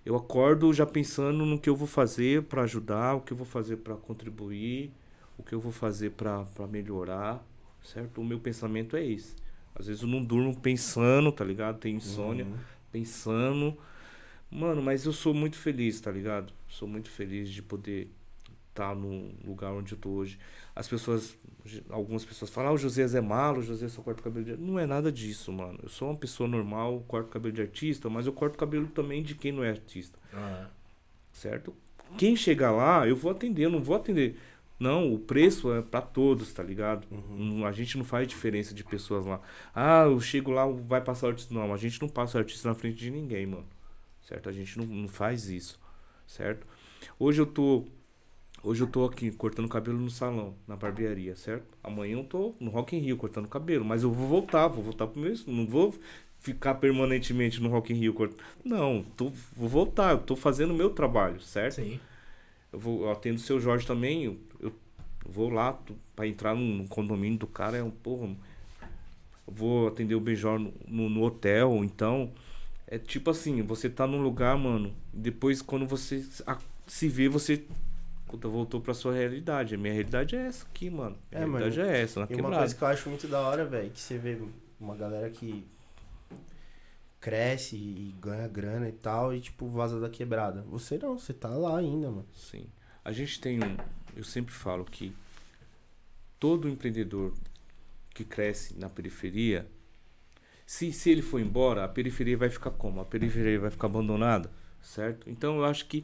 [0.06, 3.46] Eu acordo já pensando no que eu vou fazer para ajudar, o que eu vou
[3.46, 4.92] fazer para contribuir,
[5.38, 7.46] o que eu vou fazer para melhorar,
[7.84, 8.20] certo?
[8.22, 9.36] O meu pensamento é esse.
[9.76, 11.80] Às vezes eu não durmo pensando, tá ligado?
[11.80, 12.58] Tem insônia Uhum.
[12.92, 13.78] pensando.
[14.50, 16.52] Mano, mas eu sou muito feliz, tá ligado?
[16.68, 18.12] Sou muito feliz de poder
[18.72, 20.40] estar no lugar onde eu tô hoje.
[20.76, 21.38] As pessoas,
[21.90, 24.58] algumas pessoas falam, ah, o Josias é malo, o Josias só corta o cabelo de
[24.58, 25.80] Não é nada disso, mano.
[25.84, 28.88] Eu sou uma pessoa normal, corto o cabelo de artista, mas eu corto o cabelo
[28.88, 30.70] também de quem não é artista, Ah,
[31.32, 31.76] certo?
[32.18, 34.38] Quem chegar lá, eu vou atender, eu não vou atender.
[34.80, 37.08] Não, o preço é pra todos, tá ligado?
[37.12, 37.66] Uhum.
[37.66, 39.40] A gente não faz diferença de pessoas lá.
[39.76, 41.54] Ah, eu chego lá, vai passar o artista.
[41.54, 43.68] Não, a gente não passa o artista na frente de ninguém, mano.
[44.24, 44.50] Certo?
[44.50, 45.80] A gente não, não faz isso.
[46.26, 46.68] Certo?
[47.20, 47.86] Hoje eu tô.
[48.64, 51.76] Hoje eu tô aqui cortando cabelo no salão, na barbearia, certo?
[51.84, 55.08] Amanhã eu tô no Rock in Rio cortando cabelo, mas eu vou voltar, vou voltar
[55.08, 55.34] pro meu.
[55.48, 55.96] Não vou
[56.40, 58.40] ficar permanentemente no Rock in Rio cortando.
[58.64, 61.76] Não, tô, vou voltar, eu tô fazendo o meu trabalho, certo?
[61.76, 62.00] sim.
[62.72, 64.26] Eu vou eu atendo o seu Jorge também.
[64.26, 64.74] Eu, eu
[65.26, 65.78] vou lá
[66.16, 67.78] pra entrar num, num condomínio do cara.
[67.78, 68.30] É um porra.
[69.48, 71.84] Vou atender o Benjor no, no, no hotel.
[71.84, 72.32] Então,
[72.88, 74.94] é tipo assim: você tá num lugar, mano.
[75.14, 76.58] Depois, quando você a-
[76.88, 77.64] se vê, você.
[78.32, 79.76] Puta, voltou pra sua realidade.
[79.76, 81.18] A minha realidade é essa aqui, mano.
[81.30, 82.58] Minha É, mano, realidade é essa, na E uma quebrada.
[82.60, 84.42] coisa que eu acho muito da hora, velho, que você vê
[84.80, 85.66] uma galera que
[87.20, 90.62] cresce e ganha grana e tal, e tipo, vaza da quebrada.
[90.70, 92.26] Você não, você tá lá ainda, mano.
[92.34, 92.66] Sim.
[93.04, 93.78] A gente tem um.
[94.16, 95.16] Eu sempre falo que
[96.40, 97.34] todo empreendedor
[98.14, 99.68] que cresce na periferia,
[100.66, 103.00] se, se ele for embora, a periferia vai ficar como?
[103.02, 104.50] A periferia vai ficar abandonada,
[104.82, 105.30] certo?
[105.30, 106.04] Então eu acho que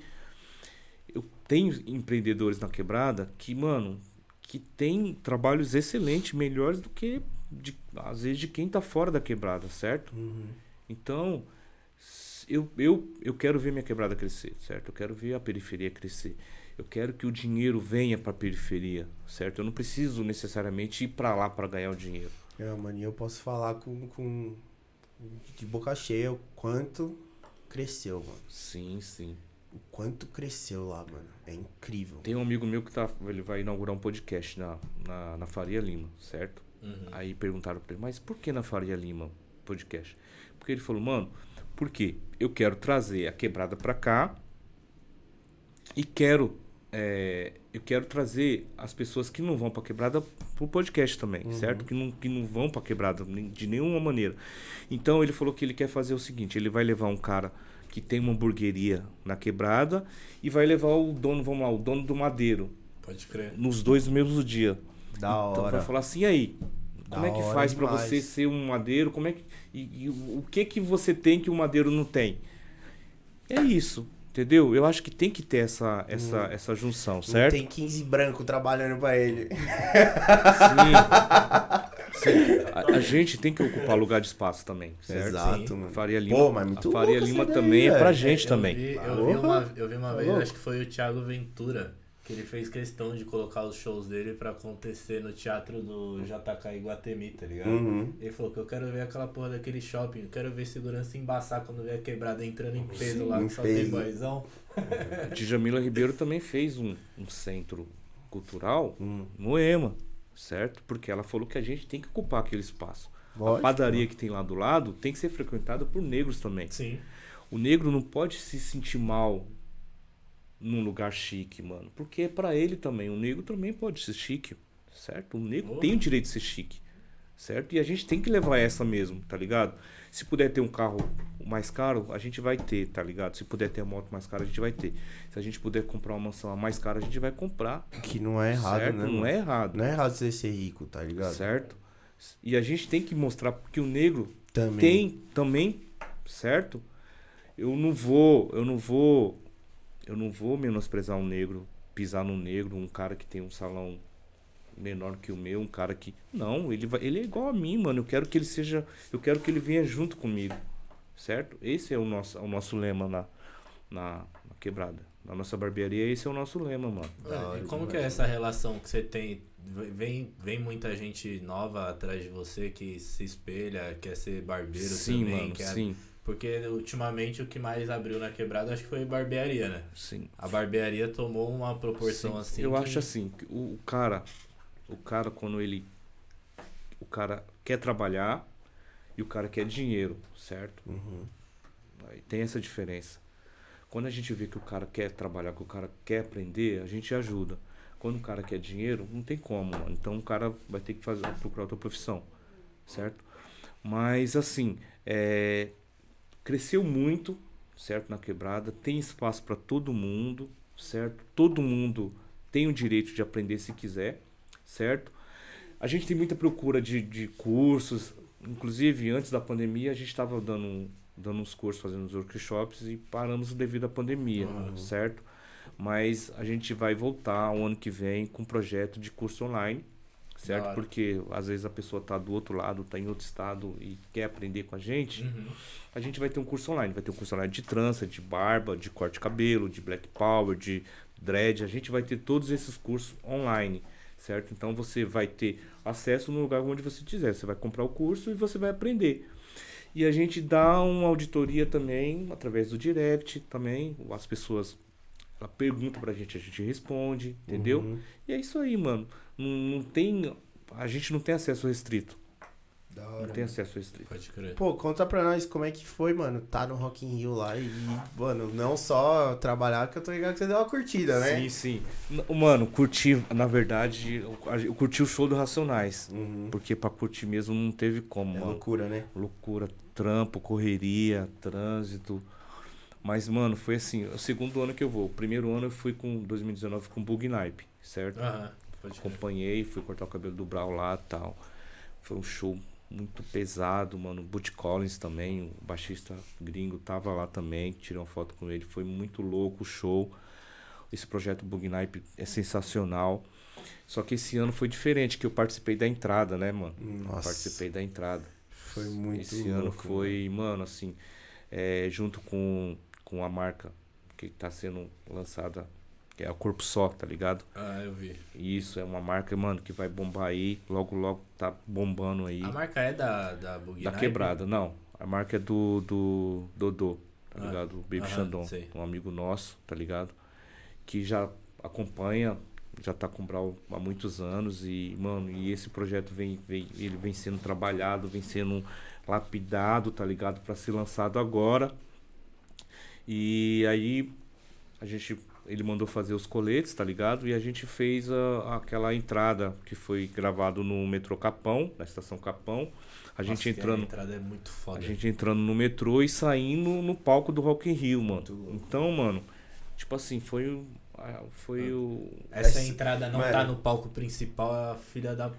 [1.48, 4.00] tenho empreendedores na quebrada que, mano,
[4.42, 7.22] que tem trabalhos excelentes, melhores do que
[7.52, 10.14] de, às vezes de quem tá fora da quebrada, certo?
[10.16, 10.48] Uhum.
[10.90, 11.44] Então,
[12.48, 14.90] eu, eu, eu quero ver minha quebrada crescer, certo?
[14.90, 16.36] Eu quero ver a periferia crescer.
[16.78, 19.60] Eu quero que o dinheiro venha para a periferia, certo?
[19.60, 22.32] Eu não preciso necessariamente ir para lá para ganhar o dinheiro.
[22.60, 24.56] É, mano, e eu posso falar com, com
[25.56, 27.18] de boca cheia o quanto
[27.70, 28.40] cresceu, mano.
[28.48, 29.36] Sim, sim.
[29.78, 31.30] O quanto cresceu lá, mano.
[31.46, 32.18] É incrível.
[32.20, 34.76] Tem um amigo meu que tá, ele vai inaugurar um podcast na,
[35.08, 36.64] na, na Faria Lima, certo?
[36.82, 37.08] Uhum.
[37.12, 39.30] Aí perguntaram pra ele, mas por que na Faria Lima
[39.66, 40.18] podcast?
[40.58, 41.30] Porque ele falou, mano,
[41.76, 42.16] por quê?
[42.40, 44.36] Eu quero trazer a quebrada pra cá
[45.96, 46.58] e quero
[46.92, 50.22] é, eu quero trazer as pessoas que não vão pra quebrada
[50.56, 51.86] pro podcast também, certo?
[51.86, 54.36] Que não, que não vão pra quebrada de nenhuma maneira.
[54.90, 57.52] Então ele falou que ele quer fazer o seguinte: ele vai levar um cara
[57.98, 60.04] que tem uma hamburgueria na quebrada
[60.44, 62.70] e vai levar o dono, vamos lá, o dono do madeiro,
[63.02, 63.54] Pode crer.
[63.58, 64.78] nos dois no mesmo dia.
[65.20, 65.78] Da Então hora.
[65.78, 66.56] vai falar assim, e aí?
[67.10, 68.08] Da Como é que faz pra demais.
[68.08, 69.10] você ser um madeiro?
[69.10, 69.44] Como é que
[69.74, 72.38] e, e o que que você tem que o madeiro não tem?
[73.50, 74.76] É isso, entendeu?
[74.76, 77.54] Eu acho que tem que ter essa essa essa junção, Não certo?
[77.54, 79.50] tem 15 branco trabalhando pra ele.
[79.50, 80.94] Sim.
[82.18, 82.30] Sim.
[82.74, 85.28] A, a gente tem que ocupar lugar de espaço também, certo?
[85.30, 85.92] Exato, mano.
[85.92, 88.50] Faria Lima, Pô, mas muito a Faria Lima essa também ideia, é pra gente eu
[88.50, 88.76] também.
[88.76, 91.94] Vi, eu, vi uma, eu vi uma Tá vez, acho que foi o Thiago Ventura,
[92.24, 96.76] que ele fez questão de colocar os shows dele pra acontecer no teatro do JK
[96.76, 97.70] Iguatemi, tá ligado?
[97.70, 98.12] Uhum.
[98.20, 101.64] Ele falou que eu quero ver aquela porra daquele shopping, eu quero ver segurança embaçar
[101.66, 103.92] quando a quebrada entrando em peso Sim, lá, que só tem peso.
[103.92, 104.44] boizão.
[105.34, 107.88] Djamila Ribeiro também fez um, um centro
[108.30, 109.26] cultural Hum.
[109.38, 109.96] no EMA,
[110.38, 110.84] certo?
[110.84, 113.10] Porque ela falou que a gente tem que ocupar aquele espaço.
[113.36, 113.62] A Lógico.
[113.62, 116.70] padaria que tem lá do lado tem que ser frequentada por negros também.
[116.70, 117.00] Sim.
[117.50, 119.48] O negro não pode se sentir mal
[120.60, 121.92] num lugar chique, mano.
[121.96, 124.56] Porque pra ele também, o negro também pode ser chique,
[124.92, 125.38] certo?
[125.38, 125.82] O negro Porra.
[125.82, 126.82] tem o direito de ser chique,
[127.36, 127.74] certo?
[127.74, 129.78] E a gente tem que levar essa mesmo, tá ligado?
[130.12, 130.98] Se puder ter um carro
[131.46, 133.36] mais caro, a gente vai ter, tá ligado?
[133.36, 134.94] Se puder ter a moto mais cara, a gente vai ter.
[135.32, 137.88] Se a gente puder comprar uma mansão mais cara, a gente vai comprar.
[138.04, 138.96] Que não é errado, certo?
[138.98, 139.06] né?
[139.06, 141.34] Não é errado, Não é errado você ser rico, tá ligado?
[141.34, 141.76] certo?
[142.44, 144.80] E a gente tem que mostrar que o negro Também.
[144.80, 145.82] tem também,
[146.26, 146.82] certo?
[147.58, 149.40] Eu não vou, eu não vou,
[150.06, 154.00] eu não vou menosprezar um negro, pisar no negro, um cara que tem um salão
[154.78, 157.78] menor que o meu, um cara que não, ele vai, ele é igual a mim,
[157.78, 158.00] mano.
[158.00, 160.56] Eu quero que ele seja, eu quero que ele venha junto comigo,
[161.16, 161.58] certo?
[161.62, 163.26] Esse é o nosso, o nosso lema na,
[163.90, 166.06] na, na quebrada, na nossa barbearia.
[166.06, 167.10] Esse é o nosso lema, mano.
[167.62, 169.42] E como que é essa relação que você tem?
[169.70, 175.20] Vem, vem muita gente nova atrás de você que se espelha, quer ser barbeiro sim,
[175.26, 175.94] também, mano, quer sim,
[176.24, 179.84] Porque ultimamente o que mais abriu na quebrada acho que foi barbearia, né?
[179.94, 180.30] sim.
[180.38, 182.62] A barbearia tomou uma proporção Sim, assim.
[182.62, 184.24] Eu que- acho assim, o cara,
[184.88, 185.86] o cara quando ele
[187.00, 188.48] o cara quer trabalhar
[189.18, 190.82] e o cara quer dinheiro, certo?
[190.86, 191.26] Uhum.
[192.10, 193.20] Aí tem essa diferença.
[193.90, 196.86] Quando a gente vê que o cara quer trabalhar, que o cara quer aprender, a
[196.86, 197.58] gente ajuda.
[197.98, 199.72] Quando o cara quer dinheiro, não tem como.
[199.90, 202.24] Então o cara vai ter que fazer, procurar outra profissão,
[202.86, 203.24] certo?
[203.82, 205.72] Mas assim, é,
[206.44, 207.38] cresceu muito,
[207.76, 208.10] certo?
[208.10, 211.24] Na quebrada, tem espaço para todo mundo, certo?
[211.34, 212.14] Todo mundo
[212.52, 214.22] tem o direito de aprender se quiser,
[214.68, 215.12] certo?
[215.80, 218.14] A gente tem muita procura de, de cursos,
[218.46, 222.98] inclusive antes da pandemia a gente estava dando, dando uns cursos, fazendo uns workshops e
[222.98, 224.78] paramos devido à pandemia, Uhum.
[224.78, 225.24] certo?
[225.78, 229.86] Mas a gente vai voltar o ano que vem com um projeto de curso online,
[230.36, 230.66] certo?
[230.66, 230.74] Hora.
[230.76, 234.24] Porque às vezes a pessoa está do outro lado, está em outro estado e quer
[234.24, 235.46] aprender com a gente Uhum.
[235.94, 236.94] a gente vai ter um curso online.
[236.94, 240.08] Vai ter um curso online de trança, de barba, de corte de cabelo, de black
[240.08, 240.84] power, de
[241.22, 241.64] dread.
[241.64, 243.84] A gente vai ter todos esses cursos online,
[244.18, 244.54] certo?
[244.54, 247.34] Então você vai ter acesso no lugar onde você quiser.
[247.34, 249.30] Você vai comprar o curso e você vai aprender.
[249.96, 253.96] E a gente dá uma auditoria também através do direct também.
[254.12, 254.78] As pessoas
[255.40, 257.80] ela pergunta pra gente, a gente responde, entendeu?
[257.80, 258.00] Uhum.
[258.28, 259.08] E é isso aí, mano.
[259.38, 260.36] Não, não tem.
[260.72, 262.18] A gente não tem acesso restrito.
[262.98, 264.10] Da Não tem acesso restrito.
[264.10, 264.56] Pode crer.
[264.56, 267.56] Pô, conta pra nós como é que foi, mano, tá no Rock in Rio lá
[267.56, 267.70] e,
[268.18, 271.36] mano, não só trabalhar, que eu tô ligado que você deu uma curtida, né?
[271.42, 271.82] Sim, sim.
[272.34, 274.16] Mano, curti, na verdade,
[274.66, 276.10] eu, curti o show do Racionais.
[276.12, 276.48] Uhum.
[276.52, 278.52] Porque pra curtir mesmo não teve como, É mano.
[278.54, 279.06] loucura, né?
[279.16, 282.20] Loucura, trampo, correria, trânsito.
[283.04, 285.06] Mas, mano, foi assim, o segundo ano que eu vou.
[285.06, 288.20] O primeiro ano eu fui com 2019 com Bug Nipe, certo?
[288.20, 288.52] Aham,
[288.82, 288.94] crer.
[288.98, 291.38] Acompanhei, fui cortar o cabelo do Brau lá e tal.
[292.02, 292.58] Foi um show
[292.90, 294.24] muito pesado, mano.
[294.24, 297.72] Butch Collins também, o baixista gringo, tava lá também.
[297.72, 298.66] Tirei uma foto com ele.
[298.66, 300.12] Foi muito louco o show.
[300.92, 303.24] Esse projeto Bugnipe é sensacional.
[303.86, 306.76] Só que esse ano foi diferente, que eu participei da entrada, né, mano?
[306.80, 307.24] Nossa.
[307.30, 308.24] Participei da entrada.
[308.50, 310.96] Foi muito Esse louco, ano foi, mano, assim,
[311.52, 313.72] é, junto com, com a marca
[314.16, 315.68] que tá sendo lançada,
[316.18, 317.46] que é a Corpo Só, tá ligado?
[317.56, 318.20] Ah, eu vi.
[318.36, 320.60] Isso, é uma marca, mano, que vai bombar aí.
[320.70, 322.44] Logo, logo tá bombando aí.
[322.44, 324.74] A marca é da, da Bug Da quebrada, não.
[325.00, 326.98] A marca é do, do Dodô,
[327.30, 327.74] tá Ah, ligado?
[327.80, 328.68] O Baby aham, Xandão, sei.
[328.74, 330.10] um amigo nosso, tá ligado?
[330.88, 331.30] Que já
[331.64, 332.36] acompanha,
[332.82, 336.68] já tá com o Brau há muitos anos e, mano, e esse projeto vem, vem
[336.78, 338.66] ele vem sendo trabalhado, vem sendo
[339.08, 340.42] lapidado, tá ligado?
[340.42, 341.72] Pra ser lançado agora.
[343.08, 344.12] E aí
[344.82, 345.18] a gente
[345.48, 347.28] ele mandou fazer os coletes, tá ligado?
[347.28, 352.18] E a gente fez a, aquela entrada que foi gravado no metrô Capão, na estação
[352.18, 352.70] Capão.
[353.18, 354.78] A gente Nossa, entrando A entrada é muito foda.
[354.78, 358.24] a gente entrando no metrô e saindo no palco do Rock in Rio, mano.
[358.54, 359.24] Então, mano,
[359.76, 360.62] tipo assim, foi
[361.32, 362.10] Foi o.
[362.32, 363.32] Essa Essa- entrada não Mano.
[363.32, 365.30] tá no palco principal, é a filha da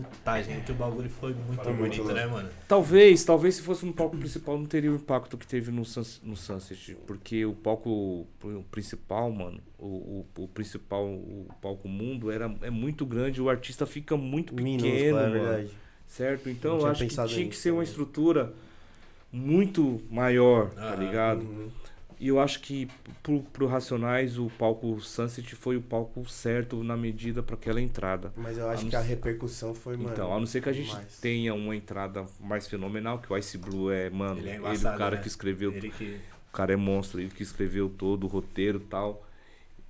[0.00, 2.36] putagem, que o bagulho foi muito Foi muito bonito, né, louco.
[2.36, 2.48] mano?
[2.66, 6.20] Talvez, talvez se fosse no palco principal não teria o impacto que teve no, Suns-
[6.22, 6.94] no Sunset.
[7.06, 12.70] Porque o palco o principal, mano, o, o, o principal, o palco mundo era, é
[12.70, 15.32] muito grande, o artista fica muito pequeno, Minúsculo, é mano.
[15.32, 15.70] verdade.
[16.06, 16.48] Certo?
[16.50, 17.90] Então eu acho que tinha que ser uma também.
[17.90, 18.52] estrutura
[19.32, 20.96] muito maior, tá Aham.
[21.06, 21.40] ligado?
[21.42, 21.70] Uhum.
[22.22, 22.88] E eu acho que
[23.20, 28.32] pro, pro Racionais o palco Sunset foi o palco certo na medida para aquela entrada.
[28.36, 30.10] Mas eu acho A que a repercussão foi, mano.
[30.12, 31.18] então, a não ser que a gente demais.
[31.20, 34.94] tenha uma entrada mais fenomenal, que o Ice Blue é, mano, Ele é ele, embaçado,
[34.94, 35.22] o cara né?
[35.22, 36.20] que escreveu, Ele que.
[36.48, 39.26] o cara é monstro, ele que escreveu todo o roteiro e tal.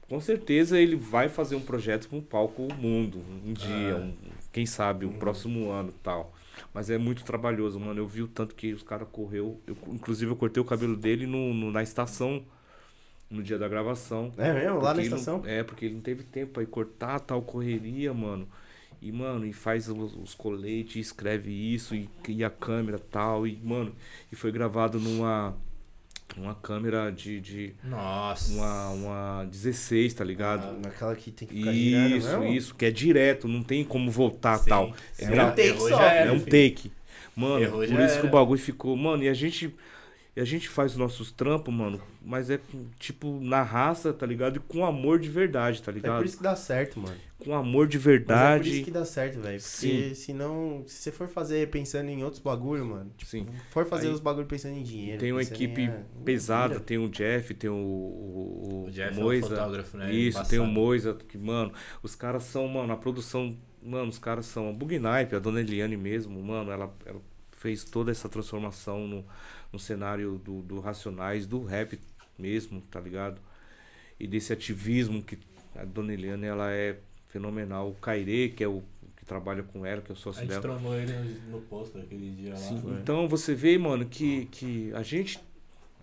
[0.09, 3.97] Com certeza ele vai fazer um projeto com o palco mundo, um dia, Ah.
[3.99, 4.17] um-
[4.51, 5.19] quem sabe, o Uhum.
[5.19, 6.33] próximo ano e tal.
[6.73, 8.01] Mas é muito trabalhoso, mano.
[8.01, 9.61] Eu vi o tanto que os caras correu.
[9.67, 12.45] Eu, inclusive eu cortei o cabelo dele no, no- na estação
[13.31, 14.33] no dia da gravação.
[14.37, 14.81] É mesmo?
[14.81, 15.43] Lá na ele não- estação?
[15.47, 18.47] é, porque ele não teve tempo pra ir cortar tal correria, mano.
[19.01, 23.57] E, mano, e faz os, os coletes, escreve isso, e, e a câmera tal, e,
[23.57, 23.93] mano,
[24.31, 25.57] e foi gravado numa.
[26.37, 27.41] Uma câmera de.
[27.41, 28.53] de Nossa.
[28.55, 30.67] uma, uma 16, tá ligado?
[30.67, 32.45] Ah, naquela que tem que ficar girando isso, mesmo?
[32.55, 34.95] isso, que é direto, não tem como voltar Sim, tal.
[35.13, 35.25] sim.
[35.27, 36.91] É um take só, era, é um take.
[37.37, 38.27] Mano, por isso que era.
[38.27, 38.97] o bagulho ficou.
[38.97, 39.75] Mano, e a gente.
[40.35, 42.59] E a gente faz os nossos trampos, mano, mas é
[42.99, 44.57] tipo na raça, tá ligado?
[44.57, 46.17] E com amor de verdade, tá É ligado?
[46.17, 47.17] por isso que dá certo, mano.
[47.45, 48.71] Com amor de Mas é por verdade.
[48.71, 49.61] isso que dá certo, velho.
[49.61, 49.69] Porque
[50.09, 50.15] Sim.
[50.15, 53.47] senão, se você for fazer pensando em outros bagulho, mano, tipo, Sim.
[53.71, 55.19] for fazer Aí os bagulho pensando em dinheiro.
[55.19, 59.23] Tem uma em, equipe é, pesada, tem o Jeff, tem o, o, O Jeff é
[59.23, 59.47] Moisa.
[59.47, 60.13] um fotógrafo, né?
[60.13, 60.67] Isso, tem o.
[60.67, 65.35] Moisa, que, mano, os caras são, mano, a produção, mano, os caras são a Bugnipe,
[65.35, 67.21] a dona Eliane mesmo, mano, ela, ela
[67.53, 69.25] fez toda essa transformação no,
[69.73, 71.99] no cenário do, do Racionais, do rap
[72.39, 73.41] mesmo, tá ligado?
[74.19, 75.39] E desse ativismo que
[75.75, 76.99] a dona Eliane, ela é
[77.33, 77.89] fenomenal.
[77.91, 78.83] O Cairê, que é o
[79.17, 80.97] que trabalha com ela, que é o A sócio gente dela.
[80.97, 82.81] ele no posto aquele dia Sim, lá.
[82.83, 82.93] foi.
[82.95, 85.41] então você vê, mano, que, que a gente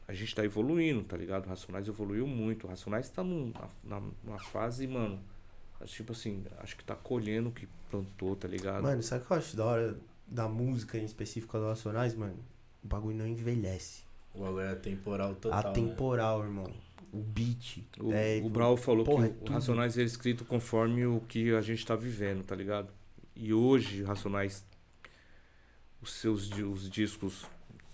[0.07, 1.45] a gente tá evoluindo, tá ligado?
[1.45, 2.65] O Racionais evoluiu muito.
[2.65, 3.53] O Racionais tá num,
[3.83, 5.19] na, numa fase, mano,
[5.85, 8.81] tipo assim, acho que tá colhendo o que plantou, tá ligado?
[8.81, 12.37] Mano, sabe o que eu acho da hora da música em específico dos Nacionais, mano?
[12.83, 14.01] O bagulho não envelhece.
[14.33, 15.61] O bagulho é temporal total.
[15.61, 15.69] né?
[15.69, 16.71] Atemporal, irmão.
[17.11, 17.83] O beat.
[17.99, 19.53] o, é, o Brau falou porra, que o.
[19.53, 22.91] Racionais é escrito conforme o que a gente tá vivendo, tá ligado?
[23.35, 24.65] E hoje, Racionais,
[26.01, 27.45] os seus os discos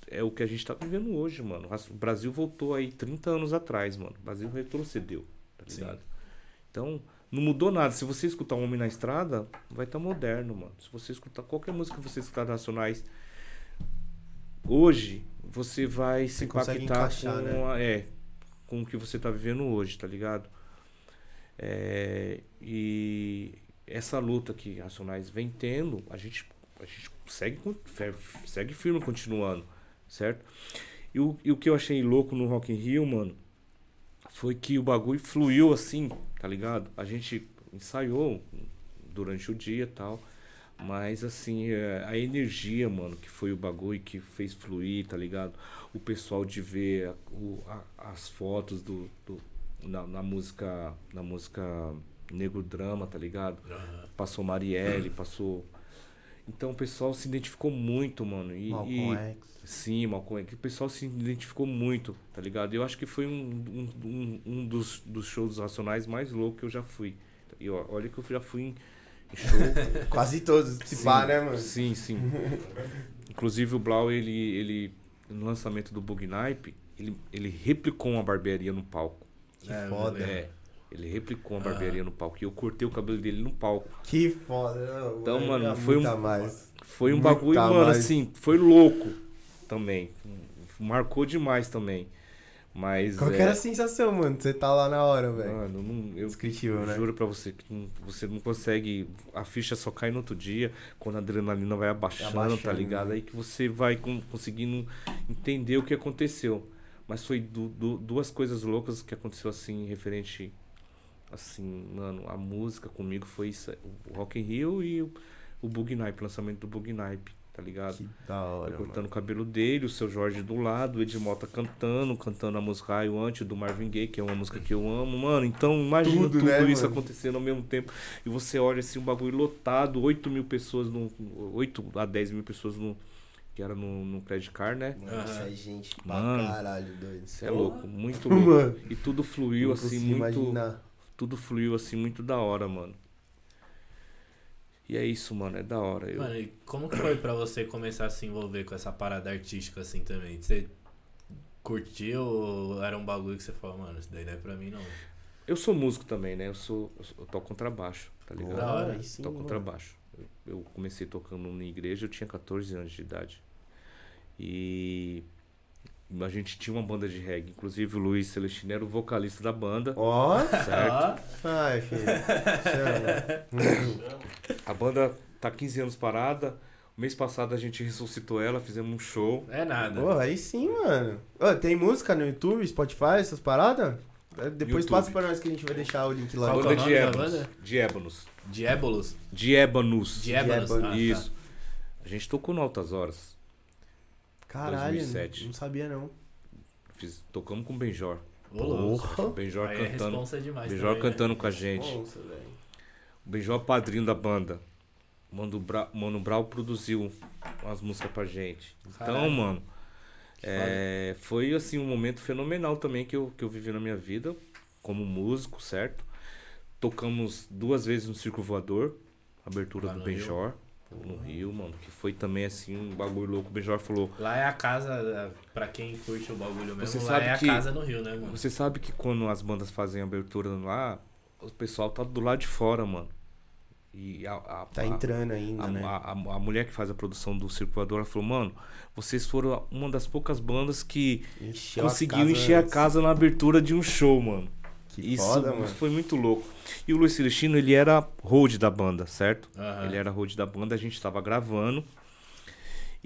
[0.07, 1.69] é o que a gente tá vivendo hoje, mano.
[1.89, 4.15] O Brasil voltou aí 30 anos atrás, mano.
[4.19, 5.25] O Brasil retrocedeu,
[5.57, 5.81] tá Sim.
[5.81, 5.99] ligado?
[6.69, 7.01] Então,
[7.31, 7.91] não mudou nada.
[7.91, 10.73] Se você escutar um Homem na Estrada, vai estar moderno, mano.
[10.79, 13.03] Se você escutar qualquer música que você escutar Racionais,
[14.63, 17.83] hoje, você vai se Você consegue impactar com, né?
[17.83, 18.05] é,
[18.67, 20.49] com o que você tá vivendo hoje, tá ligado?
[21.57, 23.53] É, e
[23.87, 26.45] essa luta que Racionais vem tendo, a gente,
[26.79, 27.59] a gente segue,
[28.45, 29.65] segue firme continuando,
[30.07, 30.45] certo?
[31.13, 33.37] E o, e o que eu achei louco no Rock in Rio, mano,
[34.29, 36.09] foi que o bagulho fluiu assim,
[36.39, 36.91] tá ligado?
[36.97, 38.43] A gente ensaiou
[39.13, 40.21] durante o dia e tal,
[40.79, 45.53] mas assim, é, a energia, mano, que foi o bagulho que fez fluir, tá ligado?
[45.93, 49.41] O pessoal de ver a- o- a- as fotos do, do-
[49.81, 51.61] na, na música na música
[52.31, 53.59] Negro Drama, tá ligado?
[53.71, 54.05] Aham.
[54.17, 55.65] Passou Marielle, passou.
[56.47, 58.55] Então o pessoal se identificou muito, mano.
[58.55, 59.37] E, Malcolm e- X.
[59.63, 60.53] Sim, Malcolm X.
[60.53, 62.73] O pessoal se identificou muito, tá ligado?
[62.73, 66.65] Eu acho que foi um, um, um, um dos, dos shows racionais mais loucos que
[66.65, 67.15] eu já fui.
[67.59, 68.75] E olha que eu já fui em
[69.35, 69.59] show.
[70.09, 71.57] Quase todos, se pá, né, mano?
[71.57, 72.19] Sim, sim.
[73.29, 74.93] Inclusive o Blau, ele, ele
[75.29, 79.25] no lançamento do Bug Nipe, ele, ele replicou uma barbearia no palco.
[79.59, 80.19] Que É, foda.
[80.19, 80.49] eu É,
[80.91, 81.69] ele replicou uma Ah.
[81.71, 82.37] barbearia no palco.
[82.39, 83.89] E eu cortei o cabelo dele no palco.
[84.03, 84.79] Que foda.
[84.85, 86.71] não, Então, vai mano, dar foi um- mais.
[86.83, 87.97] Foi um Muita bagulho, mano, mais.
[87.97, 89.09] assim, foi louco
[89.67, 90.11] também.
[90.79, 92.07] Marcou demais também.
[92.77, 93.17] Mas.
[93.17, 94.35] Qual que é, era a sensação, mano?
[94.37, 95.55] Você tá lá na hora, velho.
[95.55, 96.27] Mano, não, eu
[96.85, 96.95] né?
[96.95, 99.07] juro pra você que não- você não consegue.
[99.33, 103.07] A ficha só cai no outro dia, quando a adrenalina vai abaixando, tá Abaixando, ligado?
[103.07, 103.15] né?
[103.15, 104.85] Aí que você vai com- conseguindo
[105.29, 106.67] entender o que aconteceu.
[107.07, 110.51] Mas foi du- du- duas coisas loucas que aconteceu assim, referente.
[111.31, 113.71] Assim, mano, a música comigo foi isso,
[114.09, 115.11] o Rock in Rio e o,
[115.61, 117.97] o Bug Nipe, o lançamento do Bug Nipe, tá ligado?
[117.97, 119.07] Que da hora, Eu cortando mano.
[119.07, 123.17] o cabelo dele, o seu Jorge do lado, o Edmota cantando, cantando a música Raio
[123.17, 125.45] Antes do Marvin Gaye, que é uma música que eu amo, mano.
[125.45, 126.93] Então imagina Tudo, tudo, né, isso mano?
[126.93, 127.91] acontecendo ao mesmo tempo.
[128.25, 131.09] E você olha assim, um bagulho lotado, 8 mil pessoas, no,
[131.53, 132.97] 8 a 10 mil pessoas no.
[133.55, 134.97] Que era no, no Credit Card, né?
[135.07, 135.47] Aham.
[135.47, 136.43] é gente pra Mano.
[136.45, 137.23] caralho, doido.
[137.25, 138.49] Isso é louco, muito louco.
[138.49, 140.17] Mano, E tudo fluiu não assim, muito.
[140.17, 140.83] imaginar.
[141.15, 142.93] Tudo fluiu assim, muito da hora, mano.
[144.87, 146.11] E é isso, mano, é da hora.
[146.11, 149.31] Eu, Mano, e como que foi pra você começar a se envolver com essa parada
[149.31, 150.39] artística assim também?
[150.41, 150.67] Você
[151.63, 154.69] curtiu ou era um bagulho que você falou, mano, isso daí não é pra mim
[154.69, 154.81] não.
[155.47, 156.47] eu sou músico também, né?
[156.47, 156.91] Eu sou.
[156.97, 158.57] Eu, sou- eu toco contrabaixo, tá ligado?
[158.57, 159.01] Da hora.
[159.03, 159.95] sim, toco contrabaixo.
[160.17, 163.41] Eu, eu comecei tocando na igreja, eu tinha 14 anos de idade.
[164.39, 165.23] E
[166.23, 167.51] a gente tinha uma banda de reggae.
[167.51, 171.21] Inclusive o Luiz Celestino era o vocalista da banda, Ó, certo?
[171.43, 172.01] ai, filho.
[172.63, 173.45] Chama.
[174.65, 176.55] A banda tá 15 anos parada.
[176.97, 179.45] O mês passado a gente ressuscitou ela, fizemos um show.
[179.49, 179.99] É nada.
[179.99, 181.19] Pô, aí sim, mano.
[181.39, 183.95] Ô, tem música no YouTube, Spotify, essas paradas?
[184.37, 184.91] É, Depois YouTube.
[184.91, 186.51] passa pra nós que a gente vai deixar o link lá.
[186.51, 187.31] Qual é banda nome da Diébanos.
[187.33, 187.49] banda?
[187.61, 188.27] Diébanos.
[188.47, 189.15] Diébolos?
[189.31, 190.21] Diébanos.
[190.23, 190.71] Diébanos.
[190.71, 190.95] Ah, tá.
[190.97, 191.33] Isso.
[192.03, 193.34] A gente tocou no Altas Horas.
[194.55, 195.45] Caralho, 2007.
[195.45, 196.09] não sabia não.
[196.95, 198.19] Fiz, tocamos com o Benjor.
[198.51, 199.25] Porra.
[199.25, 200.11] O Benjor Aí é cantando.
[200.11, 201.09] responsa demais Benjor também, né?
[201.09, 201.87] cantando com a gente.
[201.87, 202.55] Velho.
[203.25, 204.59] O Benjó é padrinho da banda.
[205.31, 207.11] Mano, Bra Mano Brau produziu
[207.61, 208.75] umas músicas pra gente.
[208.87, 209.31] Então, Caralho.
[209.31, 209.61] mano,
[210.41, 214.33] é, foi assim um momento fenomenal também que eu, que eu vivi na minha vida,
[214.81, 216.05] como músico, certo?
[216.79, 218.95] Tocamos duas vezes no Circo Voador,
[219.45, 220.53] abertura Lá do Benjor,
[220.91, 223.49] no Rio, mano, que foi também assim um bagulho louco.
[223.49, 227.03] O Benjor falou: Lá é a casa, pra quem curte o bagulho mesmo, Você lá
[227.05, 228.31] sabe é a que- casa no Rio, né, mano?
[228.37, 230.99] Você sabe que quando as bandas fazem abertura lá,
[231.41, 233.09] o pessoal tá do lado de fora, mano.
[233.97, 235.81] E a, a- Tá a- entrando ainda, A, né?
[235.83, 238.53] a, a- a mulher que faz a produção do Circulador ela falou, mano,
[238.93, 243.73] vocês foram uma das poucas bandas que Encheu conseguiu encher a casa na abertura de
[243.73, 244.49] um show, mano.
[244.95, 245.67] Que Isso foda, mano.
[245.67, 246.47] foi muito louco.
[246.87, 249.49] E o Luiz Celestino, ele era hold da banda, certo?
[249.57, 249.85] Aham.
[249.85, 251.83] Ele era hold da banda, a gente tava gravando.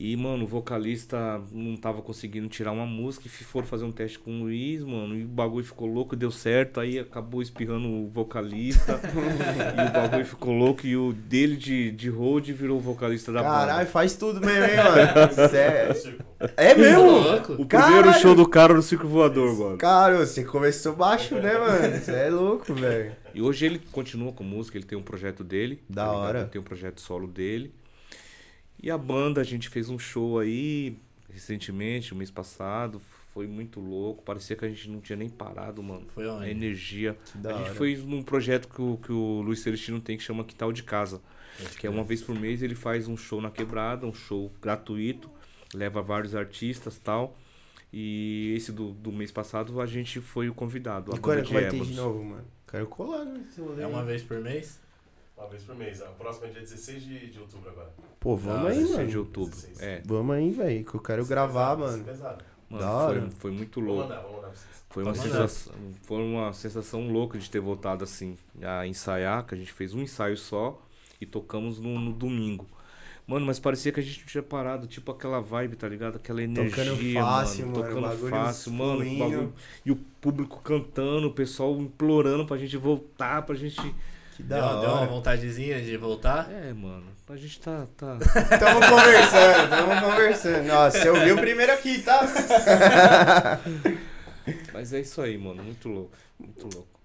[0.02, 4.18] E, mano, o vocalista não tava conseguindo tirar uma música e foram fazer um teste
[4.18, 5.14] com o Luiz, mano.
[5.14, 6.80] E o bagulho ficou louco, deu certo.
[6.80, 8.98] Aí acabou espirrando o vocalista.
[9.04, 10.88] e o bagulho ficou louco.
[10.88, 13.86] E o dele de, de hold virou o vocalista da Caralho, banda.
[13.88, 15.50] faz tudo mesmo, hein, mano?
[15.50, 16.20] Sério.
[16.56, 17.02] É mesmo?
[17.02, 17.54] louco.
[17.62, 18.22] O primeiro Caralho.
[18.22, 19.78] show do cara no Circo Voador, mano.
[19.80, 21.98] Cara, você começou baixo, né, mano?
[21.98, 23.12] Você é louco, velho.
[23.36, 25.84] E hoje ele continua com música, ele tem um projeto dele.
[25.90, 26.18] Da ligado?
[26.18, 26.40] hora.
[26.40, 27.74] Ele tem um projeto solo dele.
[28.81, 30.97] E a banda, a gente fez um show aí
[31.31, 33.01] recentemente, o mês passado.
[33.34, 34.23] Foi muito louco.
[34.23, 36.07] Parecia que a gente não tinha nem parado, mano.
[36.14, 36.49] Foi A onde?
[36.49, 37.15] energia.
[37.31, 37.76] Que da a gente hora.
[37.76, 41.22] foi num projeto que o, que o Luiz Celestino tem que chama Quintal de Casa.
[41.77, 45.30] Que é uma vez por mês ele faz um show na quebrada, um show gratuito,
[45.73, 47.38] leva vários artistas tal.
[47.91, 51.11] E esse do, do mês passado a gente foi o convidado.
[51.11, 52.45] a E quando é que vai ter de novo, mano?
[52.69, 53.26] Quero colar
[53.60, 53.84] rolê.
[53.84, 54.80] É uma vez por mês?
[55.40, 56.02] Uma vez por mês.
[56.02, 57.90] A próxima é dia 16 de, de outubro agora.
[58.20, 59.10] Pô, vamos Ah, aí, 16 mano.
[59.10, 59.49] de outubro.
[59.56, 59.82] 16.
[59.82, 62.03] É, Vamos aí, velho, que eu quero ser gravar, pesado, mano.
[62.03, 62.45] pesado.
[62.70, 63.22] mano, Da hora.
[63.22, 64.03] foi, foi muito louco.
[64.03, 64.80] mandar, vamos mandar pra vocês.
[64.90, 65.24] Foi uma, mandar.
[65.24, 69.94] sensação, foi uma sensação louca de ter voltado assim a ensaiar, que a gente fez
[69.94, 70.82] um ensaio só
[71.22, 72.68] e tocamos no, no domingo.
[73.28, 76.16] Mano, mas parecia que a gente não tinha parado, tipo aquela vibe, tá ligado?
[76.16, 79.53] Aquela energia, Tocando fácil, mano, mano, tocando bagulho fácil, mano, bagulho-
[79.86, 83.80] e o público cantando, o pessoal implorando pra gente voltar, pra gente
[84.40, 85.07] Que Deu, da deu uma hora.
[85.10, 86.49] vontadezinha de voltar?
[86.49, 88.18] É, mano, a gente tá tá
[88.57, 90.66] Tamo conversando, tamo conversando.
[90.66, 92.22] Nossa, você ouviu primeiro aqui, tá?
[94.74, 96.99] Mas é isso aí, mano, muito louco, muito louco.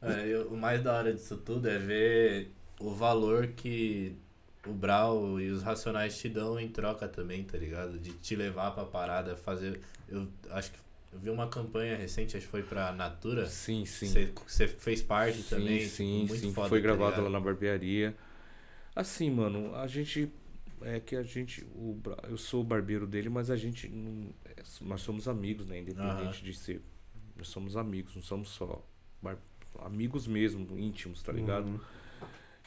[0.00, 4.16] É, eu- o mais da hora disso tudo é ver o valor que
[4.66, 7.98] o Brau e os Racionais te dão em troca também, tá ligado?
[7.98, 9.80] De te levar pra parada, fazer.
[10.08, 10.78] Eu acho que
[11.12, 13.46] eu vi uma campanha recente, acho que foi pra Natura.
[13.46, 14.32] Sim, sim.
[14.46, 15.80] Você, fez parte Sim, também.
[15.88, 16.52] sim, muito sim.
[16.52, 18.16] foda, Foi tá gravado lá na barbearia.
[18.94, 20.30] Assim, mano, a gente.
[20.82, 21.64] É que a gente.
[21.74, 23.88] O, eu sou o barbeiro dele, mas a gente.
[23.88, 25.78] não- é, nós somos amigos, né?
[25.80, 26.02] Independente
[26.40, 26.44] Aham.
[26.44, 26.82] de ser.
[27.36, 28.84] Nós somos amigos, não somos só.
[29.22, 29.38] bar-
[29.80, 31.66] amigos mesmo, íntimos, tá ligado?
[31.66, 31.80] Uhum.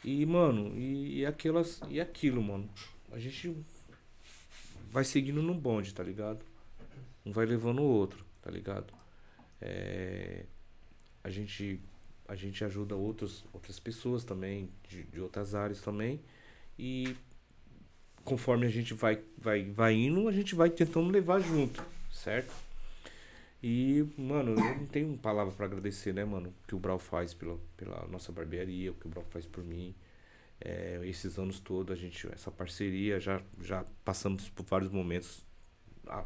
[0.04, 1.80] E, mano, e, e aquelas.
[1.90, 2.70] E aquilo, mano.
[3.12, 3.56] A gente
[4.90, 6.44] vai seguindo no bonde, tá ligado?
[7.26, 8.94] Um vai levando o outro, tá ligado?
[9.62, 10.46] É,
[11.24, 11.80] a gente
[12.28, 16.22] a gente ajuda outros, outras pessoas também, de, de outras áreas também.
[16.80, 17.14] E
[18.24, 22.54] conforme a gente vai, vai, vai indo, a gente vai tentando levar junto, certo?
[23.62, 26.50] E, mano, eu não tenho palavra pra agradecer, né, mano?
[26.50, 29.64] O que o Brau faz pela, pela nossa barbearia, o que o Brau faz por
[29.64, 29.94] mim.
[30.60, 35.46] É, esses anos todos, a gente, essa parceria, já, já passamos por vários momentos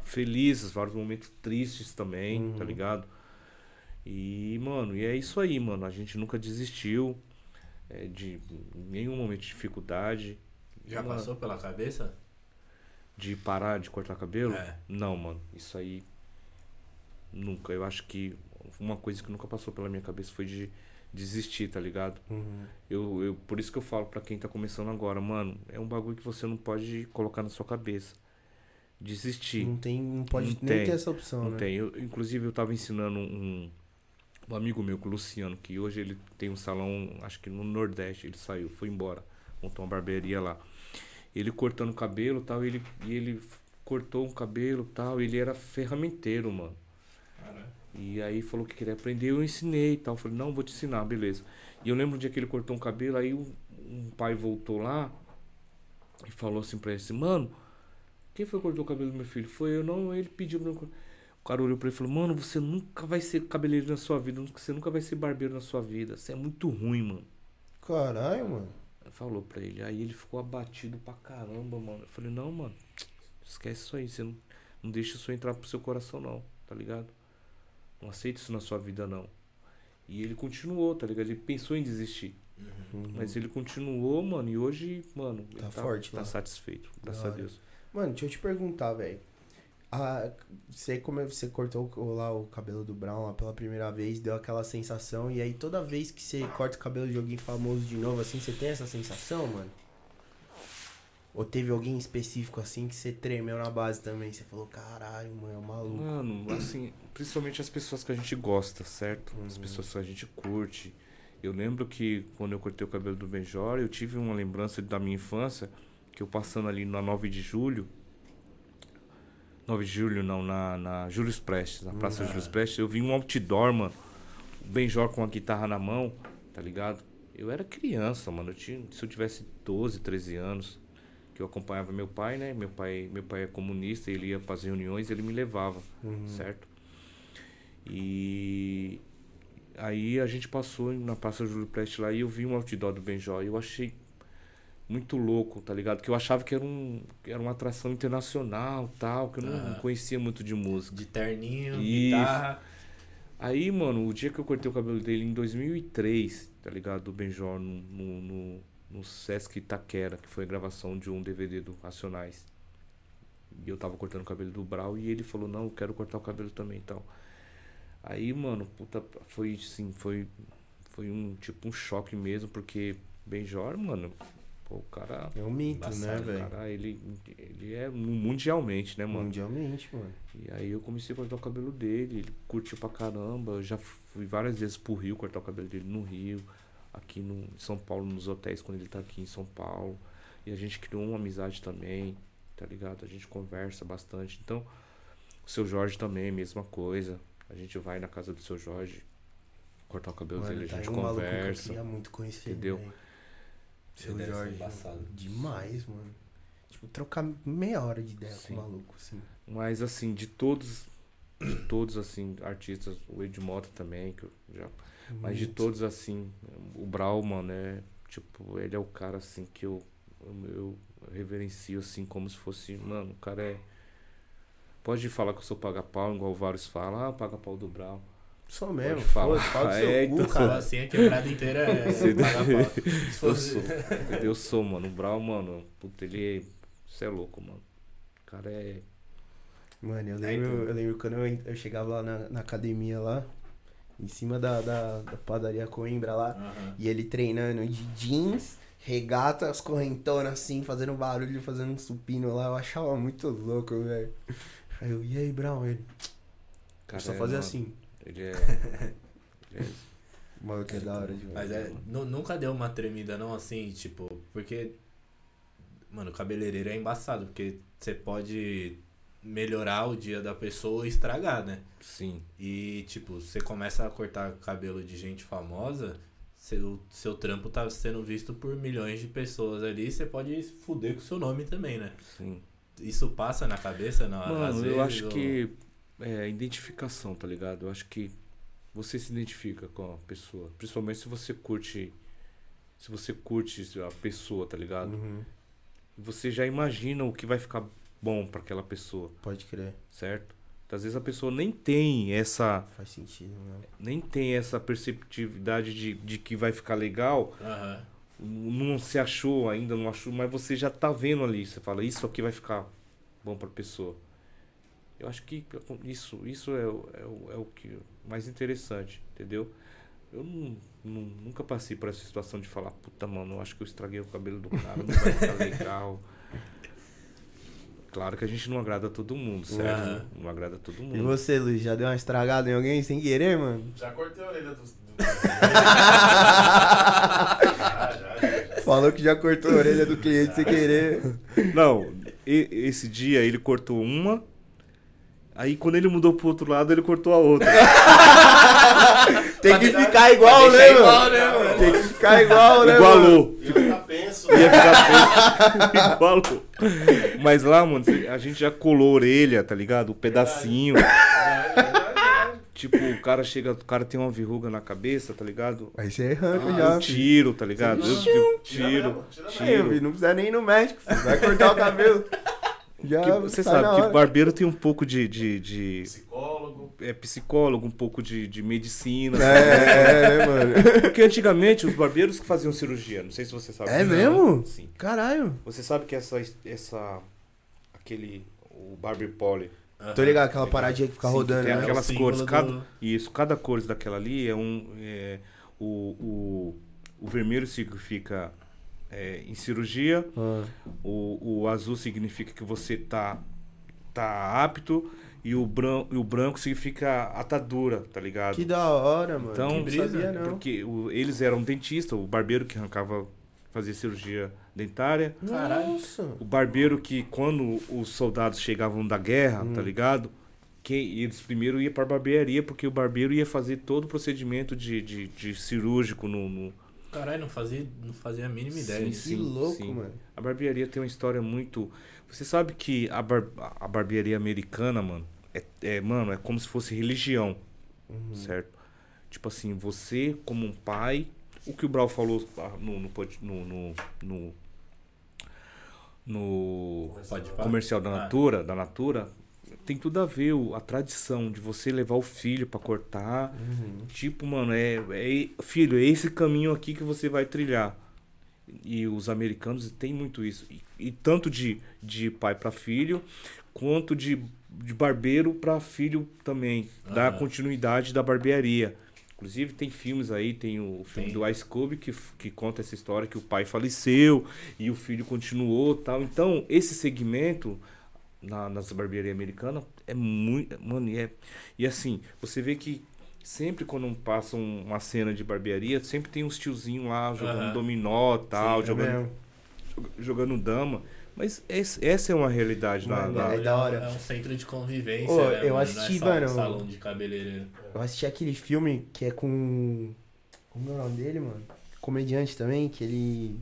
[0.02, 2.64] felizes, vários momentos tristes também, tá Uhum.
[2.64, 3.06] ligado?
[4.04, 5.84] E, mano, e é isso aí, mano.
[5.84, 7.16] A gente nunca desistiu
[7.90, 8.40] é, de
[8.74, 10.38] nenhum momento de dificuldade.
[10.86, 12.14] Já Mano, passou pela cabeça?
[13.16, 14.54] De parar de cortar cabelo?
[14.54, 14.78] É.
[14.88, 15.40] Não, mano.
[15.52, 16.02] Isso aí.
[17.32, 17.72] Nunca.
[17.72, 18.34] Eu acho que
[18.80, 20.70] uma coisa que nunca passou pela minha cabeça foi de
[21.12, 22.20] desistir, tá ligado?
[22.30, 22.66] Uhum.
[22.90, 25.86] Eu, eu, por isso que eu falo pra quem tá começando agora, mano, é um
[25.86, 28.14] bagulho que você não pode colocar na sua cabeça.
[29.00, 29.64] Desistir.
[29.64, 31.56] Não tem, não pode Não nem tem, ter essa opção, Não né?
[31.58, 31.74] tem.
[31.74, 33.70] Eu, inclusive, eu tava ensinando um,
[34.48, 38.26] um amigo meu, o Luciano, que hoje ele tem um salão, acho que no Nordeste,
[38.26, 39.22] ele saiu, foi embora,
[39.62, 40.58] montou uma barbearia lá.
[41.34, 43.40] Ele cortando cabelo e tal, ele, e ele
[43.84, 46.74] cortou um cabelo e tal, ele era ferramenteiro, mano.
[47.94, 50.14] E aí falou que queria aprender, eu ensinei e tal.
[50.14, 51.42] Eu Falei, não, vou te ensinar, beleza.
[51.84, 53.46] E eu lembro um dia que ele cortou um cabelo, aí um,
[53.88, 55.10] um pai voltou lá
[56.26, 57.50] e falou assim pra ele assim, mano,
[58.36, 59.48] quem foi que cortou o cabelo do meu filho?
[59.48, 60.74] Foi eu, não, ele pediu pra eu
[61.42, 64.18] O cara olhou pra ele e falou, mano, você nunca vai ser cabeleireiro na sua
[64.18, 66.16] vida, você nunca vai ser barbeiro na sua vida.
[66.16, 67.24] Você é muito ruim, mano.
[67.82, 68.68] Caralho, mano.
[69.12, 69.82] Falou pra ele.
[69.82, 72.02] Aí ele ficou abatido pra caramba, mano.
[72.02, 72.74] Eu falei, não, mano,
[73.44, 74.08] esquece isso aí.
[74.08, 74.36] Você não,
[74.82, 77.06] não deixa isso entrar pro seu coração, não, tá ligado?
[78.02, 79.28] Não aceita isso na sua vida, não.
[80.08, 81.26] E ele continuou, tá ligado?
[81.26, 82.34] Ele pensou em desistir.
[82.58, 83.04] Uhum.
[83.14, 86.24] Mas ele continuou, mano, e hoje, mano, ele Tá forte tá lá.
[86.24, 87.30] satisfeito, graças a.
[87.30, 87.60] Deus.
[87.96, 89.18] Mano, deixa eu te perguntar, velho.
[89.90, 90.30] Ah,
[90.68, 94.34] você, como você cortou o- lá o cabelo do Brown lá pela primeira vez, deu
[94.34, 97.96] aquela sensação, e aí toda vez que você corta o cabelo de alguém famoso de
[97.96, 99.70] novo, assim, você tem essa sensação, mano?
[101.32, 104.30] Ou teve alguém específico assim que você tremeu na base também?
[104.30, 105.96] Você falou, caralho, mano, é um maluco.
[106.02, 109.34] Mano, assim, principalmente as pessoas que a gente gosta, certo?
[109.46, 109.62] As Uhum.
[109.62, 110.94] pessoas que a gente curte.
[111.42, 114.98] Eu lembro que quando eu cortei o cabelo do Benjor, eu tive uma lembrança da
[114.98, 115.70] minha infância,
[116.16, 117.86] que eu passando ali na 9 de julho.
[119.68, 122.28] 9 de julho não, na, na Júlio Prestes, na Praça Hum.
[122.28, 123.92] Júlio Prestes, eu vi um outdoor, mano.
[124.64, 126.12] O Benjor com a guitarra na mão,
[126.52, 127.04] tá ligado?
[127.34, 128.50] Eu era criança, mano.
[128.50, 130.80] Eu tinha, se eu tivesse 12, 13 anos,
[131.34, 132.54] que eu acompanhava meu pai, né?
[132.54, 136.26] Meu pai, meu pai é comunista, ele ia para as reuniões, ele me levava, Uhum.
[136.28, 136.66] certo?
[137.88, 139.00] E
[139.76, 143.02] aí a gente passou na Praça Júlio Prestes lá e eu vi um outdoor do
[143.02, 143.92] Benjó e eu achei
[144.88, 146.00] muito louco, tá ligado?
[146.00, 149.74] Que eu achava que era, um, que era uma atração internacional, tal, que eu não,
[149.74, 150.96] conhecia muito de música.
[150.96, 152.16] De terninho, Isso.
[152.16, 152.62] guitarra.
[153.38, 157.02] Aí, mano, o dia que eu cortei o cabelo dele em 2003, tá ligado?
[157.02, 158.60] Do Benjor no, no, no,
[158.90, 162.46] no Sesc Itaquera, que foi a gravação de um DVD do Racionais.
[163.64, 166.18] E eu tava cortando o cabelo do Brau e ele falou: Não, eu quero cortar
[166.18, 167.06] o cabelo também e tal.
[168.02, 170.28] Aí, mano, puta, foi assim, foi,
[170.90, 172.96] foi um tipo um choque mesmo, porque
[173.26, 174.12] Benjor, mano,
[174.66, 175.30] pô, o cara.
[175.34, 176.62] É um mito, né, velho?
[176.68, 177.00] ele,
[177.38, 179.24] ele é mundialmente, né, mano?
[179.24, 180.12] Mundialmente, mano.
[180.34, 183.52] E aí eu comecei a cortar o cabelo dele, ele curtiu pra caramba.
[183.52, 186.40] Eu já fui várias vezes pro Rio cortar o cabelo dele no Rio,
[186.92, 189.98] aqui no em São Paulo, nos hotéis quando ele tá aqui em São Paulo.
[190.44, 192.16] E a gente criou uma amizade também,
[192.56, 193.04] tá ligado?
[193.04, 194.38] A gente conversa bastante.
[194.44, 194.64] Então,
[195.44, 197.18] o seu Jorge também, mesma coisa.
[197.48, 199.02] A gente vai na casa do seu Jorge
[199.88, 201.68] cortar o cabelo Mano, dele, tá a gente um maluco que eu conversa.
[201.68, 202.78] queria muito conhecer, entendeu?
[202.78, 203.05] velho.
[203.96, 204.54] Seu ser Jorge.
[204.54, 205.04] embaçado.
[205.14, 206.14] Demais, mano.
[206.68, 208.54] Tipo, trocar meia hora de ideia Sim.
[208.54, 209.20] com o maluco, assim.
[209.46, 210.84] Mas assim, de todos,
[211.40, 214.68] de todos assim, artistas, o Ed Mota também, que eu já
[215.20, 215.56] Mas de Muito.
[215.56, 216.30] todos, assim,
[216.74, 217.82] o Brau, mano, é.
[218.08, 219.82] Tipo, ele é o cara, assim, que eu,
[220.20, 220.78] eu,
[221.12, 222.76] reverencio, assim, como se fosse.
[222.76, 223.60] Mano, o cara é.
[224.82, 227.00] Pode falar que eu sou paga-pau, igual vários falam.
[227.00, 228.02] Ah, paga-pau do Brau.
[228.48, 229.40] Só mesmo, Pode falar.
[229.40, 230.56] fala do seu É, cu, então, cara.
[230.56, 232.14] Assim, a quebrada inteira é Você-
[233.26, 233.62] Eu sou.
[234.22, 234.86] Eu sou, mano.
[234.86, 236.42] O Brau, mano, puta, ele é.
[236.86, 237.60] Você é louco, mano.
[238.22, 238.80] O cara é.
[239.82, 240.68] Mano, eu É, lembro, então.
[240.68, 243.24] eu lembro quando eu, eu chegava lá na, na academia lá,
[244.00, 246.76] em cima da, da, da padaria Coimbra lá, Aham.
[246.78, 252.46] e ele treinando de jeans, regata, as correntonas assim, fazendo barulho, fazendo um supino lá.
[252.46, 254.12] Eu achava muito louco, velho.
[254.80, 255.66] Aí eu, e aí, Brown?
[255.66, 255.84] Ele,
[256.86, 257.72] Cara, só é, fazer mano, assim.
[258.06, 258.32] Ele é.
[259.52, 259.96] ele é-
[260.40, 261.34] Mano, que é da hora demais.
[261.34, 264.72] Mas é, nu- nunca deu uma tremida não assim, tipo, porque.
[265.90, 268.76] Mano, cabeleireiro é embaçado, porque você pode
[269.22, 271.60] melhorar o dia da pessoa ou estragar, né?
[271.80, 272.22] Sim.
[272.38, 275.96] E, tipo, você começa a cortar cabelo de gente famosa,
[276.36, 281.00] seu, seu trampo tá sendo visto por milhões de pessoas ali, você pode fuder com
[281.00, 281.92] o seu nome também, né?
[282.16, 282.42] Sim.
[282.80, 284.20] Isso passa na cabeça, não?
[284.22, 285.50] às Mano, eu vezes, acho ou- que
[286.00, 287.66] é identificação, tá ligado?
[287.66, 288.10] Eu acho que
[288.74, 290.50] você se identifica com a pessoa.
[290.58, 291.92] Principalmente se você curte.
[292.78, 294.92] Se você curte a pessoa, tá ligado?
[294.94, 295.24] Uhum,
[295.96, 297.64] Você já imagina o que vai ficar
[298.02, 299.72] bom pra aquela pessoa, pode crer.
[299.90, 300.34] certo?
[300.70, 302.62] Às vezes a pessoa nem tem essa.
[302.76, 303.60] Faz sentido, né?
[303.78, 307.34] Nem tem essa perceptividade de, de que vai ficar legal.
[307.40, 307.82] Aham.
[308.18, 311.46] Não se achou ainda, não achou, mas você já tá vendo ali.
[311.46, 312.66] Você fala, isso aqui vai ficar
[313.24, 313.94] bom pra pessoa.
[314.98, 315.44] Eu acho que
[315.84, 317.78] isso, isso é, o- é, o, é o que
[318.08, 319.50] mais interessante, entendeu?
[320.12, 323.62] Eu não, não- nunca passei por essa situação de falar, puta, mano, eu acho que
[323.62, 326.00] eu estraguei o cabelo do cara, não vai ficar legal.
[327.92, 329.80] Claro que a gente não agrada todo mundo, certo?
[329.80, 330.04] Aham.
[330.20, 331.02] Não agrada todo E mundo.
[331.04, 333.72] você, Luiz, já deu uma estragada em alguém sem querer, mano?
[333.76, 334.72] Já cortei a orelha dos.
[334.72, 335.02] do...
[335.02, 335.06] já,
[337.52, 338.62] já, já, já.
[338.62, 341.00] Falou que já cortou a orelha do cliente sem querer.
[341.54, 341.92] Não,
[342.26, 344.22] e- esse dia ele cortou uma,
[345.36, 347.48] aí quando ele mudou pro outro lado, ele cortou a outra.
[349.40, 351.58] Tem que ficar igual, né, mano?
[351.58, 352.74] Tem que ficar igual, né?
[352.76, 353.38] Igualou.
[353.40, 354.32] Eu ficar penso.
[354.32, 355.92] Ia ficar feio.
[355.94, 356.42] Igualou.
[357.22, 359.90] Mas lá, mano, a gente já colou a orelha, tá ligado?
[359.90, 360.74] O pedacinho.
[360.74, 361.86] Verdade, verdade.
[362.54, 365.70] Tipo, o cara chega, o cara tem uma verruga na cabeça, tá ligado?
[365.76, 366.80] Aí você arranca Ah, já, filho.
[366.80, 367.86] tiro, tá ligado?
[367.86, 368.64] Eu, tiro, tira
[369.28, 369.80] tiro.
[369.82, 372.04] não precisa nem ir no médico, vai cortar o cabelo.
[372.84, 376.74] Já Que você sabe que barbeiro tem um pouco de, de, de- Psicólogo.
[376.80, 379.18] é psicólogo, um pouco de, de medicina.
[379.22, 380.54] É, é, mano.
[380.82, 383.70] Porque antigamente os barbeiros que faziam cirurgia, não sei se você sabe.
[383.70, 384.44] É mesmo?
[384.46, 384.68] Sim.
[384.76, 385.38] Caralho.
[385.44, 387.00] Você sabe que essa essa
[387.74, 389.92] aquele o barber poly, Aham.
[389.94, 391.62] Tô ligado, aquela paradinha que fica Sim, rodando, tem né?
[391.62, 395.20] aquelas É cores, cada isso, cada cor daquela ali é um é,
[395.58, 395.66] o,
[396.00, 396.58] o,
[396.98, 398.32] o vermelho significa
[398.90, 400.44] é, em cirurgia, Ah,
[400.82, 403.18] o, o azul significa que você tá
[403.92, 404.90] tá apto
[405.24, 408.34] e o branco, e o branco significa atadura, tá ligado?
[408.36, 409.32] que da hora, mano.
[409.32, 410.30] Então, não brisa, sabia, não.
[410.30, 413.06] Porque o- eles eram dentistas, o barbeiro que arrancava,
[413.50, 415.72] fazia cirurgia dentária, Caralho.
[415.72, 416.02] Nossa.
[416.20, 419.52] o barbeiro que quando os soldados chegavam da guerra, Hum.
[419.54, 420.10] tá ligado?
[420.62, 424.80] Que eles primeiro iam pra barbearia, porque o barbeiro ia fazer todo o procedimento de,
[424.82, 426.52] de, de cirúrgico no, no-
[426.98, 429.08] Caralho, não fazia, não fazia a mínima ideia Sim, disso.
[429.08, 429.72] Que louco, sim.
[429.74, 429.92] mano.
[430.16, 431.70] A barbearia tem uma história muito.
[432.10, 433.24] Você sabe que a, bar...
[433.60, 437.36] a barbearia americana, mano, é, é, mano, é como se fosse religião,
[437.88, 438.14] Uhum.
[438.14, 438.48] certo?
[439.10, 441.06] Tipo assim, você como um pai,
[441.46, 442.90] o que o Brau falou ah, no no,
[443.22, 444.34] no, no,
[446.06, 447.22] no, falar.
[447.42, 447.96] comercial da Ah.
[448.02, 449.08] Natura, da Natura,
[449.66, 453.34] tem tudo a ver a tradição de você levar o filho pra cortar.
[453.34, 453.86] Uhum.
[453.88, 457.76] Tipo, mano, é, é filho, é esse caminho aqui que você vai trilhar.
[458.64, 460.46] E os americanos têm muito isso.
[460.50, 463.02] E, e tanto de, de pai pra filho,
[463.52, 466.68] quanto de, de barbeiro pra filho também.
[466.94, 467.18] Da Aham.
[467.18, 468.76] continuidade da barbearia.
[469.16, 471.18] Inclusive tem filmes aí, tem o filme Tem.
[471.18, 474.26] do Ice Cube que, que conta essa história que o pai faleceu
[474.58, 476.02] e o filho continuou tal.
[476.02, 477.58] Então, esse segmento
[478.20, 480.60] na, nas barbearias americanas é muito.
[480.62, 481.10] Mano, e, é,
[481.58, 482.82] e assim, você vê que
[483.22, 487.52] sempre quando passa um- uma cena de barbearia, sempre tem uns tiozinhos lá jogando Aham.
[487.52, 489.12] dominó tal, É jogando, mesmo.
[489.98, 490.82] jogando dama.
[491.14, 493.76] Mas esse- essa é uma realidade na, Mano, na- é da hora.
[493.78, 495.58] É um centro de convivência, Ô, né, eu mano?
[495.62, 497.46] assisti, não é mano, um salão de cabeleireiro.
[497.74, 499.94] Eu assisti aquele filme que é com.
[500.50, 501.42] Como é o nome dele, mano?
[501.80, 503.40] Comediante também, que ele.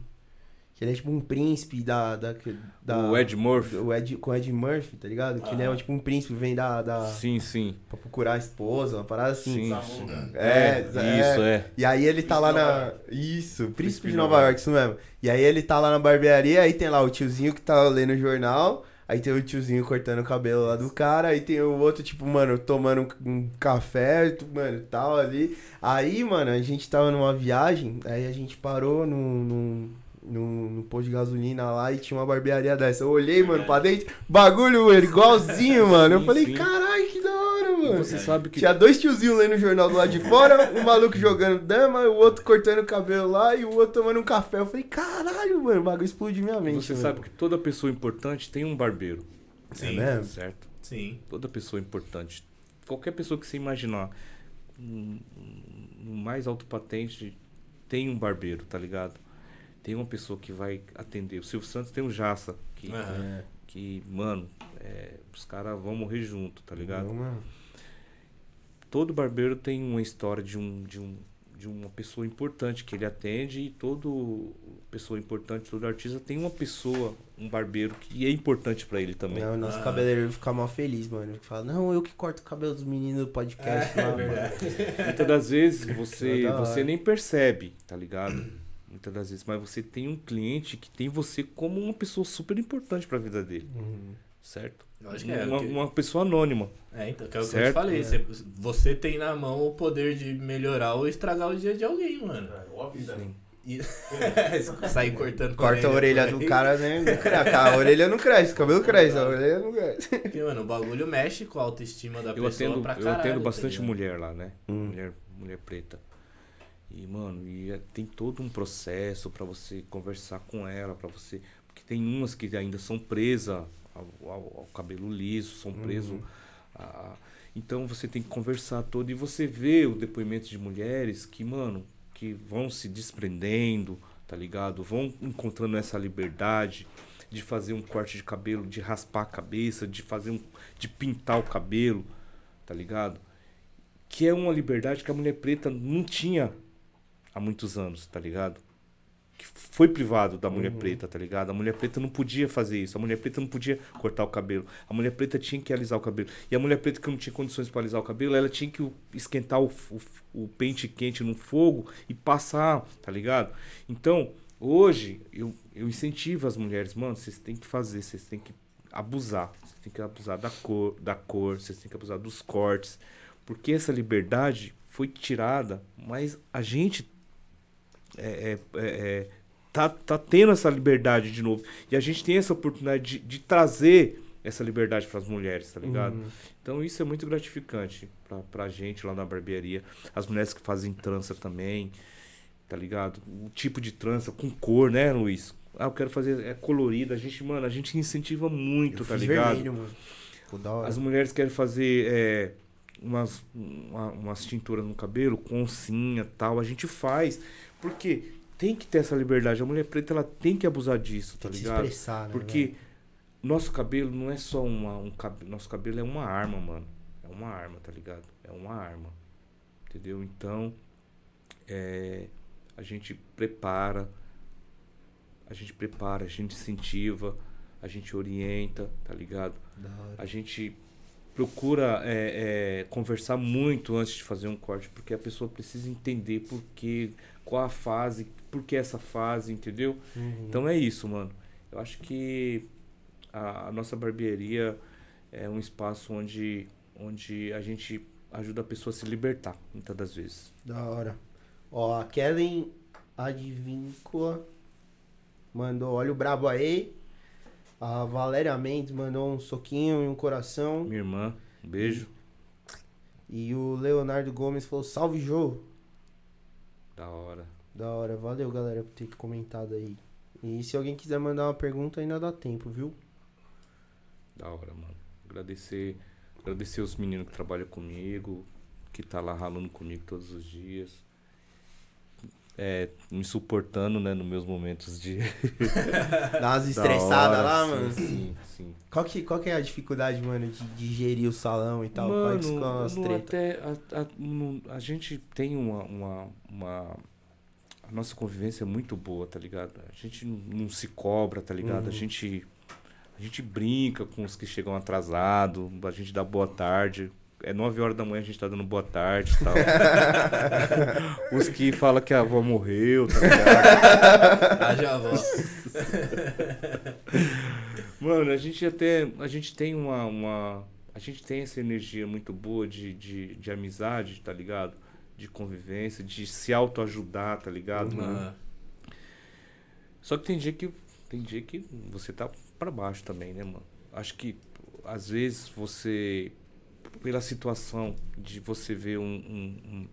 [0.84, 2.14] Ele é tipo um príncipe da.
[2.14, 2.34] da,
[2.82, 3.76] da o Ed Murphy.
[3.76, 5.40] O Ed, com o Ed Murphy, tá ligado?
[5.40, 5.76] Que ele é Aham.
[5.76, 6.82] tipo um príncipe, vem da.
[6.82, 7.74] da Sim, sim.
[7.88, 9.54] pra procurar a esposa, uma parada assim.
[9.54, 10.30] Sim, Zamunda.
[10.34, 11.64] É, isso é.
[11.76, 12.92] E aí ele tá Príncipe lá na.
[13.10, 14.96] Isso, príncipe, de de Nova Nova York, isso mesmo.
[15.22, 18.12] E aí ele tá lá na barbearia, aí tem lá o tiozinho que tá lendo
[18.12, 18.84] o jornal.
[19.06, 22.26] Aí tem o tiozinho cortando o cabelo lá do cara, aí tem o outro, tipo,
[22.26, 25.56] mano, tomando um, café, mano, tal ali.
[25.80, 29.90] Aí, mano, a gente tava numa viagem, aí a gente parou num, num,
[30.24, 33.04] num, num posto de gasolina lá e tinha uma barbearia dessa.
[33.04, 36.14] Eu olhei, mano, pra dentro, bagulho, mano, igualzinho, mano.
[36.14, 36.54] Eu Sim, falei, sim.
[36.54, 37.98] caralho, que da hora, mano.
[37.98, 38.58] Você sabe que.
[38.58, 42.14] Tinha dois tiozinhos lendo o jornal do lado de fora, um maluco jogando dama, o
[42.14, 44.58] outro cortando o cabelo lá e o outro tomando um café.
[44.58, 46.84] Eu falei, caralho, mano, o bagulho explodiu minha mente.
[46.84, 47.02] Você mano.
[47.02, 49.22] sabe que toda pessoa importante tem um barbeiro.
[49.72, 49.88] Sim.
[49.88, 50.24] É mesmo?
[50.24, 50.68] Certo?
[50.80, 51.18] Sim.
[51.28, 52.44] Toda pessoa importante.
[52.86, 54.10] Qualquer pessoa que você imaginar,
[54.78, 55.18] um,
[56.06, 57.36] um mais alto patente,
[57.88, 59.23] tem um barbeiro, tá ligado?
[59.84, 61.38] Tem uma pessoa que vai atender.
[61.38, 62.90] O Silvio Santos tem um Jaça, que.
[62.92, 64.48] É, que mano,
[64.80, 67.06] é, os caras vão morrer junto, tá ligado?
[67.06, 67.42] não, mano.
[68.90, 71.16] todo barbeiro tem uma história de um, de um
[71.56, 74.52] de uma pessoa importante que ele atende e todo
[74.90, 79.42] pessoa importante, todo artista tem uma pessoa, um barbeiro que é importante pra ele também.
[79.42, 79.82] Não, nosso Ah.
[79.82, 81.30] cabeleireiro fica mal feliz, mano.
[81.32, 84.32] Ele fala, não, eu que corto o cabelo dos meninos do podcast lá, mano.
[85.06, 86.64] Muitas das vezes você Da hora.
[86.66, 88.44] você nem percebe, tá ligado?
[88.94, 92.56] Muitas das vezes, mas você tem um cliente que tem você como uma pessoa super
[92.58, 94.14] importante pra vida dele, Uhum.
[94.40, 94.86] certo?
[95.02, 95.44] Eu acho que é.
[95.44, 96.70] uma, que- uma pessoa anônima.
[96.92, 97.70] É, então, que é o que eu Certo?
[97.70, 97.98] te falei.
[98.00, 98.02] É.
[98.04, 98.24] Você,
[98.56, 102.48] você tem na mão o poder de melhorar ou estragar o dia de alguém, mano.
[102.48, 103.26] É, ou a vida, né?
[103.66, 103.80] E...
[104.88, 107.02] Sair cortando Corta a orelha do cara, né?
[107.52, 110.08] A orelha não cresce, o cabelo cresce, a orelha não cresce.
[110.18, 113.20] Porque, mano, o bagulho mexe com a autoestima da Eu pessoa atendo, pra eu caralho.
[113.20, 114.52] atendo tá bastante mulher lá, né?
[114.68, 114.86] Hum.
[114.86, 115.98] Mulher, mulher preta.
[116.96, 121.40] E, mano, e é- tem todo um processo pra você conversar com ela, pra você.
[121.66, 123.64] Porque tem umas que ainda são presas
[123.94, 126.20] ao, ao- ao cabelo liso, são presas.
[126.74, 127.16] a-
[127.56, 129.10] então você tem que conversar todo.
[129.10, 134.82] E você vê o depoimento de mulheres que, mano, que vão se desprendendo, tá ligado?
[134.82, 136.86] Vão encontrando essa liberdade
[137.30, 140.40] de fazer um corte de cabelo, de raspar a cabeça, de fazer um.
[140.78, 142.04] de pintar o cabelo,
[142.66, 143.20] tá ligado?
[144.08, 146.52] Que é uma liberdade que a mulher preta não tinha
[147.34, 148.60] há muitos anos, tá ligado?
[149.36, 151.50] Que foi privado da mulher preta, tá ligado?
[151.50, 152.96] A mulher preta não podia fazer isso.
[152.96, 154.64] A mulher preta não podia cortar o cabelo.
[154.88, 156.28] A mulher preta tinha que alisar o cabelo.
[156.48, 158.88] E a mulher preta que não tinha condições para alisar o cabelo, ela tinha que
[159.12, 160.00] esquentar o, o
[160.34, 163.54] o pente quente no fogo e passar, tá ligado?
[163.88, 168.52] Então, hoje, eu, eu incentivo as mulheres, mano, vocês têm que fazer, vocês têm que
[168.90, 169.52] abusar.
[169.60, 172.98] Vocês têm que abusar da cor, da cor, vocês têm que abusar dos cortes.
[173.46, 177.08] Porque essa liberdade foi tirada, mas a gente
[178.18, 179.28] é, é, é, é,
[179.72, 181.62] tá, tá tendo essa liberdade de novo.
[181.90, 185.80] E a gente tem essa oportunidade de, de trazer essa liberdade para as mulheres, tá
[185.80, 186.14] ligado?
[186.16, 186.24] Uhum.
[186.62, 189.82] Então isso é muito gratificante pra, pra gente lá na barbearia.
[190.14, 191.90] As mulheres que fazem trança também,
[192.68, 193.20] tá ligado?
[193.26, 195.54] O tipo de trança com cor, né, Luiz?
[195.78, 197.14] Ah, eu quero fazer é colorida.
[197.14, 199.54] A gente, mano, a gente incentiva muito, Eu tá ligado?
[199.54, 199.90] vermelho, mano.
[200.86, 202.52] As mulheres querem fazer é,
[203.02, 206.60] umas, uma- umas tinturas no cabelo, com oncinha tal.
[206.60, 207.40] A gente faz.
[207.84, 209.62] Porque tem que ter essa liberdade.
[209.62, 211.84] A mulher preta, ela tem que abusar disso, tá Tem que se ligado?
[211.84, 212.32] expressar, né?
[212.32, 212.76] Porque velho?
[213.42, 215.50] nosso cabelo não é só uma, um cabelo.
[215.50, 216.86] Nosso cabelo é uma arma, mano.
[217.22, 218.26] É uma arma, tá ligado?
[218.42, 219.12] É uma arma.
[219.86, 220.24] Entendeu?
[220.24, 220.72] Então,
[221.68, 222.28] é,
[222.74, 224.08] a gente prepara.
[225.46, 227.36] A gente prepara, a gente incentiva,
[227.82, 229.60] a gente orienta, tá ligado?
[230.16, 230.74] A gente
[231.34, 236.40] procura é, é, conversar muito antes de fazer um corte, porque a pessoa precisa entender
[236.40, 237.10] por quê,
[237.44, 239.98] qual a fase, por que essa fase, entendeu?
[240.14, 240.46] Uhum.
[240.48, 241.30] Então é isso, mano.
[241.72, 242.66] Eu acho que
[243.32, 244.78] a, a nossa barbearia
[245.32, 248.00] é um espaço onde, onde a gente
[248.30, 250.52] ajuda a pessoa a se libertar, muitas das vezes.
[250.64, 251.18] Da hora.
[251.70, 252.70] Ó, a Kellen
[253.16, 254.46] Advíncula
[255.52, 256.94] mandou olha o brabo aí.
[257.80, 260.84] A Valéria Mendes mandou um soquinho e um coração.
[260.84, 262.08] Minha irmã, um beijo.
[263.28, 265.58] E o Leonardo Gomes falou: Salve, Jô.
[266.96, 267.46] Da hora.
[267.74, 268.16] Da hora.
[268.16, 269.96] Valeu, galera, por ter comentado aí.
[270.42, 272.94] E se alguém quiser mandar uma pergunta, ainda dá tempo, viu?
[274.36, 274.94] Da hora, mano.
[275.28, 275.96] Agradecer,
[276.38, 278.46] agradecer os meninos que trabalham comigo,
[278.92, 281.03] que tá lá ralando comigo todos os dias.
[282.56, 285.18] É, me suportando, né, nos meus momentos de.
[286.40, 287.92] Dá umas da estressadas lá, sim, mano.
[287.92, 288.74] Sim, sim.
[288.90, 292.08] Qual que, qual que é a dificuldade, mano, de, de gerir o salão e tal?
[292.08, 292.52] Quais que
[292.94, 296.96] são até a, a, no- a gente tem uma, uma, uma-
[297.88, 299.72] A nossa convivência é muito boa, tá ligado?
[299.88, 301.82] A gente não, não se cobra, tá ligado?
[301.84, 301.88] Uhum.
[301.88, 302.46] A gente.
[303.18, 307.10] A gente brinca com os que chegam atrasados, a gente dá boa tarde.
[307.46, 309.54] É 9 horas da manhã a gente tá dando boa tarde e tal.
[311.38, 314.62] os que falam que a avó morreu, tá ligado?
[314.62, 315.64] Haja voz.
[318.00, 319.08] Mano, a gente até.
[319.18, 320.06] A gente tem uma.
[320.06, 320.64] uma
[320.94, 324.74] a gente tem essa energia muito boa de, de, de amizade, tá ligado?
[325.16, 328.00] De convivência, de se autoajudar, tá ligado?
[328.00, 328.34] Aham.
[330.00, 330.70] Só que tem dia que.
[331.10, 333.62] Tem dia que você tá pra baixo também, né, mano?
[333.92, 334.34] Acho que
[334.84, 336.32] às vezes você
[337.02, 339.04] pela situação de você ver um.
[339.04, 339.88] um- um-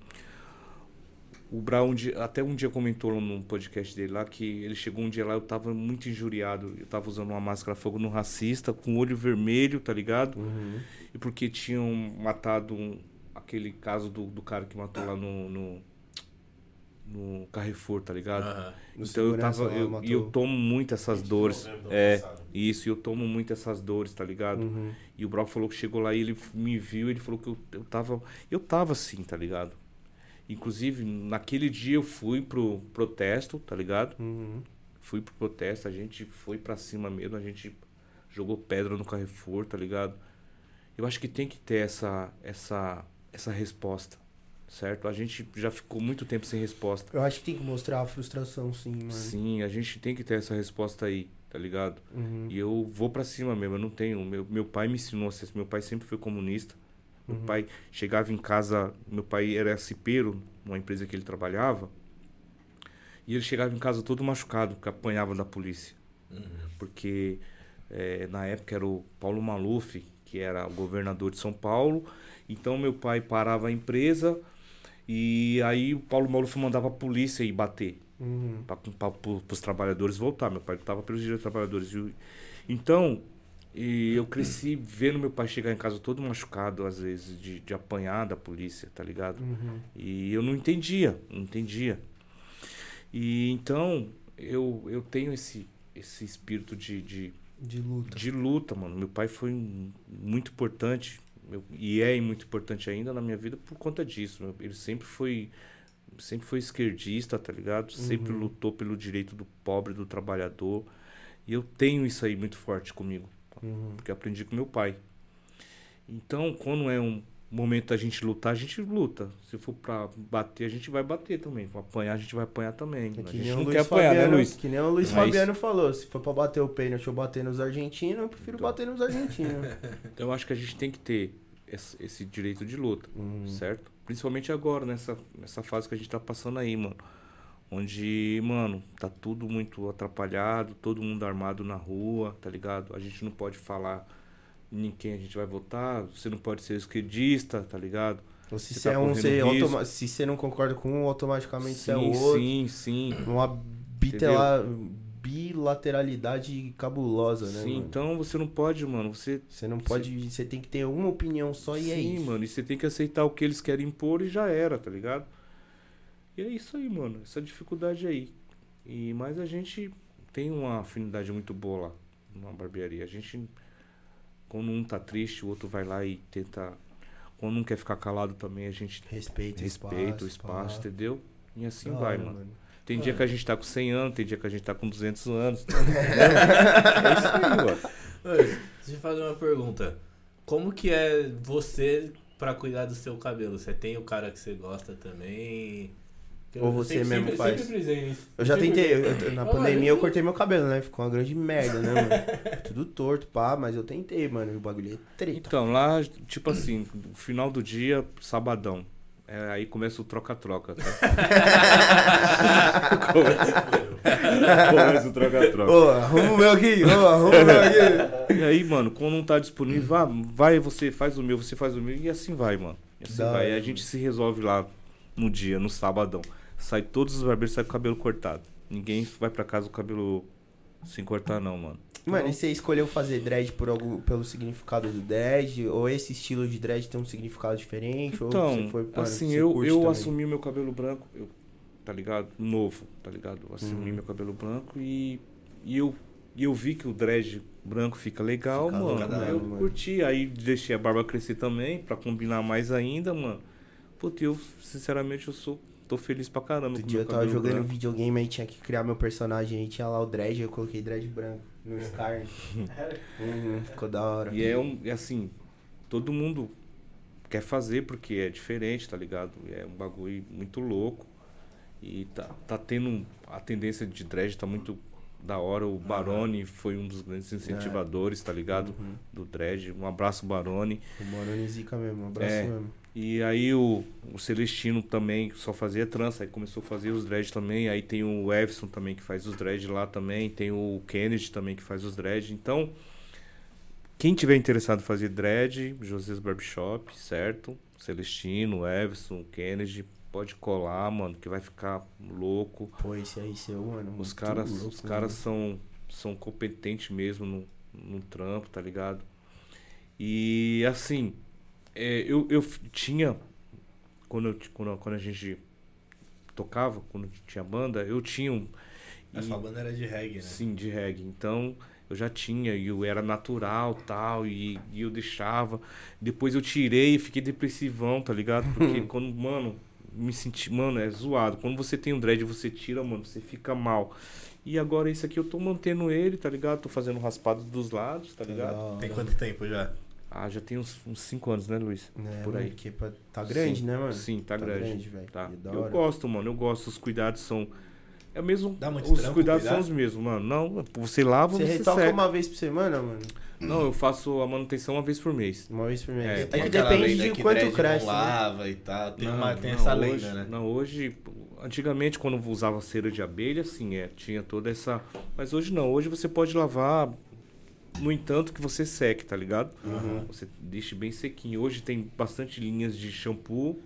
[1.51, 5.25] o Brown até um dia comentou num podcast dele lá que ele chegou um dia
[5.25, 6.73] lá, eu tava muito injuriado.
[6.79, 10.39] Eu tava usando uma máscara fogo no racista, com olho vermelho, tá ligado?
[10.39, 10.79] Uhum.
[11.13, 12.97] E porque tinham matado um-
[13.35, 15.81] aquele caso do, do cara que matou lá no, no,
[17.13, 18.73] no Carrefour, tá ligado?
[18.97, 19.63] O Então eu tava.
[19.65, 21.69] lá Eu, matou- e eu tomo muito essas 20 de dores.
[21.89, 22.41] É, passado.
[22.53, 24.61] isso, e eu tomo muito essas dores, tá ligado?
[24.63, 24.91] Uhum.
[25.17, 27.57] E o Brown falou que chegou lá e ele me viu, ele falou que eu,
[27.71, 28.21] eu tava.
[28.49, 29.75] Eu tava assim, tá ligado?
[30.49, 34.15] Inclusive, naquele dia eu fui pro protesto, tá ligado?
[34.19, 34.61] Uhum.
[34.99, 37.75] Fui pro protesto, a gente foi pra cima mesmo, a gente
[38.29, 40.15] jogou pedra no Carrefour, tá ligado?
[40.97, 44.17] Eu acho que tem que ter essa, essa, essa resposta,
[44.71, 45.05] certo?
[45.07, 47.15] A gente já ficou muito tempo sem resposta.
[47.15, 49.11] Eu acho que tem que mostrar a frustração, sim, mano.
[49.11, 52.01] Sim, a gente tem que ter essa resposta aí, tá ligado?
[52.15, 52.47] Uhum.
[52.49, 54.23] E eu vou pra cima mesmo, eu não tenho.
[54.23, 55.49] Meu, meu pai me ensinou a ser.
[55.53, 56.73] Meu pai sempre foi comunista.
[57.27, 57.45] Meu Uhum.
[57.45, 61.89] pai chegava em casa, meu pai era cipeiro, numa empresa que ele trabalhava.
[63.27, 65.95] E ele chegava em casa todo machucado, porque apanhava da polícia.
[66.31, 66.39] Uhum.
[66.79, 67.39] Porque
[67.89, 72.05] eh, na época era o Paulo Maluf, que era o governador de São Paulo.
[72.49, 74.39] Então meu pai parava a empresa
[75.13, 78.63] e aí o Paulo Maluf mandava a polícia ir bater Uhum.
[78.67, 78.77] para
[79.51, 80.49] os trabalhadores voltar.
[80.51, 81.91] Meu pai lutava pelos direitos dos trabalhadores.
[82.69, 83.23] Então,
[83.73, 87.73] e eu cresci vendo meu pai chegar em casa todo machucado, às vezes, de, de
[87.73, 89.41] apanhar da polícia, tá ligado?
[89.41, 89.79] Uhum.
[89.95, 91.99] E eu não entendia, não entendia.
[93.11, 98.15] E então, eu, eu tenho esse, esse espírito de, de, De luta.
[98.17, 98.95] de luta, mano.
[98.97, 101.19] Meu pai foi um- muito importante
[101.51, 104.41] meu- e é muito importante ainda na minha vida por conta disso.
[104.41, 104.55] meu.
[104.59, 105.49] Ele sempre foi
[106.19, 107.91] sempre foi esquerdista, tá ligado?
[107.93, 108.39] Sempre Uhum.
[108.39, 110.83] lutou pelo direito do pobre, do trabalhador.
[111.47, 113.29] E eu tenho isso aí muito forte comigo,
[113.63, 113.93] Uhum.
[113.95, 114.95] porque aprendi com meu pai.
[116.07, 119.29] Então, quando é um momento da gente lutar, a gente luta.
[119.49, 121.67] Se for pra bater, a gente vai bater também.
[121.69, 123.13] For apanhar, a gente vai apanhar também.
[123.15, 124.53] É a que gente nem, o não Luiz quer apanhar, Fabiano, né, Luiz?
[124.55, 125.93] que nem o Luiz Mas- Fabiano falou.
[125.93, 128.69] Se for pra bater o pênalti ou bater nos argentinos, eu prefiro Então.
[128.69, 129.51] bater nos argentinos.
[130.13, 131.33] Então, eu acho que a gente tem que ter
[131.71, 133.09] esse, esse direito de luta.
[133.15, 133.47] Uhum.
[133.47, 133.91] certo?
[134.05, 136.95] Principalmente agora, nessa, nessa fase que a gente tá passando aí, mano.
[137.73, 142.93] Onde, mano, tá tudo muito atrapalhado, todo mundo armado na rua, tá ligado?
[142.93, 144.05] A gente não pode falar
[144.69, 148.21] em quem a gente vai votar, você não pode ser esquerdista, tá ligado?
[148.51, 151.75] Ou se Você tá é um, você automa- se você não concorda com um, automaticamente
[151.75, 152.39] você é sim, outro.
[152.41, 153.13] sim, sim.
[153.25, 154.65] Uma bitela-
[155.21, 157.63] bilateralidade cabulosa, né?
[157.63, 157.85] sim, mano?
[157.87, 159.13] então você não pode, mano.
[159.13, 159.41] Você.
[159.47, 160.29] Você não pode.
[160.29, 162.25] Você tem que ter uma opinião só e sim, é isso.
[162.25, 162.43] mano.
[162.43, 165.25] E você tem que aceitar o que eles querem impor e já era, tá ligado?
[166.35, 167.21] E é isso aí, mano.
[167.23, 168.33] Essa dificuldade aí.
[168.85, 169.93] E, mas a gente
[170.33, 171.91] tem uma afinidade muito boa lá
[172.35, 173.03] na barbearia.
[173.03, 173.47] A gente,
[174.49, 176.73] quando um tá triste, o outro vai lá e tenta.
[177.37, 180.87] Quando um quer ficar calado também, a gente Respeita, respeita o espaço, espaço, pá.
[180.87, 181.19] entendeu?
[181.55, 182.51] E assim vai, hora, mano.
[182.85, 184.73] Tem dia que a gente tá com 100 anos, tem dia que a gente tá
[184.73, 185.65] com 200 anos.
[185.69, 187.77] é isso aí, mano.
[188.23, 189.97] Oi, deixa eu fazer uma pergunta.
[190.45, 193.57] Como que é você pra cuidar do seu cabelo?
[193.57, 195.91] Você tem o cara que você gosta também?
[196.53, 197.61] Eu Ou você mesmo sempre- faz?
[197.61, 198.17] Sempre.
[198.37, 200.67] Eu já Sempre tentei, eu- eu- na Ô, pandemia mas eu não- cortei meu cabelo,
[200.67, 200.81] né?
[200.81, 202.09] Ficou uma grande merda, né, mano?
[202.67, 204.51] Tudo torto, pá, mas eu tentei, mano.
[204.51, 205.47] E o bagulho é treta.
[205.47, 208.85] Então, lá, tipo assim, no final do dia, sabadão.
[209.33, 210.83] É, aí começa o troca-troca, tá?
[214.69, 215.71] começa, o troca-troca.
[215.71, 217.77] Ô, arruma o meu aqui, ô, arruma o meu aqui.
[218.41, 221.77] E aí, mano, quando não tá disponível, vá, vai você faz o meu, você faz
[221.77, 222.77] o meu, e assim vai, mano.
[222.99, 223.51] E assim Da vai.
[223.51, 224.67] E a gente se resolve lá
[225.15, 226.21] no dia, no sabadão.
[226.57, 228.41] Sai todos os barbeiros, sai com o cabelo cortado.
[228.69, 230.25] Ninguém vai pra casa com o cabelo
[230.85, 231.79] sem cortar, não, mano.
[232.05, 235.67] Mano, e você escolheu fazer dread por algum, pelo significado do dread?
[235.67, 238.21] Ou esse estilo de dread tem um significado diferente?
[238.23, 239.91] ou Então, você foi, assim, eu, eu também?
[239.91, 241.29] assumi meu cabelo branco, eu,
[241.85, 242.27] tá ligado?
[242.39, 243.39] Novo, tá ligado?
[243.47, 243.95] Eu assumi Uhum.
[243.95, 245.19] meu cabelo branco e,
[245.63, 245.93] e, eu,
[246.35, 248.99] e eu vi que o dread branco fica legal, Fica mano.
[248.99, 249.57] louco, eu mano.
[249.57, 253.41] curti, aí deixei a barba crescer também, pra combinar mais ainda, mano.
[253.99, 255.59] Puta, eu, sinceramente, eu sou.
[255.87, 256.69] tô feliz pra caramba.
[256.69, 257.67] Outro dia eu tava jogando branco.
[257.67, 261.07] videogame aí tinha que criar meu personagem aí, tinha lá o dread, eu coloquei dread
[261.07, 262.23] branco no Scar.
[263.19, 264.33] uhum, ficou da hora.
[264.33, 265.29] E é um, é assim,
[265.89, 266.49] todo mundo
[267.29, 269.31] quer fazer porque é diferente, tá ligado?
[269.51, 271.05] É um bagulho muito louco.
[271.81, 273.05] E tá, tá tendo.
[273.27, 274.77] A tendência de dread tá muito
[275.23, 275.65] da hora.
[275.67, 278.73] O Barone foi um dos grandes incentivadores, tá ligado?
[278.79, 278.93] Uhum.
[279.11, 279.71] Do dread.
[279.71, 280.79] Um abraço, Barone.
[280.99, 282.43] O Moroni zica mesmo, um abraço É.
[282.43, 282.71] mesmo.
[282.93, 287.31] E aí o, o Celestino também só fazia trança, aí começou a fazer os dread
[287.31, 287.69] também.
[287.69, 290.29] Aí tem o Everson também que faz os dread lá também.
[290.29, 292.33] Tem o Kennedy também que faz os dread.
[292.33, 292.73] Então,
[293.97, 297.57] Quem tiver interessado em fazer dread, José Barbershop, certo?
[297.77, 302.71] Celestino, Everson, Kennedy, pode colar, mano, que vai ficar louco.
[302.77, 303.91] Pô, esse aí seu, mano.
[303.97, 305.11] Os muito caras, louco, os caras mano.
[305.13, 305.59] são,
[305.89, 309.03] são competentes mesmo no, no trampo, tá ligado?
[309.99, 311.13] E assim,
[311.73, 313.15] é, eu, eu tinha,
[314.07, 315.37] quando, eu, quando, quando a gente
[316.35, 318.47] tocava, quando tinha banda, eu tinha um.
[319.13, 320.21] A sua banda era de reggae, né?
[320.21, 321.03] Sim, de reggae.
[321.03, 321.55] Então
[321.89, 325.59] eu já tinha, e eu era natural tal, e, e eu deixava.
[325.99, 328.51] Depois eu tirei e fiquei depressivão, tá ligado?
[328.53, 329.57] Porque quando, mano,
[329.91, 331.37] me senti, mano, é zoado.
[331.37, 333.95] Quando você tem um dread, você tira, mano, você fica mal.
[334.45, 336.61] E agora esse aqui eu tô mantendo ele, tá ligado?
[336.61, 338.79] Tô fazendo raspado dos lados, tá ligado?
[338.79, 339.71] Tem quanto tempo já?
[340.13, 341.89] Ah, já tem uns 5 anos, né, Luiz?
[341.95, 342.51] Né, Por aí.
[342.77, 343.93] pra- tá grande, Sim, né, mano?
[343.93, 344.89] Sim, tá, grande.
[344.89, 345.07] velho.
[345.09, 345.31] Tá.
[345.41, 346.67] Da Eu gosto, mano, eu gosto.
[346.67, 347.47] Os cuidados são.
[348.13, 348.53] É o mesmo.
[348.59, 349.55] Dá muito os trampo cuidados cuidar?
[349.55, 350.19] são os mesmos, mano.
[350.19, 351.93] Não, você lava, Você você, retoca seca.
[351.93, 352.99] uma vez por semana, mano?
[353.39, 355.47] Não, eu faço a manutenção uma vez por mês.
[355.49, 356.05] Uma vez por mês.
[356.07, 357.99] É, É, que depende de que quanto cresce, não né?
[357.99, 358.91] lava e tal.
[358.91, 360.27] Tem, Não, uma, tem não, essa hoje, lenda, né?
[360.29, 360.95] Não, hoje,
[361.41, 364.81] antigamente quando usava cera de abelha, assim, é, tinha toda essa.
[365.17, 366.89] Mas hoje não, hoje você pode lavar,
[367.79, 369.51] no entanto que você seque, tá ligado?
[369.63, 370.05] Uhum.
[370.05, 371.41] Você deixe bem sequinho.
[371.41, 373.59] Hoje tem bastante linhas de shampoo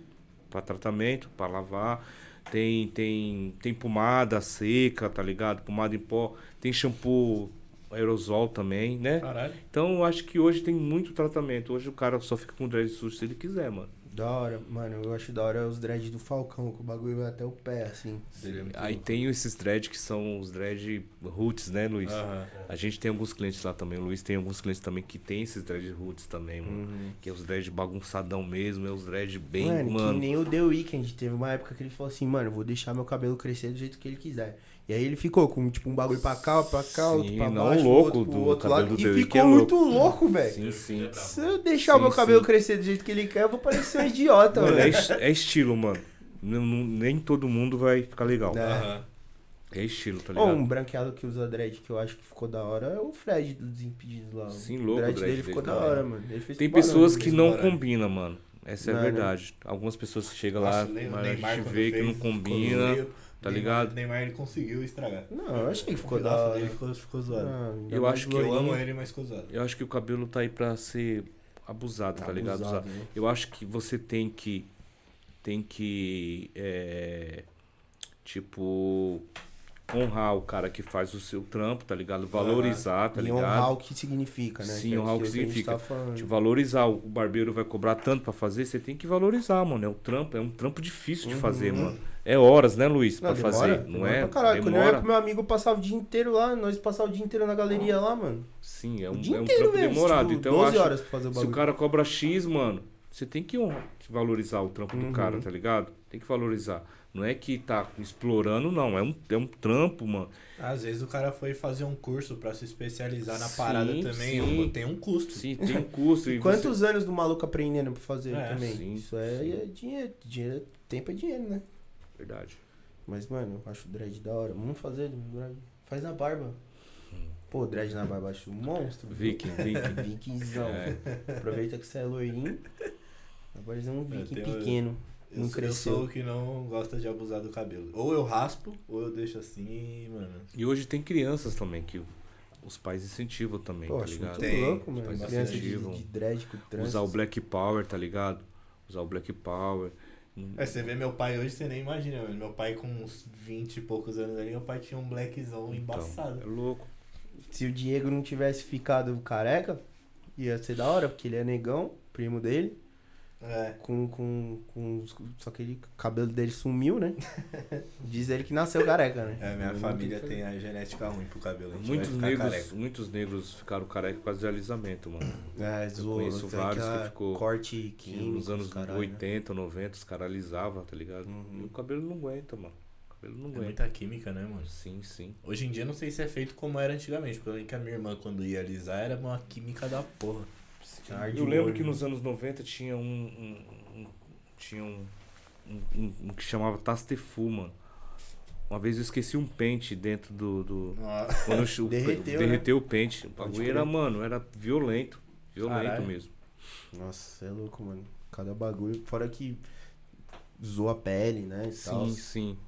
[0.50, 2.06] para tratamento, para lavar.
[2.50, 5.62] Tem, tem, tem pomada seca, tá ligado?
[5.62, 6.34] Pomada em pó.
[6.60, 7.50] Tem shampoo
[7.90, 9.20] aerosol também, né?
[9.20, 9.54] Caralho.
[9.70, 11.72] Então eu acho que hoje tem muito tratamento.
[11.72, 13.88] Hoje o cara só fica com dread sujo se ele quiser, mano.
[14.16, 15.02] Da hora, mano.
[15.04, 17.82] Eu acho da hora os dreads do Falcão, que o bagulho vai até o pé,
[17.82, 18.18] assim.
[18.42, 19.04] Muito Aí louco.
[19.04, 22.10] tem esses dread que são os dread roots, né, Luiz?
[22.10, 22.46] Aham.
[22.66, 23.98] A gente tem alguns clientes lá também.
[23.98, 26.88] O Luiz tem alguns clientes também que tem esses dread roots também, mano.
[26.88, 27.12] Uhum.
[27.20, 30.14] Que é os dread bagunçadão mesmo, é os dread bem, mano, mano.
[30.14, 31.12] que nem o The Weeknd.
[31.12, 33.76] Teve uma época que ele falou assim, mano, eu vou deixar meu cabelo crescer do
[33.78, 34.58] jeito que ele quiser.
[34.88, 37.50] E aí ele ficou com, tipo, um bagulho pra cá, pra cá, outro Sim, pra
[37.50, 38.96] não, baixo, louco outro pro do outro lado.
[38.96, 40.52] do E ficou é muito louco, velho.
[40.54, 41.08] Sim, sim.
[41.12, 42.44] Se eu deixar o Sim, meu cabelo sim.
[42.46, 44.88] crescer do jeito que ele quer, eu vou parecer um idiota, Mano, é,
[45.20, 45.98] é estilo, mano.
[46.40, 48.54] Não- não- nem todo mundo vai ficar legal.
[48.56, 49.00] É.
[49.72, 50.56] É estilo, tá Ó, ligado?
[50.58, 53.54] um branqueado que usa dread que eu acho que ficou da hora é o Fred
[53.54, 54.48] dos Desimpedidos lá.
[54.50, 55.90] Sim, o louco o dread, dread dele ficou dele da também.
[55.90, 56.24] hora, mano.
[56.30, 58.38] Ele fez Tem pessoas ele que não combinam, mano.
[58.64, 59.02] Essa é a né?
[59.02, 59.54] verdade.
[59.64, 63.06] Algumas pessoas que chegam lá, o mas a gente vê que não ficou combina.
[63.40, 63.52] Tá Neymar-
[63.82, 63.94] ligado?
[63.94, 65.24] Neymar ele conseguiu estragar.
[65.30, 66.54] Não, eu achei que ficou da hora.
[66.58, 67.48] dele ficou, ficou zoado.
[67.48, 69.46] Ah, Eu acho que eu amo ele, mas ficou zoado.
[69.50, 71.24] Eu acho que o cabelo tá aí pra ser
[71.66, 72.62] abusado, tá ligado?
[72.62, 72.98] Abusado, Usado.
[72.98, 73.06] né?
[73.14, 74.64] Eu acho que você tem que.
[75.42, 76.50] Tem que.
[76.54, 77.44] é,
[78.24, 79.22] tipo.
[79.94, 82.26] Honrar o cara que faz o seu trampo, tá ligado?
[82.26, 83.38] Valorizar, tá e ligado?
[83.38, 84.72] honrar o que significa, né?
[84.72, 85.72] Sim, Que é honrar o que gente significa.
[85.74, 86.16] tá falando.
[86.16, 86.86] Te valorizar.
[86.86, 89.84] O barbeiro vai cobrar tanto pra fazer, você tem que valorizar, mano.
[89.84, 91.84] É um trampo, é um trampo difícil de fazer, Uhum.
[91.84, 91.98] mano.
[92.28, 93.84] É horas, né, Luiz, demora, fazer.
[93.84, 94.18] Não demora é?
[94.20, 94.62] Pra caralho.
[94.62, 95.00] Quando eu ia Demora.
[95.00, 97.54] com meu amigo, eu passava o dia inteiro lá, nós passava o dia inteiro na
[97.54, 98.44] galeria lá, mano.
[98.60, 99.94] Sim, é o um, dia é um inteiro trampo mesmo.
[99.94, 100.28] demorado.
[100.30, 101.54] tipo, então eu 12 acho, horas pra fazer o se o bagulho.
[101.56, 103.56] cara cobra X, mano, você tem que
[104.10, 105.06] valorizar o trampo Uhum.
[105.06, 105.92] do cara, tá ligado?
[106.10, 106.84] Tem que valorizar.
[107.14, 108.98] Não é que tá explorando, não.
[108.98, 110.28] É um, é um trampo, mano.
[110.58, 114.12] Às vezes o cara foi fazer um curso pra se especializar na Sim, parada também.
[114.42, 114.70] sim.
[114.70, 115.32] Tem um custo.
[115.32, 116.28] Sim, tem um custo.
[116.32, 118.76] e Quantos anos do maluco aprendendo pra fazer É, também?
[118.76, 118.94] sim.
[118.94, 120.62] Isso é, é dinheiro, dinheiro.
[120.88, 121.62] Tempo é dinheiro, né?
[122.18, 122.56] Verdade.
[123.06, 124.52] Mas, mano, eu acho o dread da hora.
[124.52, 125.54] Vamos fazer, dread.
[125.86, 126.52] faz na barba.
[127.50, 129.08] Pô, dread na barba, acho um monstro.
[129.08, 129.94] Viking, Viking.
[130.02, 130.68] Vikingzão.
[130.68, 130.96] É.
[131.36, 132.58] Aproveita que você é loirinho.
[133.54, 134.96] Agora é um viking tenho- pequeno.
[135.30, 135.94] Eu, Não sou- eu cresceu.
[135.94, 137.90] sou o que não gosta de abusar do cabelo.
[137.94, 139.66] Ou eu raspo, ou eu deixo assim
[140.06, 140.40] e, mano.
[140.54, 142.00] E hoje tem crianças também que
[142.62, 144.28] os pais incentivam também, Pô, tá acho ligado?
[144.38, 145.06] muito Tem, louco, mano.
[145.06, 145.94] faz Criança de, sentido.
[145.96, 146.88] de dread com trans.
[146.88, 148.44] Usar o Black Power, tá ligado?
[148.88, 149.90] Usar o Black Power.
[150.56, 152.22] É, você vê meu pai hoje, você nem imagina.
[152.22, 152.34] mano.
[152.34, 156.42] Meu pai com uns 20 e poucos anos ali, meu pai tinha um blackzão embaçado.
[156.42, 156.86] É louco.
[157.50, 159.80] Se o Diego não tivesse ficado careca,
[160.36, 162.76] ia ser da hora, porque ele é negão, primo dele.
[163.42, 163.74] É.
[163.82, 165.04] Com, com, com.
[165.36, 167.14] Só que ele, o cabelo dele sumiu, né?
[168.02, 169.36] Diz ele que nasceu careca, né?
[169.40, 171.74] É, minha Não família tem a genética ruim pro cabelo.
[171.74, 172.74] A gente Muitos vai ficar negros, careca.
[172.76, 175.32] muitos negros ficaram careca por causa de alisamento, mano.
[175.60, 176.16] É, zoou.
[176.18, 178.24] conheço vários que ficou- Corte químico.
[178.24, 178.98] nos anos caralho.
[179.00, 181.26] 80, 90, os caras alisavam, tá ligado?
[181.26, 181.60] Uhum.
[181.60, 182.74] E o cabelo não aguenta, mano.
[183.10, 183.64] O cabelo não É aguenta.
[183.64, 184.66] muita química, né, mano?
[184.66, 185.34] Sim, sim.
[185.44, 187.74] Hoje em dia não sei se é feito como era antigamente, porque eu lembro que
[187.74, 190.42] a minha irmã, quando ia alisar, era uma química da porra.
[191.34, 191.86] Eu lembro que né?
[191.86, 193.00] nos anos 90 tinha um.
[193.00, 194.06] um- um-
[194.58, 195.04] tinha um,
[195.94, 197.72] um, que chamava Tastefu, mano.
[198.68, 200.64] Uma vez eu esqueci um pente dentro do.
[200.64, 200.96] do
[201.44, 203.26] quando o- o- Derreteu, derreteu o pente.
[203.26, 205.20] O bagulho era, mano, era violento.
[205.54, 206.06] Violento Caralho.
[206.06, 206.32] mesmo.
[206.92, 208.04] Nossa, você é louco, mano.
[208.32, 209.00] Cada bagulho.
[209.06, 209.56] Fora que
[210.64, 211.70] zoa a pele, né?
[211.84, 212.06] tal.
[212.08, 212.58] Sim, sim.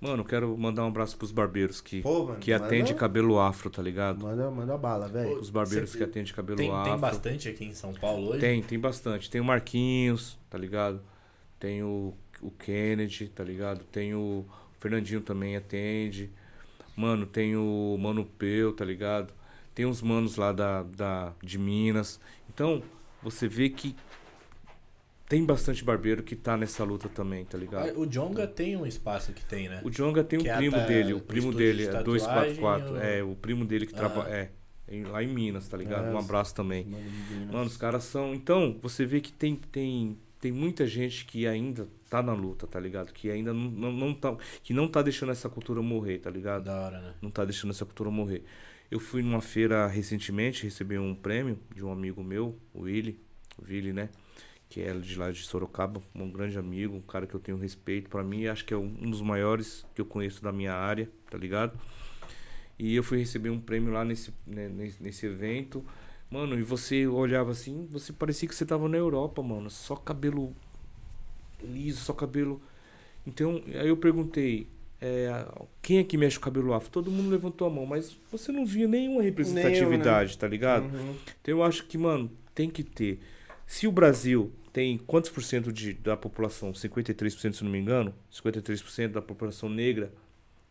[0.00, 2.40] Mano, quero mandar um abraço pros barbeiros que, Pô, mano.
[2.40, 4.22] que atende manda, cabelo afro, tá ligado?
[4.22, 5.38] Manda, manda bala, velho.
[5.38, 6.90] Os barbeiros que atendem cabelo Tem, afro.
[6.90, 8.40] tem bastante aqui em São Paulo hoje?
[8.40, 9.28] Tem, tem bastante.
[9.28, 11.02] Tem o Marquinhos, tá ligado?
[11.58, 13.84] Tem o, o Kennedy, tá ligado?
[13.84, 14.46] Tem o
[14.78, 16.30] Fernandinho também atende.
[16.96, 19.34] Mano, tem o Mano Peu, tá ligado?
[19.74, 22.18] Tem uns manos lá da, da, de Minas.
[22.48, 22.82] Então,
[23.22, 23.94] você vê que
[25.30, 27.98] tem bastante barbeiro que tá nessa luta também, tá ligado?
[28.00, 29.80] O Jonga tem um espaço que tem, né?
[29.84, 32.90] O Jonga tem um Que é primo dele, o primo dele, de é tatuagem 244.
[32.94, 33.98] ou- É, o primo dele que Ah.
[33.98, 34.28] trabalha.
[34.28, 34.50] É,
[34.88, 36.06] em- lá em Minas, tá ligado?
[36.08, 36.84] É, Um abraço também.
[37.50, 38.34] Mano, os caras são.
[38.34, 42.80] Então, você vê que tem, tem, tem muita gente que ainda tá na luta, tá
[42.80, 43.12] ligado?
[43.12, 44.36] Que ainda não, não, não tá.
[44.64, 46.64] Que não tá deixando essa cultura morrer, tá ligado?
[46.64, 47.14] Da hora, né?
[47.22, 48.42] Não tá deixando essa cultura morrer.
[48.90, 53.16] Eu fui numa feira recentemente, recebi um prêmio de um amigo meu, o Willy,
[53.56, 54.08] o Willy, né?
[54.70, 58.08] Que é de lá de Sorocaba, um grande amigo, um cara que eu tenho respeito.
[58.08, 61.36] Pra mim, acho que é um dos maiores que eu conheço da minha área, tá
[61.36, 61.78] ligado?
[62.78, 65.84] E eu fui receber um prêmio lá nesse, né, nesse, nesse evento.
[66.30, 69.68] Mano, e você olhava assim, você parecia que você tava na Europa, mano.
[69.68, 70.54] Só cabelo
[71.62, 72.62] liso, só cabelo.
[73.26, 74.66] Então, aí eu perguntei,
[75.00, 75.46] é,
[75.82, 76.90] quem é que mexe o cabelo afro?
[76.90, 80.84] Todo mundo levantou a mão, mas você não via nenhuma representatividade, tá ligado?
[80.84, 81.16] Uhum.
[81.40, 83.18] Então eu acho que, mano, tem que ter.
[83.66, 86.72] Se o Brasil tem quantos por cento de, da população?
[86.72, 88.14] 53%, se não me engano?
[88.32, 90.12] 53% da população negra.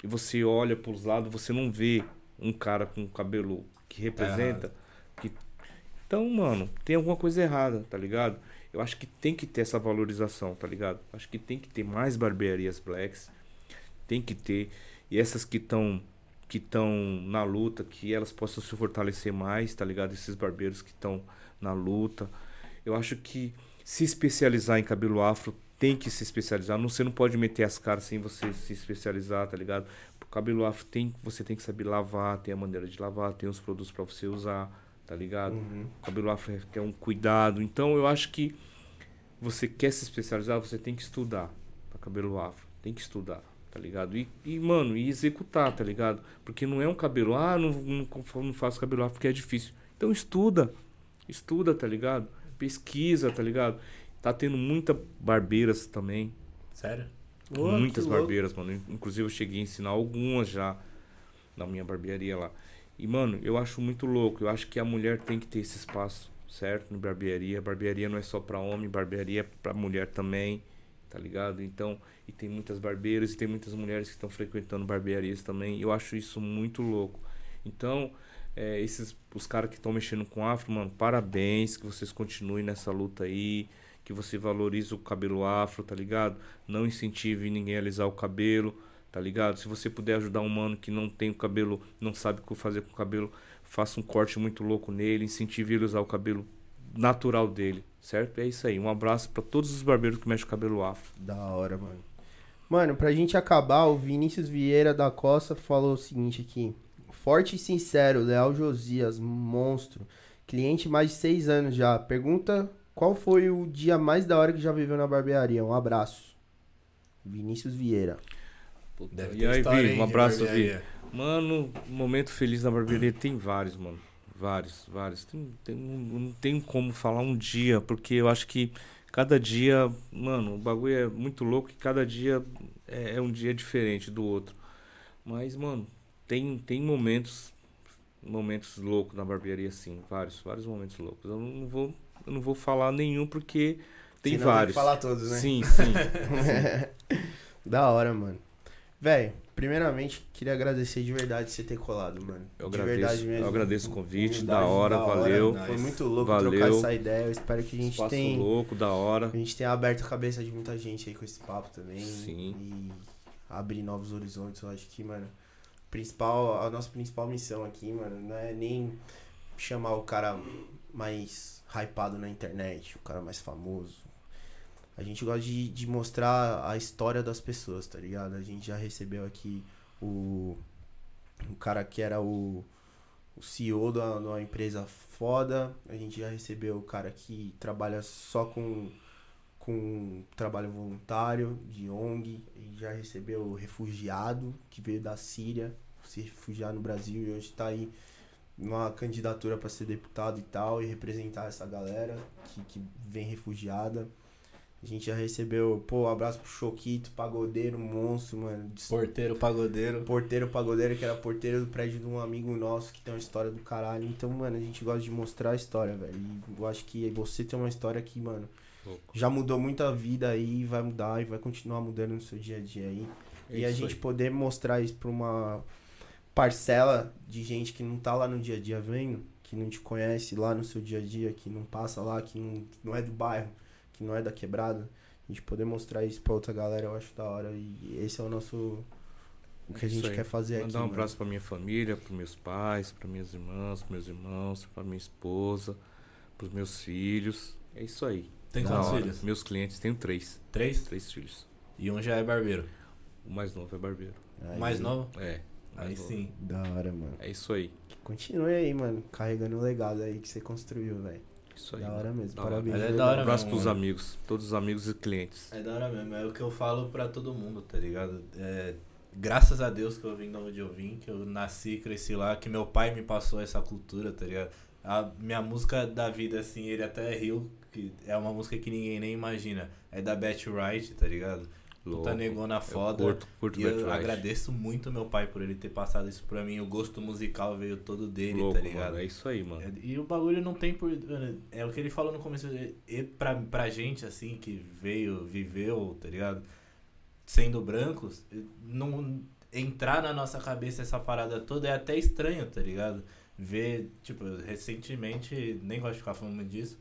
[0.04, 2.04] E você olha pros lados, você não vê
[2.40, 4.74] um cara com cabelo que representa.
[5.22, 5.32] que...
[6.08, 8.40] Então, mano, tem alguma coisa errada, tá ligado?
[8.72, 11.00] Eu acho que tem que ter essa valorização, tá ligado?
[11.12, 13.30] Acho que tem que ter mais barbearias blacks.
[14.08, 14.70] Tem que ter.
[15.12, 16.02] E essas que estão
[16.48, 16.90] que estão
[17.28, 20.14] na luta, que elas possam se fortalecer mais, tá ligado?
[20.14, 21.22] Esses barbeiros que estão
[21.62, 22.28] na luta.
[22.84, 23.54] Eu acho que
[23.90, 26.78] se especializar em cabelo afro tem que se especializar.
[26.78, 29.88] Não, você não pode meter as caras sem você se especializar, tá ligado?
[30.22, 33.50] O cabelo afro tem, você tem que saber lavar, tem a maneira de lavar, tem
[33.50, 34.70] os produtos para você usar,
[35.08, 35.54] tá ligado?
[35.56, 35.88] Uhum.
[36.02, 37.64] O cabelo afro é um cuidado.
[37.64, 38.54] Então eu acho que
[39.42, 41.52] você quer se especializar, você tem que estudar
[41.90, 42.68] pra cabelo afro.
[42.84, 43.42] Tem que estudar,
[43.72, 44.16] tá ligado?
[44.16, 46.22] E, e, mano, e executar, tá ligado?
[46.46, 49.74] Porque não é um cabelo, ah, não, não, não faço cabelo afro porque é difícil.
[49.98, 50.76] Então estuda.
[51.28, 52.28] Estuda, tá ligado?
[52.60, 53.80] Pesquisa, tá ligado?
[54.22, 56.32] Tá tendo muita barbeiras também.
[56.74, 57.06] Sério?
[57.58, 58.20] Ô, Muitas louco.
[58.20, 58.74] barbeiras, mano.
[58.90, 60.78] Inclusive eu cheguei a ensinar algumas já
[61.58, 62.52] na minha barbearia lá.
[62.98, 64.44] E, mano, eu acho muito louco.
[64.44, 66.92] Eu acho que a mulher tem que ter esse espaço, certo?
[66.92, 67.62] No barbearia.
[67.62, 70.62] Barbearia não é só pra homem, barbearia é pra mulher também,
[71.10, 71.64] tá ligado?
[71.64, 75.80] Então, e tem muitas barbeiras e tem muitas mulheres que estão frequentando barbearias também.
[75.82, 77.20] Eu acho isso muito louco.
[77.66, 78.12] Então,
[78.60, 82.92] é, esses os caras que estão mexendo com afro, mano, parabéns, que vocês continuem nessa
[82.92, 83.70] luta aí,
[84.04, 86.36] que você valorize o cabelo afro, tá ligado?
[86.68, 88.78] Não incentive ninguém a alisar o cabelo,
[89.14, 89.58] tá ligado?
[89.58, 92.54] Se você puder ajudar um mano que não tem o cabelo, não sabe o que
[92.54, 93.32] fazer com o cabelo,
[93.64, 96.46] faça um corte muito louco nele, incentive ele a usar o cabelo
[96.98, 98.40] natural dele, certo?
[98.40, 98.78] É isso aí.
[98.78, 101.14] Um abraço pra todos os barbeiros que mexem o cabelo afro.
[101.18, 102.04] Da hora, mano.
[102.68, 106.76] Mano, pra gente acabar, o Vinícius Vieira da Costa falou o seguinte aqui.
[107.30, 110.08] Forte e sincero, Leal Josias, monstro.
[110.48, 112.00] Cliente mais de seis anos já.
[112.00, 115.64] Pergunta qual foi o dia mais da hora que já viveu na barbearia.
[115.64, 116.36] Um abraço.
[117.24, 118.18] Vinícius Vieira.
[119.12, 120.76] Deve e ter aí, história, Vi, um abraço, Vi.
[121.14, 124.00] Mano, momento feliz na barbearia tem vários, mano.
[124.36, 125.24] Vários, vários.
[125.24, 128.72] Tem, tem, não não tem como falar um dia, porque eu acho que
[129.12, 132.44] cada dia, mano, o bagulho é muito louco e cada dia
[132.88, 134.56] é, é um dia diferente do outro.
[135.24, 135.86] Mas, mano,
[136.30, 137.52] tem, tem momentos
[138.22, 140.02] momentos loucos na barbearia, sim.
[140.10, 141.26] Vários, vários momentos loucos.
[141.26, 141.94] Eu não vou,
[142.26, 143.80] eu não vou falar nenhum porque
[144.22, 144.76] tem Senão vários.
[144.76, 145.38] falar todos, né?
[145.40, 145.92] Sim, sim.
[147.66, 148.38] da hora, mano.
[149.02, 152.46] Véi, primeiramente, queria agradecer de verdade você ter colado, mano.
[152.60, 153.46] Eu de agradeço, verdade mesmo.
[153.46, 155.56] eu agradeço o convite, Humildade, da hora, valeu.
[155.66, 156.52] Foi muito louco Valeu.
[156.52, 157.26] trocar essa ideia.
[157.26, 158.38] Eu espero que a gente Espaço tenha.
[158.38, 159.28] louco, da hora.
[159.34, 162.00] A gente tem aberto a cabeça de muita gente aí com esse papo também.
[162.00, 162.54] Sim.
[162.60, 162.92] E
[163.50, 164.62] abrir novos horizontes.
[164.62, 165.26] Eu acho que, mano,
[165.90, 168.98] principal, a nossa principal missão aqui, mano, não é nem
[169.58, 170.40] chamar o cara
[170.94, 173.98] mais hypado na internet, o cara mais famoso.
[174.98, 178.36] A gente gosta de, de mostrar a história das pessoas, tá ligado?
[178.36, 179.64] A gente já recebeu aqui
[180.02, 180.58] o,
[181.50, 182.66] o cara que era o,
[183.36, 185.74] o CEO da, de uma empresa foda.
[185.88, 188.92] A gente já recebeu o cara que trabalha só com
[189.70, 196.22] com trabalho voluntário de ONG e já recebeu o refugiado que veio da Síria se
[196.22, 197.88] refugiar no Brasil e hoje está aí
[198.58, 202.18] numa candidatura para ser deputado e tal e representar essa galera
[202.52, 204.10] que, que vem refugiada.
[204.82, 208.72] A gente já recebeu, pô, abraço pro Choquito, pagodeiro, monstro, mano.
[208.88, 210.02] Porteiro, pagodeiro.
[210.04, 213.52] Porteiro pagodeiro, que era porteiro do prédio de um amigo nosso que tem uma história
[213.52, 214.06] do caralho.
[214.06, 216.16] Então, mano, a gente gosta de mostrar a história, velho.
[216.16, 218.48] E eu acho que você tem uma história que, mano,
[219.14, 222.60] Já mudou muita vida aí, vai mudar e vai continuar mudando no seu dia a
[222.60, 223.08] dia aí.
[223.50, 224.00] É e a gente aí.
[224.00, 225.64] poder mostrar isso pra uma
[226.34, 229.80] parcela de gente que não tá lá no dia a dia vendo, que não te
[229.80, 233.02] conhece lá no seu dia a dia, que não passa lá, que não, não é
[233.02, 233.50] do bairro,
[233.94, 234.90] que não é da quebrada.
[235.28, 237.52] A gente poder mostrar isso pra outra galera, eu acho da hora.
[237.52, 238.84] E esse é o nosso.
[239.68, 240.16] O que a Isso gente aí.
[240.16, 240.66] quer fazer aqui.
[240.66, 240.94] Mandar um mano.
[240.94, 244.98] abraço pra minha família, pros meus pais, para minhas irmãs, pros meus irmãos, pra minha
[244.98, 245.78] esposa,
[246.36, 247.56] pros meus filhos.
[247.76, 248.28] É isso aí.
[248.52, 249.02] Tem quantos hora.
[249.02, 249.22] filhos?
[249.22, 250.40] Meus clientes, tenho três.
[250.52, 250.84] Três?
[250.84, 251.46] Três filhos.
[251.78, 252.68] E um já é barbeiro.
[253.26, 254.14] O mais novo é barbeiro.
[254.42, 255.10] Aí, O mais novo?
[255.20, 255.42] É.
[255.78, 256.08] Aí novo.
[256.08, 256.32] sim.
[256.40, 257.14] Da hora, mano.
[257.20, 257.72] É isso aí.
[258.04, 259.04] Continue aí, mano.
[259.12, 261.22] Carregando o legado aí que você construiu, velho.
[261.56, 261.84] Isso aí.
[261.84, 262.36] Da hora mesmo.
[262.36, 262.52] Da hora.
[262.52, 262.76] Parabéns.
[262.76, 263.20] Mas é da hora?
[263.20, 263.78] Um abraço mesmo, pros mano.
[263.80, 265.52] amigos, todos os amigos e clientes.
[265.54, 268.24] É da hora mesmo, é o que eu falo pra todo mundo, tá ligado?
[268.38, 268.76] É,
[269.14, 272.36] graças a Deus que eu vim de onde eu vim, que eu nasci, cresci lá,
[272.36, 274.50] que meu pai me passou essa cultura, tá ligado?
[274.84, 279.00] A minha música da vida, assim, ele até riu, que é uma música que ninguém
[279.00, 279.70] nem imagina.
[279.92, 281.48] É da Betty Wright, tá ligado?
[281.84, 283.04] Puta negona Eu foda.
[283.04, 283.90] curto, curto E eu Wright.
[283.90, 286.60] agradeço muito meu pai por ele ter passado isso pra mim.
[286.60, 288.86] O gosto musical veio todo dele, Louco, tá ligado?
[288.92, 288.98] mano.
[289.00, 289.62] É isso aí, mano.
[289.62, 290.92] É, E o bagulho não tem por.
[291.52, 292.48] É o que ele falou no começo.
[292.48, 296.44] é- E pra, pra gente, assim, que veio, viveu, tá ligado?
[297.26, 298.26] Sendo brancos,
[298.64, 299.22] não
[299.52, 303.04] entrar na nossa cabeça essa parada toda é até estranho, tá ligado?
[303.38, 306.78] Ver, tipo, recentemente, nem gosto de ficar falando disso,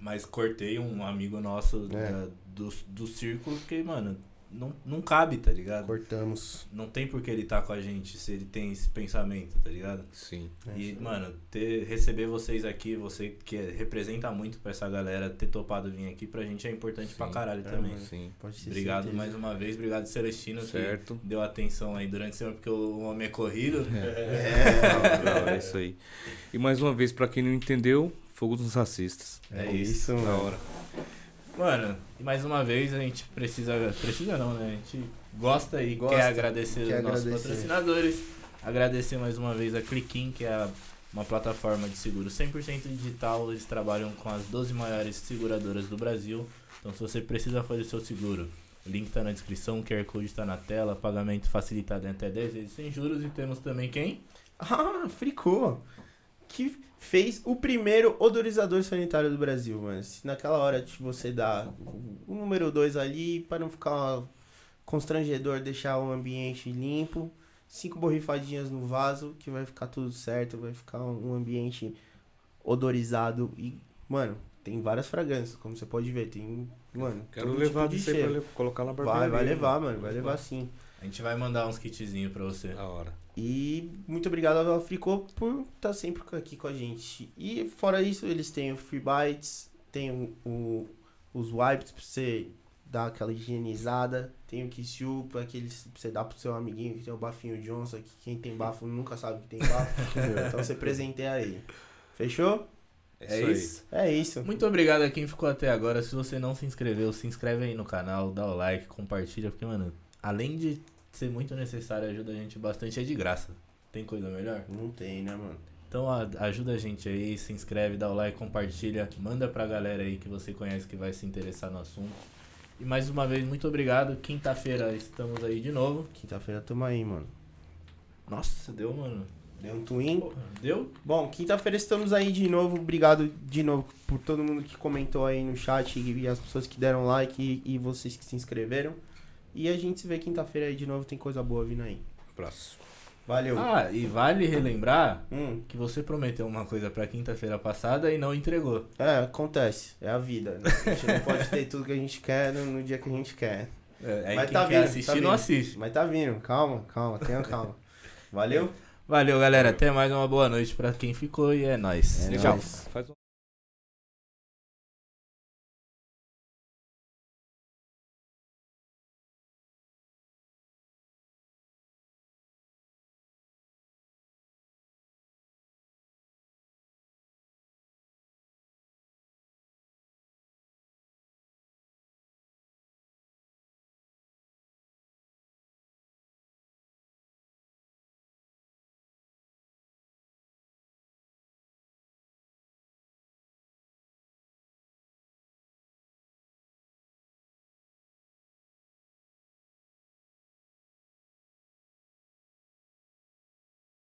[0.00, 2.10] mas cortei um amigo nosso É.
[2.12, 4.16] da- do, do círculo, porque, mano,
[4.48, 5.84] não, não cabe, tá ligado?
[5.86, 6.68] Cortamos.
[6.72, 9.68] Não tem por que ele tá com a gente se ele tem esse pensamento, tá
[9.68, 10.04] ligado?
[10.12, 10.48] Sim.
[10.68, 11.02] É E, isso.
[11.02, 15.90] mano, ter, receber vocês aqui, você que é- representa muito pra essa galera, ter topado
[15.90, 17.16] vir aqui pra gente é importante Sim.
[17.16, 17.90] pra caralho É, também.
[17.94, 18.04] mano.
[18.04, 18.30] Sim.
[18.38, 19.16] Pode ser Obrigado certeza.
[19.16, 21.16] mais uma vez, obrigado Celestino Certo.
[21.16, 23.78] que deu atenção aí durante a semana, porque o homem é corrido.
[23.92, 25.96] É, Da hora, é isso aí.
[26.52, 29.40] E mais uma vez, pra quem não entendeu, fogo dos racistas.
[29.50, 29.92] É é isso.
[29.92, 30.44] isso, Da mano.
[30.44, 30.58] hora.
[31.56, 33.72] Mano, e mais uma vez a gente precisa.
[34.00, 34.66] Precisa não, né?
[34.66, 35.08] A gente
[35.38, 37.48] gosta e Gosta, quer agradecer quer os nossos agradecer.
[37.48, 38.16] patrocinadores.
[38.62, 40.68] Agradecer mais uma vez a Clickin, que é a-
[41.12, 43.50] uma plataforma de seguro 100% digital.
[43.52, 46.44] Eles trabalham com as 12 maiores seguradoras do Brasil.
[46.80, 48.48] Então, se você precisa fazer seu seguro,
[48.84, 52.28] o link tá na descrição, o QR Code tá na tela, pagamento facilitado em até
[52.30, 53.22] 10 vezes sem juros.
[53.24, 54.20] E temos também quem?
[54.58, 55.78] Ah, Fricô.
[56.48, 60.02] Que fez o primeiro odorizador sanitário do Brasil, mano.
[60.02, 61.68] Se naquela hora de você dar
[62.26, 64.22] o número 2 ali, para não ficar
[64.84, 67.30] constrangedor, deixar o ambiente limpo.
[67.68, 71.94] Cinco borrifadinhas no vaso, que vai ficar tudo certo, vai ficar um ambiente
[72.62, 73.52] odorizado.
[73.56, 73.78] E,
[74.08, 76.26] mano, tem várias fragrâncias, como você pode ver.
[76.30, 79.20] Tem, mano, Quero todo levar tipo de aí pra colocar na barbearia.
[79.20, 79.86] Vai, vai levar, mano.
[79.86, 80.68] mano, vai levar sim.
[81.00, 82.68] A gente vai mandar uns kitzinhos pra você.
[82.68, 83.23] Da hora.
[83.36, 87.32] E muito obrigado ao Fricô por estar sempre aqui com a gente.
[87.36, 90.88] E fora isso, eles têm o Free Bites, tem o, o-
[91.32, 92.46] os wipes pra você
[92.86, 97.02] dar aquela higienizada, tem o Kissu pra, aqueles, pra você dar pro seu amiguinho que
[97.02, 100.00] tem o bafinho Johnson, que quem tem bafo nunca sabe que tem bafo.
[100.46, 101.60] então você presenteia aí.
[102.14, 102.68] Fechou?
[103.18, 103.84] É, É isso isso?
[103.90, 104.44] É isso.
[104.44, 106.02] Muito obrigado a quem ficou até agora.
[106.04, 109.64] Se você não se inscreveu, se inscreve aí no canal, dá o like, compartilha, porque,
[109.66, 109.92] mano,
[110.22, 110.80] além de
[111.16, 113.50] ser muito necessário, ajuda a gente bastante, é de graça.
[113.92, 114.64] Tem coisa melhor?
[114.68, 115.56] Não tem, né, mano?
[115.88, 120.02] Então a- ajuda a gente aí, se inscreve, dá o like, compartilha, manda pra galera
[120.02, 122.10] aí que você conhece que vai se interessar no assunto.
[122.80, 124.16] E mais uma vez, muito obrigado.
[124.16, 126.08] Quinta-feira estamos aí de novo.
[126.12, 127.26] Quinta-feira tamo aí, mano.
[128.28, 129.24] Nossa, deu, mano.
[129.62, 130.22] Deu um twin.
[130.60, 130.90] Deu?
[131.04, 132.76] Bom, quinta-feira estamos aí de novo.
[132.76, 136.78] Obrigado de novo por todo mundo que comentou aí no chat e as pessoas que
[136.80, 138.92] deram like e, e vocês que se inscreveram.
[139.54, 141.98] E a gente se vê quinta-feira aí de novo, tem coisa boa vindo aí.
[142.36, 142.76] Abraço.
[143.26, 143.58] Valeu.
[143.58, 148.34] Ah, e vale relembrar Hum, que você prometeu uma coisa pra quinta-feira passada e não
[148.34, 148.84] entregou.
[148.98, 149.94] é, acontece.
[150.00, 150.58] É a vida.
[150.62, 150.70] né?
[150.86, 153.12] A gente não pode ter tudo que a gente quer no, no dia que a
[153.12, 153.68] gente quer.
[154.02, 155.30] É, aí Mas quem tá quer vindo, assistir, tá não vindo.
[155.32, 155.78] assiste.
[155.78, 156.38] Mas tá vindo.
[156.40, 157.18] Calma, calma.
[157.18, 157.74] Tenha calma.
[158.30, 158.70] Valeu?
[159.08, 159.70] Valeu, galera.
[159.70, 162.28] Até mais uma boa noite pra quem ficou e é nóis.
[162.28, 162.52] É Tchau.
[162.56, 162.86] nóis.